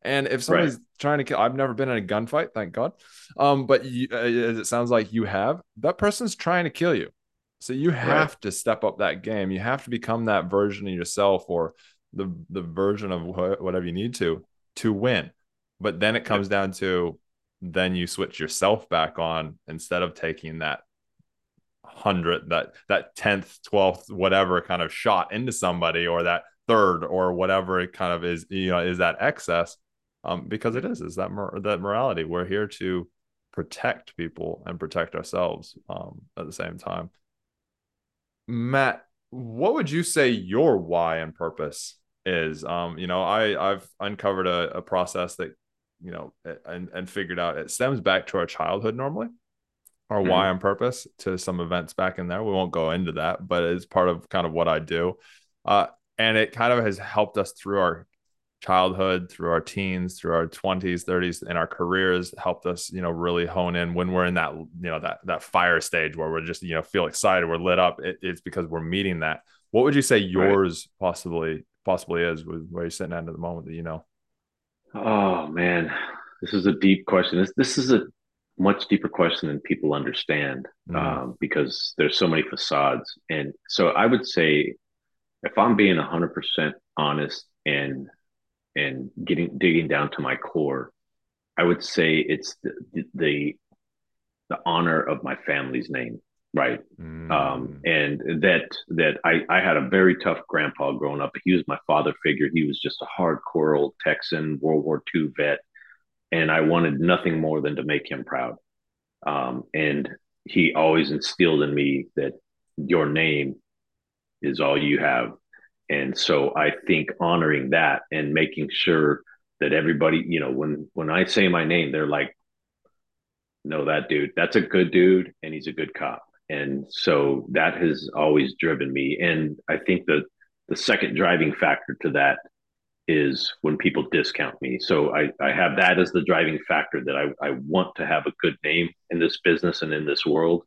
And 0.03 0.27
if 0.27 0.43
somebody's 0.43 0.75
right. 0.75 0.83
trying 0.99 1.17
to 1.17 1.23
kill, 1.23 1.39
I've 1.39 1.55
never 1.55 1.73
been 1.73 1.89
in 1.89 1.97
a 1.97 2.07
gunfight, 2.07 2.53
thank 2.53 2.71
God. 2.71 2.93
Um, 3.35 3.65
but 3.65 3.83
you, 3.83 4.07
uh, 4.11 4.59
it 4.59 4.65
sounds 4.65 4.91
like 4.91 5.11
you 5.11 5.25
have. 5.25 5.59
That 5.77 5.97
person's 5.97 6.35
trying 6.35 6.63
to 6.65 6.69
kill 6.69 6.95
you, 6.95 7.09
so 7.59 7.73
you 7.73 7.89
have 7.91 8.31
right. 8.31 8.41
to 8.41 8.51
step 8.51 8.83
up 8.83 8.99
that 8.99 9.23
game. 9.23 9.51
You 9.51 9.59
have 9.59 9.83
to 9.85 9.89
become 9.89 10.25
that 10.25 10.49
version 10.49 10.87
of 10.87 10.93
yourself, 10.93 11.45
or 11.47 11.73
the 12.13 12.31
the 12.49 12.61
version 12.61 13.11
of 13.11 13.21
wh- 13.21 13.61
whatever 13.61 13.85
you 13.85 13.93
need 13.93 14.15
to 14.15 14.43
to 14.77 14.93
win. 14.93 15.31
But 15.79 15.99
then 15.99 16.15
it 16.15 16.25
comes 16.25 16.47
down 16.47 16.71
to 16.73 17.19
then 17.61 17.95
you 17.95 18.07
switch 18.07 18.39
yourself 18.39 18.87
back 18.89 19.19
on 19.19 19.57
instead 19.67 20.03
of 20.03 20.13
taking 20.13 20.59
that 20.59 20.81
hundred 21.83 22.49
that 22.49 22.73
that 22.89 23.15
10th 23.15 23.59
12th 23.71 24.11
whatever 24.11 24.61
kind 24.61 24.81
of 24.81 24.93
shot 24.93 25.31
into 25.31 25.51
somebody 25.51 26.05
or 26.05 26.23
that 26.23 26.43
third 26.67 27.03
or 27.03 27.33
whatever 27.33 27.79
it 27.79 27.93
kind 27.93 28.13
of 28.13 28.25
is 28.25 28.45
you 28.49 28.69
know 28.69 28.79
is 28.79 28.97
that 28.97 29.15
excess 29.19 29.77
um 30.23 30.45
because 30.47 30.75
it 30.75 30.83
is 30.83 31.01
is 31.01 31.15
that 31.15 31.31
mor- 31.31 31.59
that 31.63 31.79
morality 31.79 32.23
we're 32.23 32.45
here 32.45 32.67
to 32.67 33.07
protect 33.53 34.15
people 34.17 34.61
and 34.65 34.79
protect 34.79 35.15
ourselves 35.15 35.77
um 35.89 36.21
at 36.35 36.45
the 36.45 36.51
same 36.51 36.77
time 36.77 37.09
matt 38.47 39.03
what 39.29 39.73
would 39.73 39.89
you 39.91 40.03
say 40.03 40.29
your 40.29 40.77
why 40.77 41.17
and 41.17 41.35
purpose 41.35 41.95
is? 42.25 42.63
Um 42.63 42.97
you 42.97 43.07
know 43.07 43.23
i 43.23 43.71
i've 43.71 43.87
uncovered 43.99 44.47
a, 44.47 44.77
a 44.77 44.81
process 44.81 45.35
that 45.35 45.53
you 46.01 46.11
know 46.11 46.33
and 46.65 46.89
and 46.93 47.09
figured 47.09 47.39
out 47.39 47.57
it 47.57 47.71
stems 47.71 48.01
back 48.01 48.27
to 48.27 48.37
our 48.37 48.45
childhood 48.45 48.95
normally. 48.95 49.27
Our 50.09 50.19
mm-hmm. 50.19 50.29
why 50.29 50.49
and 50.49 50.59
purpose 50.61 51.05
to 51.19 51.37
some 51.37 51.59
events 51.59 51.93
back 51.93 52.17
in 52.17 52.29
there. 52.29 52.43
We 52.43 52.51
won't 52.51 52.71
go 52.71 52.91
into 52.91 53.13
that 53.13 53.47
but 53.47 53.63
it's 53.63 53.85
part 53.85 54.09
of 54.09 54.29
kind 54.29 54.47
of 54.47 54.53
what 54.53 54.67
i 54.67 54.79
do. 54.79 55.15
Uh 55.65 55.87
and 56.17 56.37
it 56.37 56.51
kind 56.51 56.73
of 56.73 56.83
has 56.83 56.97
helped 56.97 57.37
us 57.37 57.51
through 57.51 57.79
our 57.79 58.07
childhood 58.59 59.29
through 59.29 59.51
our 59.51 59.61
teens 59.61 60.19
through 60.19 60.33
our 60.33 60.47
20s 60.47 61.05
30s 61.05 61.43
and 61.47 61.57
our 61.57 61.67
careers 61.67 62.33
helped 62.39 62.65
us 62.65 62.91
you 62.91 63.01
know 63.01 63.11
really 63.11 63.45
hone 63.45 63.75
in 63.75 63.93
when 63.93 64.11
we're 64.11 64.25
in 64.25 64.33
that 64.33 64.53
you 64.53 64.67
know 64.79 64.99
that 64.99 65.19
that 65.25 65.43
fire 65.43 65.79
stage 65.79 66.17
where 66.17 66.31
we're 66.31 66.43
just 66.43 66.63
you 66.63 66.73
know 66.73 66.81
feel 66.81 67.05
excited 67.05 67.47
we're 67.47 67.57
lit 67.57 67.77
up 67.77 67.99
it, 68.01 68.17
it's 68.23 68.41
because 68.41 68.65
we're 68.65 68.81
meeting 68.81 69.19
that 69.19 69.41
what 69.69 69.83
would 69.83 69.93
you 69.93 70.01
say 70.01 70.17
yours 70.17 70.89
right. 70.99 71.07
possibly 71.07 71.65
possibly 71.85 72.23
is 72.23 72.43
with 72.43 72.67
where 72.71 72.83
you're 72.83 72.89
sitting 72.89 73.13
at 73.13 73.19
at 73.19 73.25
the 73.25 73.37
moment 73.37 73.67
that 73.67 73.73
you 73.73 73.83
know 73.83 74.03
Oh 74.93 75.47
man, 75.47 75.91
this 76.41 76.53
is 76.53 76.65
a 76.65 76.73
deep 76.73 77.05
question. 77.05 77.39
This 77.39 77.53
this 77.57 77.77
is 77.77 77.91
a 77.91 78.03
much 78.57 78.87
deeper 78.87 79.09
question 79.09 79.49
than 79.49 79.59
people 79.59 79.93
understand 79.93 80.67
mm-hmm. 80.89 80.95
um, 80.95 81.37
because 81.39 81.93
there's 81.97 82.17
so 82.17 82.27
many 82.27 82.41
facades. 82.43 83.13
And 83.29 83.53
so 83.67 83.89
I 83.89 84.05
would 84.05 84.25
say, 84.25 84.73
if 85.43 85.57
I'm 85.57 85.75
being 85.75 85.97
hundred 85.97 86.33
percent 86.33 86.75
honest 86.95 87.45
and 87.65 88.07
and 88.77 89.09
getting 89.25 89.57
digging 89.57 89.87
down 89.87 90.11
to 90.11 90.21
my 90.21 90.35
core, 90.35 90.91
I 91.57 91.63
would 91.63 91.83
say 91.83 92.17
it's 92.17 92.55
the, 92.63 93.03
the 93.13 93.55
the 94.49 94.59
honor 94.65 95.01
of 95.01 95.23
my 95.23 95.35
family's 95.45 95.89
name 95.89 96.21
right? 96.53 96.79
Um, 96.99 97.27
mm. 97.29 97.31
um, 97.31 97.81
and 97.85 98.41
that 98.41 98.69
that 98.89 99.19
I, 99.23 99.41
I 99.49 99.59
had 99.59 99.77
a 99.77 99.89
very 99.89 100.15
tough 100.17 100.39
grandpa 100.47 100.93
growing 100.93 101.21
up. 101.21 101.31
He 101.43 101.53
was 101.53 101.63
my 101.67 101.77
father 101.85 102.13
figure. 102.23 102.47
He 102.51 102.65
was 102.65 102.79
just 102.79 103.01
a 103.01 103.21
hardcore 103.21 103.77
old 103.77 103.93
texan 104.03 104.57
world 104.61 104.83
war 104.83 105.03
ii 105.15 105.29
vet 105.37 105.59
and 106.31 106.51
i 106.51 106.61
wanted 106.61 106.99
nothing 106.99 107.39
more 107.39 107.61
than 107.61 107.75
to 107.75 107.83
make 107.83 108.09
him 108.09 108.23
proud. 108.23 108.55
Um, 109.25 109.63
and 109.73 110.09
he 110.45 110.73
always 110.73 111.11
instilled 111.11 111.63
in 111.63 111.73
me 111.73 112.07
that 112.15 112.33
your 112.77 113.07
name 113.09 113.55
is 114.41 114.59
all 114.59 114.81
you 114.81 114.99
have 114.99 115.31
and 115.89 116.17
so 116.17 116.53
i 116.55 116.71
think 116.85 117.09
honoring 117.19 117.71
that 117.71 118.01
and 118.11 118.33
making 118.33 118.69
sure 118.71 119.21
that 119.59 119.73
everybody 119.73 120.23
you 120.27 120.39
know 120.39 120.51
when 120.51 120.87
when 120.93 121.09
i 121.09 121.25
say 121.25 121.47
my 121.47 121.63
name 121.63 121.91
they're 121.91 122.07
like 122.07 122.35
no 123.67 123.85
that 123.85 124.09
dude 124.09 124.31
that's 124.35 124.55
a 124.55 124.61
good 124.61 124.91
dude 124.91 125.33
and 125.43 125.53
he's 125.53 125.67
a 125.67 125.73
good 125.73 125.93
cop. 125.93 126.23
And 126.49 126.85
so 126.89 127.45
that 127.51 127.75
has 127.75 128.09
always 128.15 128.55
driven 128.59 128.91
me. 128.91 129.17
And 129.21 129.57
i 129.69 129.77
think 129.77 130.05
that 130.05 130.23
the 130.69 130.75
second 130.75 131.15
driving 131.15 131.53
factor 131.53 131.97
to 132.01 132.11
that 132.11 132.39
is 133.09 133.53
when 133.61 133.77
people 133.77 134.07
discount 134.11 134.61
me. 134.61 134.79
So 134.79 135.15
i, 135.15 135.29
I 135.41 135.51
have 135.51 135.77
that 135.77 135.99
as 135.99 136.11
the 136.11 136.23
driving 136.23 136.59
factor 136.67 137.03
that 137.05 137.15
I, 137.15 137.45
I 137.45 137.51
want 137.67 137.95
to 137.95 138.05
have 138.05 138.25
a 138.25 138.33
good 138.41 138.57
name 138.63 138.89
in 139.09 139.19
this 139.19 139.39
business 139.43 139.81
and 139.81 139.93
in 139.93 140.05
this 140.05 140.25
world 140.25 140.63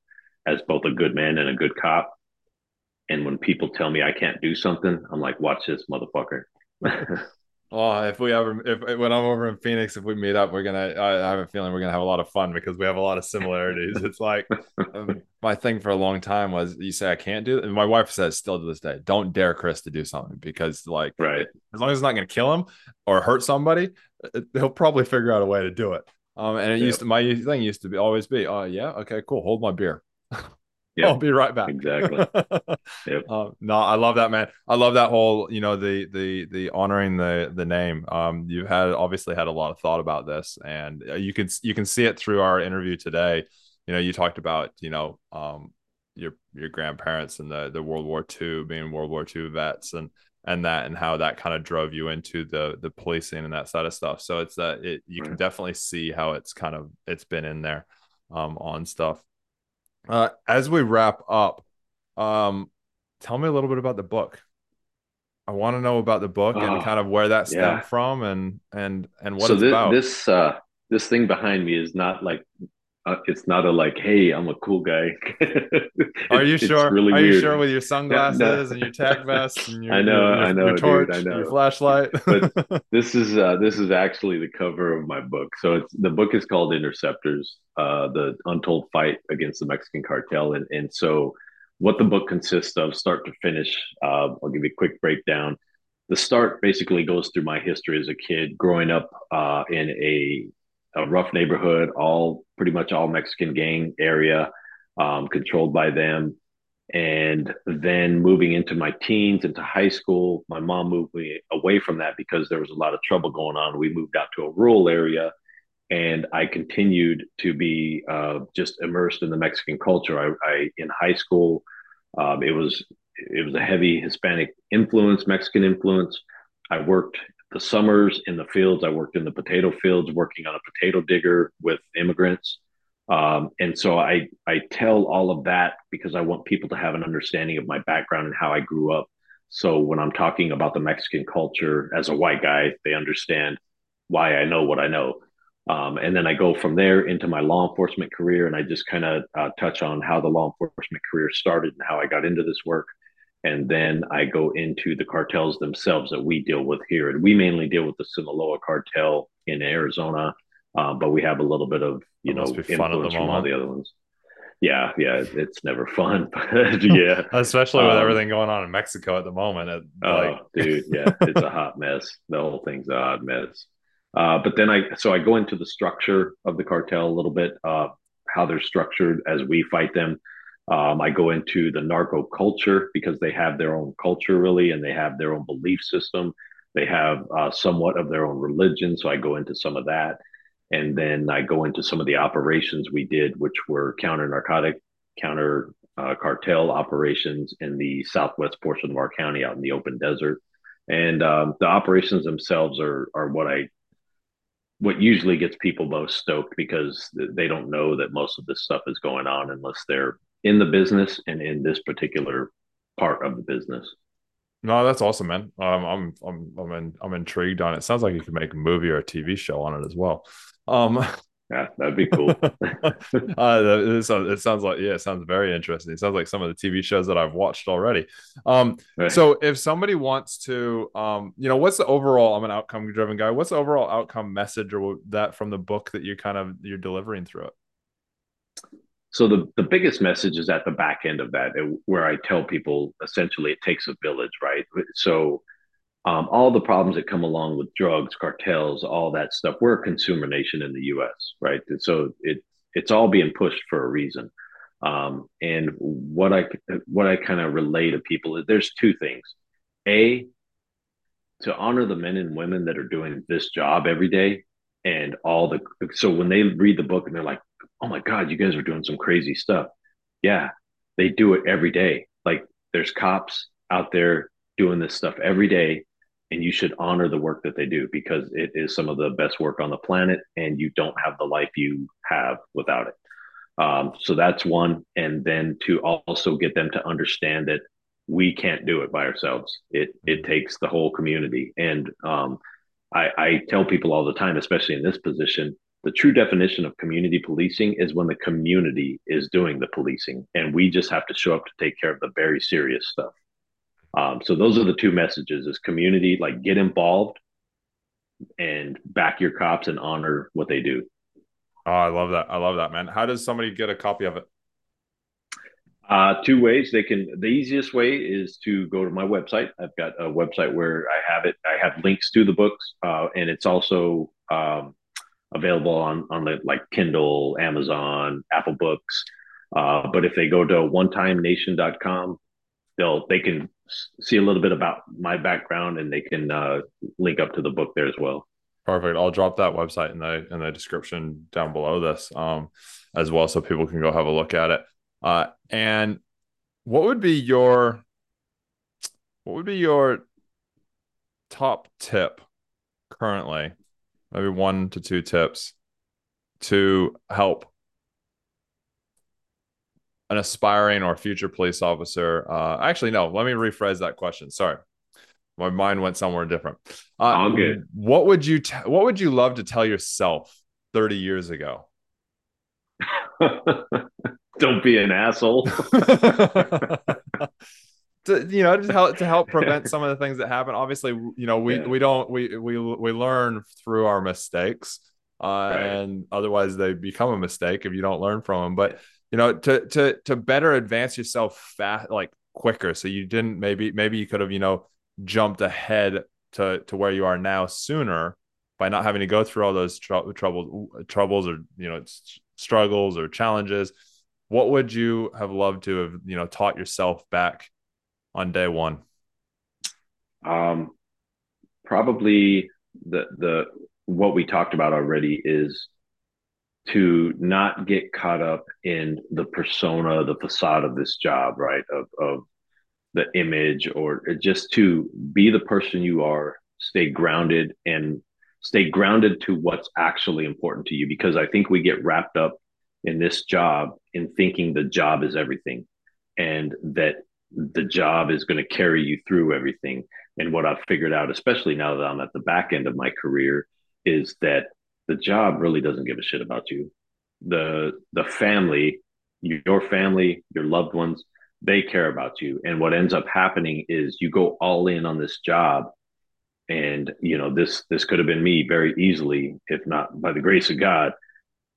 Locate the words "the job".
434.54-435.04, 437.32-438.10, 444.88-445.40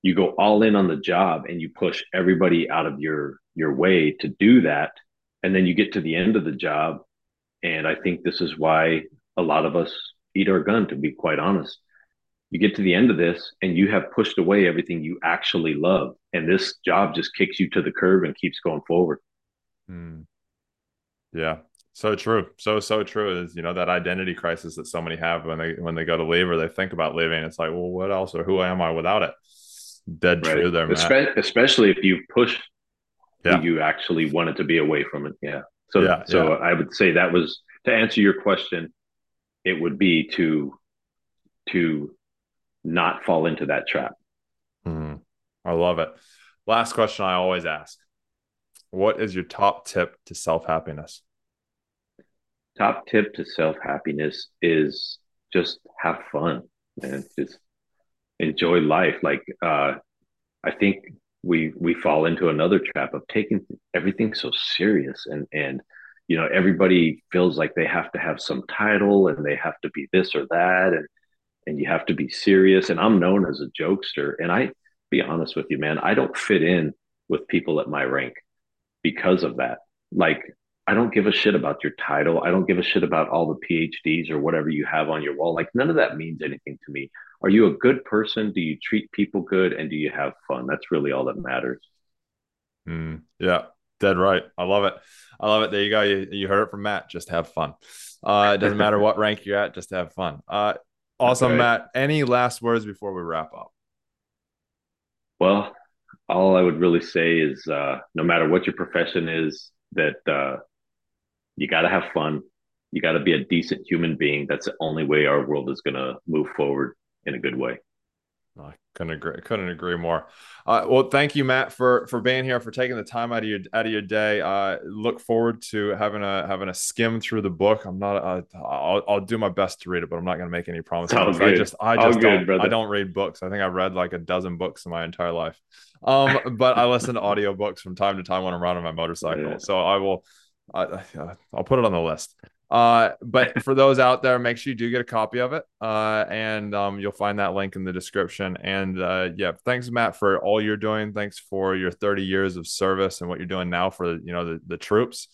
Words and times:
You 0.03 0.13
go 0.13 0.29
all 0.37 0.63
in 0.63 0.75
on 0.75 0.87
the 0.87 0.97
job 0.97 1.45
and 1.47 1.61
you 1.61 1.69
push 1.69 2.03
everybody 2.13 2.69
out 2.69 2.85
of 2.85 2.99
your 2.99 3.39
your 3.55 3.73
way 3.73 4.11
to 4.19 4.27
do 4.27 4.61
that. 4.61 4.91
And 5.43 5.53
then 5.53 5.65
you 5.65 5.73
get 5.73 5.93
to 5.93 6.01
the 6.01 6.15
end 6.15 6.35
of 6.35 6.45
the 6.45 6.51
job. 6.51 7.01
And 7.61 7.87
I 7.87 7.95
think 7.95 8.23
this 8.23 8.41
is 8.41 8.57
why 8.57 9.03
a 9.37 9.41
lot 9.41 9.65
of 9.65 9.75
us 9.75 9.93
eat 10.35 10.49
our 10.49 10.61
gun, 10.61 10.87
to 10.87 10.95
be 10.95 11.11
quite 11.11 11.39
honest. 11.39 11.77
You 12.49 12.59
get 12.59 12.75
to 12.75 12.81
the 12.81 12.93
end 12.93 13.09
of 13.09 13.17
this 13.17 13.51
and 13.61 13.75
you 13.75 13.89
have 13.89 14.11
pushed 14.11 14.37
away 14.37 14.67
everything 14.67 15.03
you 15.03 15.19
actually 15.23 15.73
love. 15.73 16.15
And 16.33 16.47
this 16.47 16.75
job 16.85 17.15
just 17.15 17.35
kicks 17.35 17.59
you 17.59 17.69
to 17.71 17.81
the 17.81 17.91
curb 17.91 18.23
and 18.23 18.35
keeps 18.35 18.59
going 18.59 18.81
forward. 18.87 19.19
Mm. 19.89 20.25
yeah. 21.33 21.57
So 21.93 22.15
true. 22.15 22.47
So 22.57 22.79
so 22.79 23.03
true 23.03 23.43
is 23.43 23.55
you 23.55 23.61
know 23.61 23.73
that 23.73 23.89
identity 23.89 24.33
crisis 24.33 24.75
that 24.77 24.87
so 24.87 25.01
many 25.01 25.15
have 25.15 25.45
when 25.45 25.59
they 25.59 25.73
when 25.73 25.93
they 25.93 26.05
go 26.05 26.17
to 26.17 26.23
leave 26.23 26.49
or 26.49 26.57
they 26.57 26.67
think 26.67 26.91
about 26.91 27.15
leaving. 27.15 27.43
It's 27.43 27.59
like 27.59 27.69
well 27.69 27.89
what 27.89 28.11
else 28.11 28.33
or 28.33 28.43
who 28.43 28.61
am 28.63 28.81
i 28.81 28.91
without 28.91 29.21
it? 29.21 29.31
Dead 30.19 30.45
right. 30.45 30.53
true 30.53 30.71
there 30.71 30.87
Espe- 30.87 31.37
especially 31.37 31.91
if 31.91 32.03
you 32.03 32.23
push 32.33 32.57
yeah. 33.43 33.61
you 33.61 33.81
actually 33.81 34.31
wanted 34.31 34.57
to 34.57 34.63
be 34.63 34.77
away 34.77 35.03
from 35.03 35.25
it 35.25 35.33
yeah 35.41 35.61
so 35.91 36.01
yeah, 36.01 36.23
so 36.25 36.49
yeah. 36.49 36.55
i 36.55 36.73
would 36.73 36.93
say 36.93 37.11
that 37.11 37.31
was 37.31 37.61
to 37.85 37.93
answer 37.93 38.21
your 38.21 38.41
question 38.41 38.93
it 39.63 39.79
would 39.79 39.97
be 39.97 40.27
to 40.29 40.73
to 41.69 42.15
not 42.83 43.23
fall 43.23 43.45
into 43.45 43.67
that 43.67 43.87
trap. 43.87 44.13
Mm, 44.85 45.21
I 45.63 45.71
love 45.71 45.99
it. 45.99 46.09
Last 46.67 46.93
question 46.93 47.25
I 47.25 47.33
always 47.33 47.65
ask 47.65 47.97
What 48.91 49.21
is 49.21 49.33
your 49.33 49.43
top 49.45 49.85
tip 49.87 50.17
to 50.25 50.35
self 50.35 50.65
happiness? 50.65 51.21
Top 52.77 53.05
tip 53.07 53.33
to 53.35 53.45
self 53.45 53.77
happiness 53.81 54.47
is 54.61 55.19
just 55.51 55.79
have 55.99 56.19
fun 56.31 56.63
and 57.01 57.23
just 57.37 57.57
enjoy 58.39 58.79
life. 58.79 59.15
Like, 59.21 59.43
uh, 59.61 59.95
I 60.63 60.71
think 60.71 61.05
we 61.43 61.73
we 61.77 61.93
fall 61.93 62.25
into 62.25 62.49
another 62.49 62.79
trap 62.79 63.13
of 63.13 63.21
taking 63.27 63.65
everything 63.93 64.33
so 64.33 64.49
serious 64.75 65.25
and 65.25 65.45
and 65.51 65.81
you 66.27 66.37
know 66.37 66.47
everybody 66.53 67.21
feels 67.31 67.57
like 67.57 67.73
they 67.75 67.85
have 67.85 68.11
to 68.13 68.19
have 68.19 68.39
some 68.39 68.63
title 68.69 69.27
and 69.27 69.45
they 69.45 69.55
have 69.55 69.79
to 69.81 69.89
be 69.91 70.07
this 70.13 70.33
or 70.35 70.45
that 70.49 70.93
and 70.93 71.05
and 71.65 71.79
you 71.79 71.87
have 71.87 72.05
to 72.07 72.13
be 72.13 72.29
serious. 72.29 72.89
And 72.89 72.99
I'm 72.99 73.19
known 73.19 73.47
as 73.49 73.61
a 73.61 73.81
jokester. 73.81 74.33
And 74.39 74.51
I 74.51 74.71
be 75.09 75.21
honest 75.21 75.55
with 75.55 75.67
you, 75.69 75.77
man, 75.77 75.99
I 75.99 76.13
don't 76.13 76.35
fit 76.35 76.63
in 76.63 76.93
with 77.29 77.47
people 77.47 77.79
at 77.79 77.87
my 77.87 78.03
rank 78.03 78.33
because 79.01 79.43
of 79.43 79.57
that. 79.57 79.79
Like, 80.11 80.41
I 80.85 80.93
don't 80.93 81.13
give 81.13 81.27
a 81.27 81.31
shit 81.31 81.55
about 81.55 81.83
your 81.83 81.93
title. 81.93 82.43
I 82.43 82.51
don't 82.51 82.67
give 82.67 82.77
a 82.79 82.83
shit 82.83 83.03
about 83.03 83.29
all 83.29 83.47
the 83.47 83.91
PhDs 84.05 84.29
or 84.29 84.39
whatever 84.39 84.69
you 84.69 84.85
have 84.85 85.09
on 85.09 85.23
your 85.23 85.37
wall. 85.37 85.53
Like, 85.53 85.69
none 85.73 85.89
of 85.89 85.95
that 85.95 86.17
means 86.17 86.41
anything 86.43 86.77
to 86.85 86.91
me. 86.91 87.09
Are 87.43 87.49
you 87.49 87.67
a 87.67 87.73
good 87.73 88.05
person? 88.05 88.53
Do 88.53 88.61
you 88.61 88.77
treat 88.81 89.11
people 89.11 89.41
good? 89.41 89.73
And 89.73 89.89
do 89.89 89.95
you 89.95 90.11
have 90.11 90.33
fun? 90.47 90.65
That's 90.67 90.91
really 90.91 91.11
all 91.11 91.25
that 91.25 91.37
matters. 91.37 91.81
Mm, 92.87 93.21
yeah, 93.39 93.63
dead 93.99 94.17
right. 94.17 94.43
I 94.57 94.63
love 94.63 94.85
it. 94.85 94.93
I 95.39 95.47
love 95.47 95.63
it. 95.63 95.71
There 95.71 95.83
you 95.83 95.89
go. 95.89 96.01
You, 96.01 96.27
you 96.31 96.47
heard 96.47 96.63
it 96.63 96.71
from 96.71 96.83
Matt. 96.83 97.09
Just 97.09 97.29
have 97.29 97.49
fun. 97.49 97.73
Uh, 98.23 98.53
it 98.55 98.59
doesn't 98.59 98.77
matter 98.77 98.97
what 98.97 99.17
rank 99.17 99.45
you're 99.45 99.57
at. 99.57 99.75
Just 99.75 99.89
have 99.91 100.13
fun. 100.13 100.41
Uh, 100.47 100.75
Awesome, 101.19 101.51
okay. 101.51 101.57
Matt. 101.57 101.89
Any 101.95 102.23
last 102.23 102.61
words 102.61 102.85
before 102.85 103.13
we 103.13 103.21
wrap 103.21 103.53
up? 103.53 103.71
Well, 105.39 105.73
all 106.27 106.57
I 106.57 106.61
would 106.61 106.79
really 106.79 107.01
say 107.01 107.37
is 107.39 107.65
uh, 107.67 107.99
no 108.15 108.23
matter 108.23 108.49
what 108.49 108.65
your 108.65 108.75
profession 108.75 109.29
is, 109.29 109.71
that 109.93 110.15
uh, 110.27 110.57
you 111.55 111.67
got 111.67 111.81
to 111.81 111.89
have 111.89 112.11
fun. 112.13 112.41
You 112.91 113.01
got 113.01 113.13
to 113.13 113.19
be 113.19 113.33
a 113.33 113.45
decent 113.45 113.85
human 113.87 114.17
being. 114.17 114.47
That's 114.49 114.65
the 114.65 114.75
only 114.79 115.05
way 115.05 115.25
our 115.25 115.45
world 115.45 115.69
is 115.69 115.81
going 115.81 115.95
to 115.95 116.15
move 116.27 116.47
forward 116.57 116.95
in 117.25 117.35
a 117.35 117.39
good 117.39 117.57
way. 117.57 117.79
I 118.59 118.73
couldn't 118.93 119.13
agree. 119.13 119.41
Couldn't 119.41 119.69
agree 119.69 119.97
more. 119.97 120.27
Uh, 120.65 120.85
well, 120.87 121.09
thank 121.09 121.35
you, 121.35 121.43
Matt, 121.43 121.73
for 121.73 122.05
for 122.07 122.21
being 122.21 122.43
here, 122.43 122.59
for 122.59 122.69
taking 122.69 122.95
the 122.95 123.03
time 123.03 123.31
out 123.31 123.41
of 123.41 123.49
your 123.49 123.59
out 123.73 123.87
of 123.87 123.91
your 123.91 124.01
day. 124.01 124.41
Uh, 124.41 124.77
look 124.85 125.19
forward 125.19 125.63
to 125.69 125.89
having 125.95 126.23
a 126.23 126.45
having 126.47 126.69
a 126.69 126.73
skim 126.73 127.19
through 127.19 127.41
the 127.41 127.49
book. 127.49 127.85
I'm 127.85 127.97
not. 127.97 128.17
Uh, 128.17 128.41
I'll, 128.55 129.01
I'll 129.07 129.21
do 129.21 129.39
my 129.39 129.49
best 129.49 129.81
to 129.81 129.89
read 129.89 130.03
it, 130.03 130.09
but 130.09 130.17
I'm 130.17 130.25
not 130.25 130.35
going 130.35 130.47
to 130.47 130.51
make 130.51 130.69
any 130.69 130.81
promises. 130.81 131.17
I 131.17 131.55
just 131.55 131.73
I 131.79 131.95
just 131.95 132.19
don't 132.19 132.45
good, 132.45 132.61
I 132.61 132.67
don't 132.67 132.89
read 132.89 133.13
books. 133.13 133.41
I 133.41 133.49
think 133.49 133.63
I've 133.63 133.73
read 133.73 133.95
like 133.95 134.13
a 134.13 134.19
dozen 134.19 134.57
books 134.57 134.85
in 134.85 134.91
my 134.91 135.03
entire 135.03 135.31
life. 135.31 135.59
Um, 136.03 136.57
but 136.57 136.77
I 136.77 136.85
listen 136.85 137.15
to 137.15 137.21
audiobooks 137.21 137.79
from 137.79 137.95
time 137.95 138.17
to 138.17 138.23
time 138.23 138.43
when 138.43 138.53
I'm 138.53 138.61
riding 138.61 138.83
my 138.83 138.91
motorcycle. 138.91 139.43
Yeah. 139.43 139.57
So 139.57 139.79
I 139.79 139.97
will. 139.97 140.23
I, 140.73 141.03
I'll 141.53 141.63
put 141.63 141.79
it 141.79 141.85
on 141.85 141.91
the 141.91 141.99
list. 141.99 142.35
Uh, 142.69 143.11
but 143.21 143.61
for 143.63 143.75
those 143.75 143.99
out 143.99 144.23
there, 144.23 144.39
make 144.39 144.57
sure 144.57 144.71
you 144.71 144.77
do 144.77 144.89
get 144.89 145.01
a 145.01 145.05
copy 145.05 145.39
of 145.39 145.53
it. 145.53 145.63
Uh, 145.79 146.25
and 146.29 146.73
um, 146.73 146.99
you'll 146.99 147.11
find 147.11 147.39
that 147.39 147.53
link 147.53 147.75
in 147.75 147.83
the 147.83 147.93
description. 147.93 148.57
And 148.61 149.01
uh, 149.01 149.29
yeah, 149.35 149.53
thanks, 149.65 149.89
Matt, 149.89 150.15
for 150.15 150.43
all 150.43 150.61
you're 150.61 150.77
doing. 150.77 151.13
Thanks 151.13 151.39
for 151.39 151.75
your 151.75 151.91
30 151.91 152.23
years 152.23 152.57
of 152.57 152.67
service 152.67 153.21
and 153.21 153.29
what 153.29 153.39
you're 153.39 153.45
doing 153.45 153.69
now 153.69 153.89
for 153.89 154.15
you 154.15 154.33
know 154.33 154.45
the, 154.45 154.61
the 154.65 154.77
troops 154.77 155.27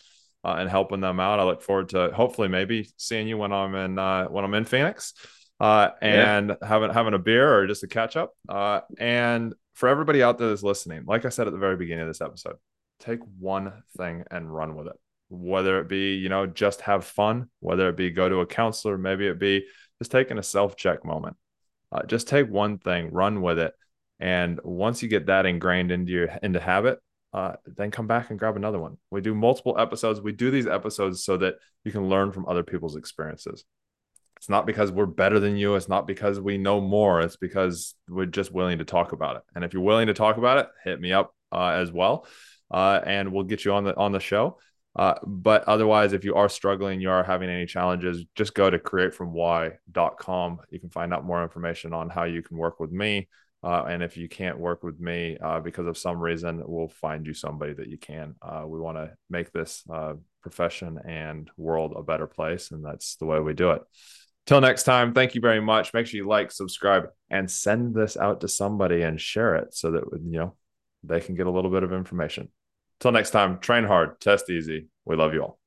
uh, 0.44 0.56
and 0.60 0.70
helping 0.70 1.02
them 1.02 1.20
out. 1.20 1.40
I 1.40 1.44
look 1.44 1.62
forward 1.62 1.90
to 1.90 2.12
hopefully 2.12 2.48
maybe 2.48 2.90
seeing 2.98 3.28
you 3.28 3.38
when 3.38 3.54
I'm 3.54 3.76
in 3.76 3.98
uh, 3.98 4.26
when 4.26 4.44
I'm 4.44 4.54
in 4.54 4.66
Phoenix. 4.66 5.14
Uh, 5.62 5.90
and 6.02 6.50
yeah. 6.62 6.68
having 6.68 6.90
having 6.90 7.14
a 7.14 7.20
beer 7.20 7.54
or 7.54 7.68
just 7.68 7.84
a 7.84 7.88
catch 7.88 8.16
up. 8.16 8.32
Uh, 8.48 8.80
and 8.98 9.54
for 9.74 9.90
everybody 9.90 10.24
out 10.24 10.38
there 10.38 10.50
that's 10.50 10.64
listening, 10.64 11.04
like 11.06 11.26
I 11.26 11.30
said 11.30 11.48
at 11.48 11.54
the 11.54 11.60
very 11.60 11.76
beginning 11.76 12.04
of 12.04 12.10
this 12.10 12.22
episode, 12.22 12.56
take 13.00 13.20
one 13.38 13.74
thing 13.98 14.24
and 14.32 14.54
run 14.54 14.76
with 14.76 14.88
it 14.88 14.96
whether 15.30 15.80
it 15.80 15.88
be 15.88 16.16
you 16.16 16.28
know 16.28 16.48
just 16.48 16.82
have 16.82 17.06
fun 17.06 17.48
whether 17.60 17.88
it 17.88 17.96
be 17.96 18.10
go 18.10 18.28
to 18.28 18.42
a 18.42 18.46
counselor 18.46 18.98
maybe 18.98 19.28
it 19.28 19.40
be 19.40 19.64
just 20.00 20.12
taking 20.12 20.38
a 20.38 20.44
self 20.44 20.76
check 20.76 21.06
moment. 21.06 21.38
Uh, 21.92 22.04
just 22.04 22.28
take 22.28 22.50
one 22.50 22.78
thing 22.78 23.12
run 23.12 23.42
with 23.42 23.60
it. 23.60 23.74
And 24.20 24.60
once 24.64 25.02
you 25.02 25.10
get 25.10 25.28
that 25.28 25.46
ingrained 25.46 25.92
into 25.92 26.12
your 26.12 26.30
into 26.42 26.60
habit 26.60 27.00
uh, 27.32 27.54
then 27.78 27.92
come 27.92 28.08
back 28.08 28.32
and 28.32 28.40
grab 28.40 28.56
another 28.56 28.80
one. 28.80 28.98
We 29.12 29.22
do 29.22 29.36
multiple 29.36 29.78
episodes. 29.78 30.20
We 30.20 30.32
do 30.32 30.50
these 30.50 30.66
episodes 30.66 31.24
so 31.24 31.38
that 31.38 31.56
you 31.84 31.92
can 31.92 32.10
learn 32.10 32.32
from 32.32 32.48
other 32.48 32.64
people's 32.64 32.96
experiences. 32.96 33.66
It's 34.38 34.50
not 34.50 34.66
because 34.66 34.92
we're 34.92 35.06
better 35.06 35.40
than 35.40 35.56
you. 35.56 35.76
It's 35.76 35.90
not 35.90 36.08
because 36.08 36.40
we 36.40 36.58
know 36.58 36.82
more. 36.82 37.22
It's 37.22 37.36
because 37.36 37.94
we're 38.08 38.26
just 38.26 38.52
willing 38.52 38.80
to 38.80 38.86
talk 38.86 39.12
about 39.12 39.36
it. 39.36 39.44
And 39.54 39.64
if 39.64 39.74
you're 39.74 39.84
willing 39.84 40.08
to 40.08 40.14
talk 40.16 40.38
about 40.38 40.58
it 40.58 40.70
hit 40.84 41.00
me 41.00 41.14
up 41.14 41.36
uh, 41.52 41.74
as 41.74 41.92
well. 41.92 42.26
Uh, 42.72 43.00
and 43.06 43.32
we'll 43.32 43.44
get 43.44 43.64
you 43.64 43.74
on 43.74 43.84
the 43.84 43.96
on 43.96 44.12
the 44.12 44.20
show 44.20 44.58
uh, 45.00 45.18
but 45.26 45.64
otherwise, 45.64 46.12
if 46.12 46.26
you 46.26 46.36
are 46.36 46.50
struggling, 46.50 47.00
you 47.00 47.10
are 47.10 47.24
having 47.24 47.50
any 47.50 47.66
challenges, 47.66 48.26
just 48.36 48.54
go 48.54 48.70
to 48.70 48.78
createfromwhy.com. 48.78 50.60
You 50.72 50.80
can 50.82 50.90
find 50.90 51.14
out 51.14 51.24
more 51.24 51.42
information 51.42 51.94
on 51.94 52.10
how 52.10 52.26
you 52.26 52.42
can 52.42 52.58
work 52.58 52.82
with 52.82 52.92
me. 52.92 53.30
Uh, 53.64 53.86
and 53.88 54.04
if 54.04 54.18
you 54.18 54.28
can't 54.28 54.60
work 54.60 54.84
with 54.84 55.00
me 55.00 55.38
uh, 55.42 55.62
because 55.62 55.88
of 55.88 55.98
some 55.98 56.20
reason, 56.20 56.62
we'll 56.66 56.90
find 56.90 57.26
you 57.26 57.34
somebody 57.34 57.72
that 57.72 57.88
you 57.88 57.98
can. 57.98 58.36
Uh, 58.42 58.66
we 58.68 58.78
want 58.78 58.98
to 58.98 59.14
make 59.30 59.54
this 59.54 59.84
uh, 59.90 60.16
profession 60.42 61.00
and 61.08 61.50
world 61.56 61.94
a 61.96 62.04
better 62.04 62.28
place. 62.28 62.72
And 62.72 62.84
that's 62.84 63.16
the 63.16 63.26
way 63.26 63.40
we 63.40 63.54
do 63.54 63.72
it. 63.72 63.82
Till 64.48 64.60
next 64.60 64.84
time, 64.84 65.14
thank 65.14 65.34
you 65.34 65.40
very 65.40 65.62
much. 65.62 65.94
Make 65.94 66.08
sure 66.08 66.18
you 66.18 66.28
like, 66.28 66.52
subscribe, 66.52 67.06
and 67.30 67.50
send 67.50 67.96
this 67.96 68.18
out 68.18 68.42
to 68.42 68.50
somebody 68.50 69.04
and 69.04 69.20
share 69.22 69.56
it 69.56 69.74
so 69.74 69.92
that 69.92 70.04
you 70.12 70.40
know 70.40 70.56
they 71.04 71.22
can 71.22 71.36
get 71.36 71.48
a 71.48 71.52
little 71.52 71.72
bit 71.72 71.84
of 71.84 71.94
information. 71.94 72.50
Till 73.00 73.12
next 73.12 73.32
time, 73.32 73.60
train 73.60 73.86
hard, 73.86 74.20
test 74.20 74.50
easy. 74.50 74.88
We 75.06 75.16
love 75.16 75.34
you 75.34 75.44
all. 75.44 75.59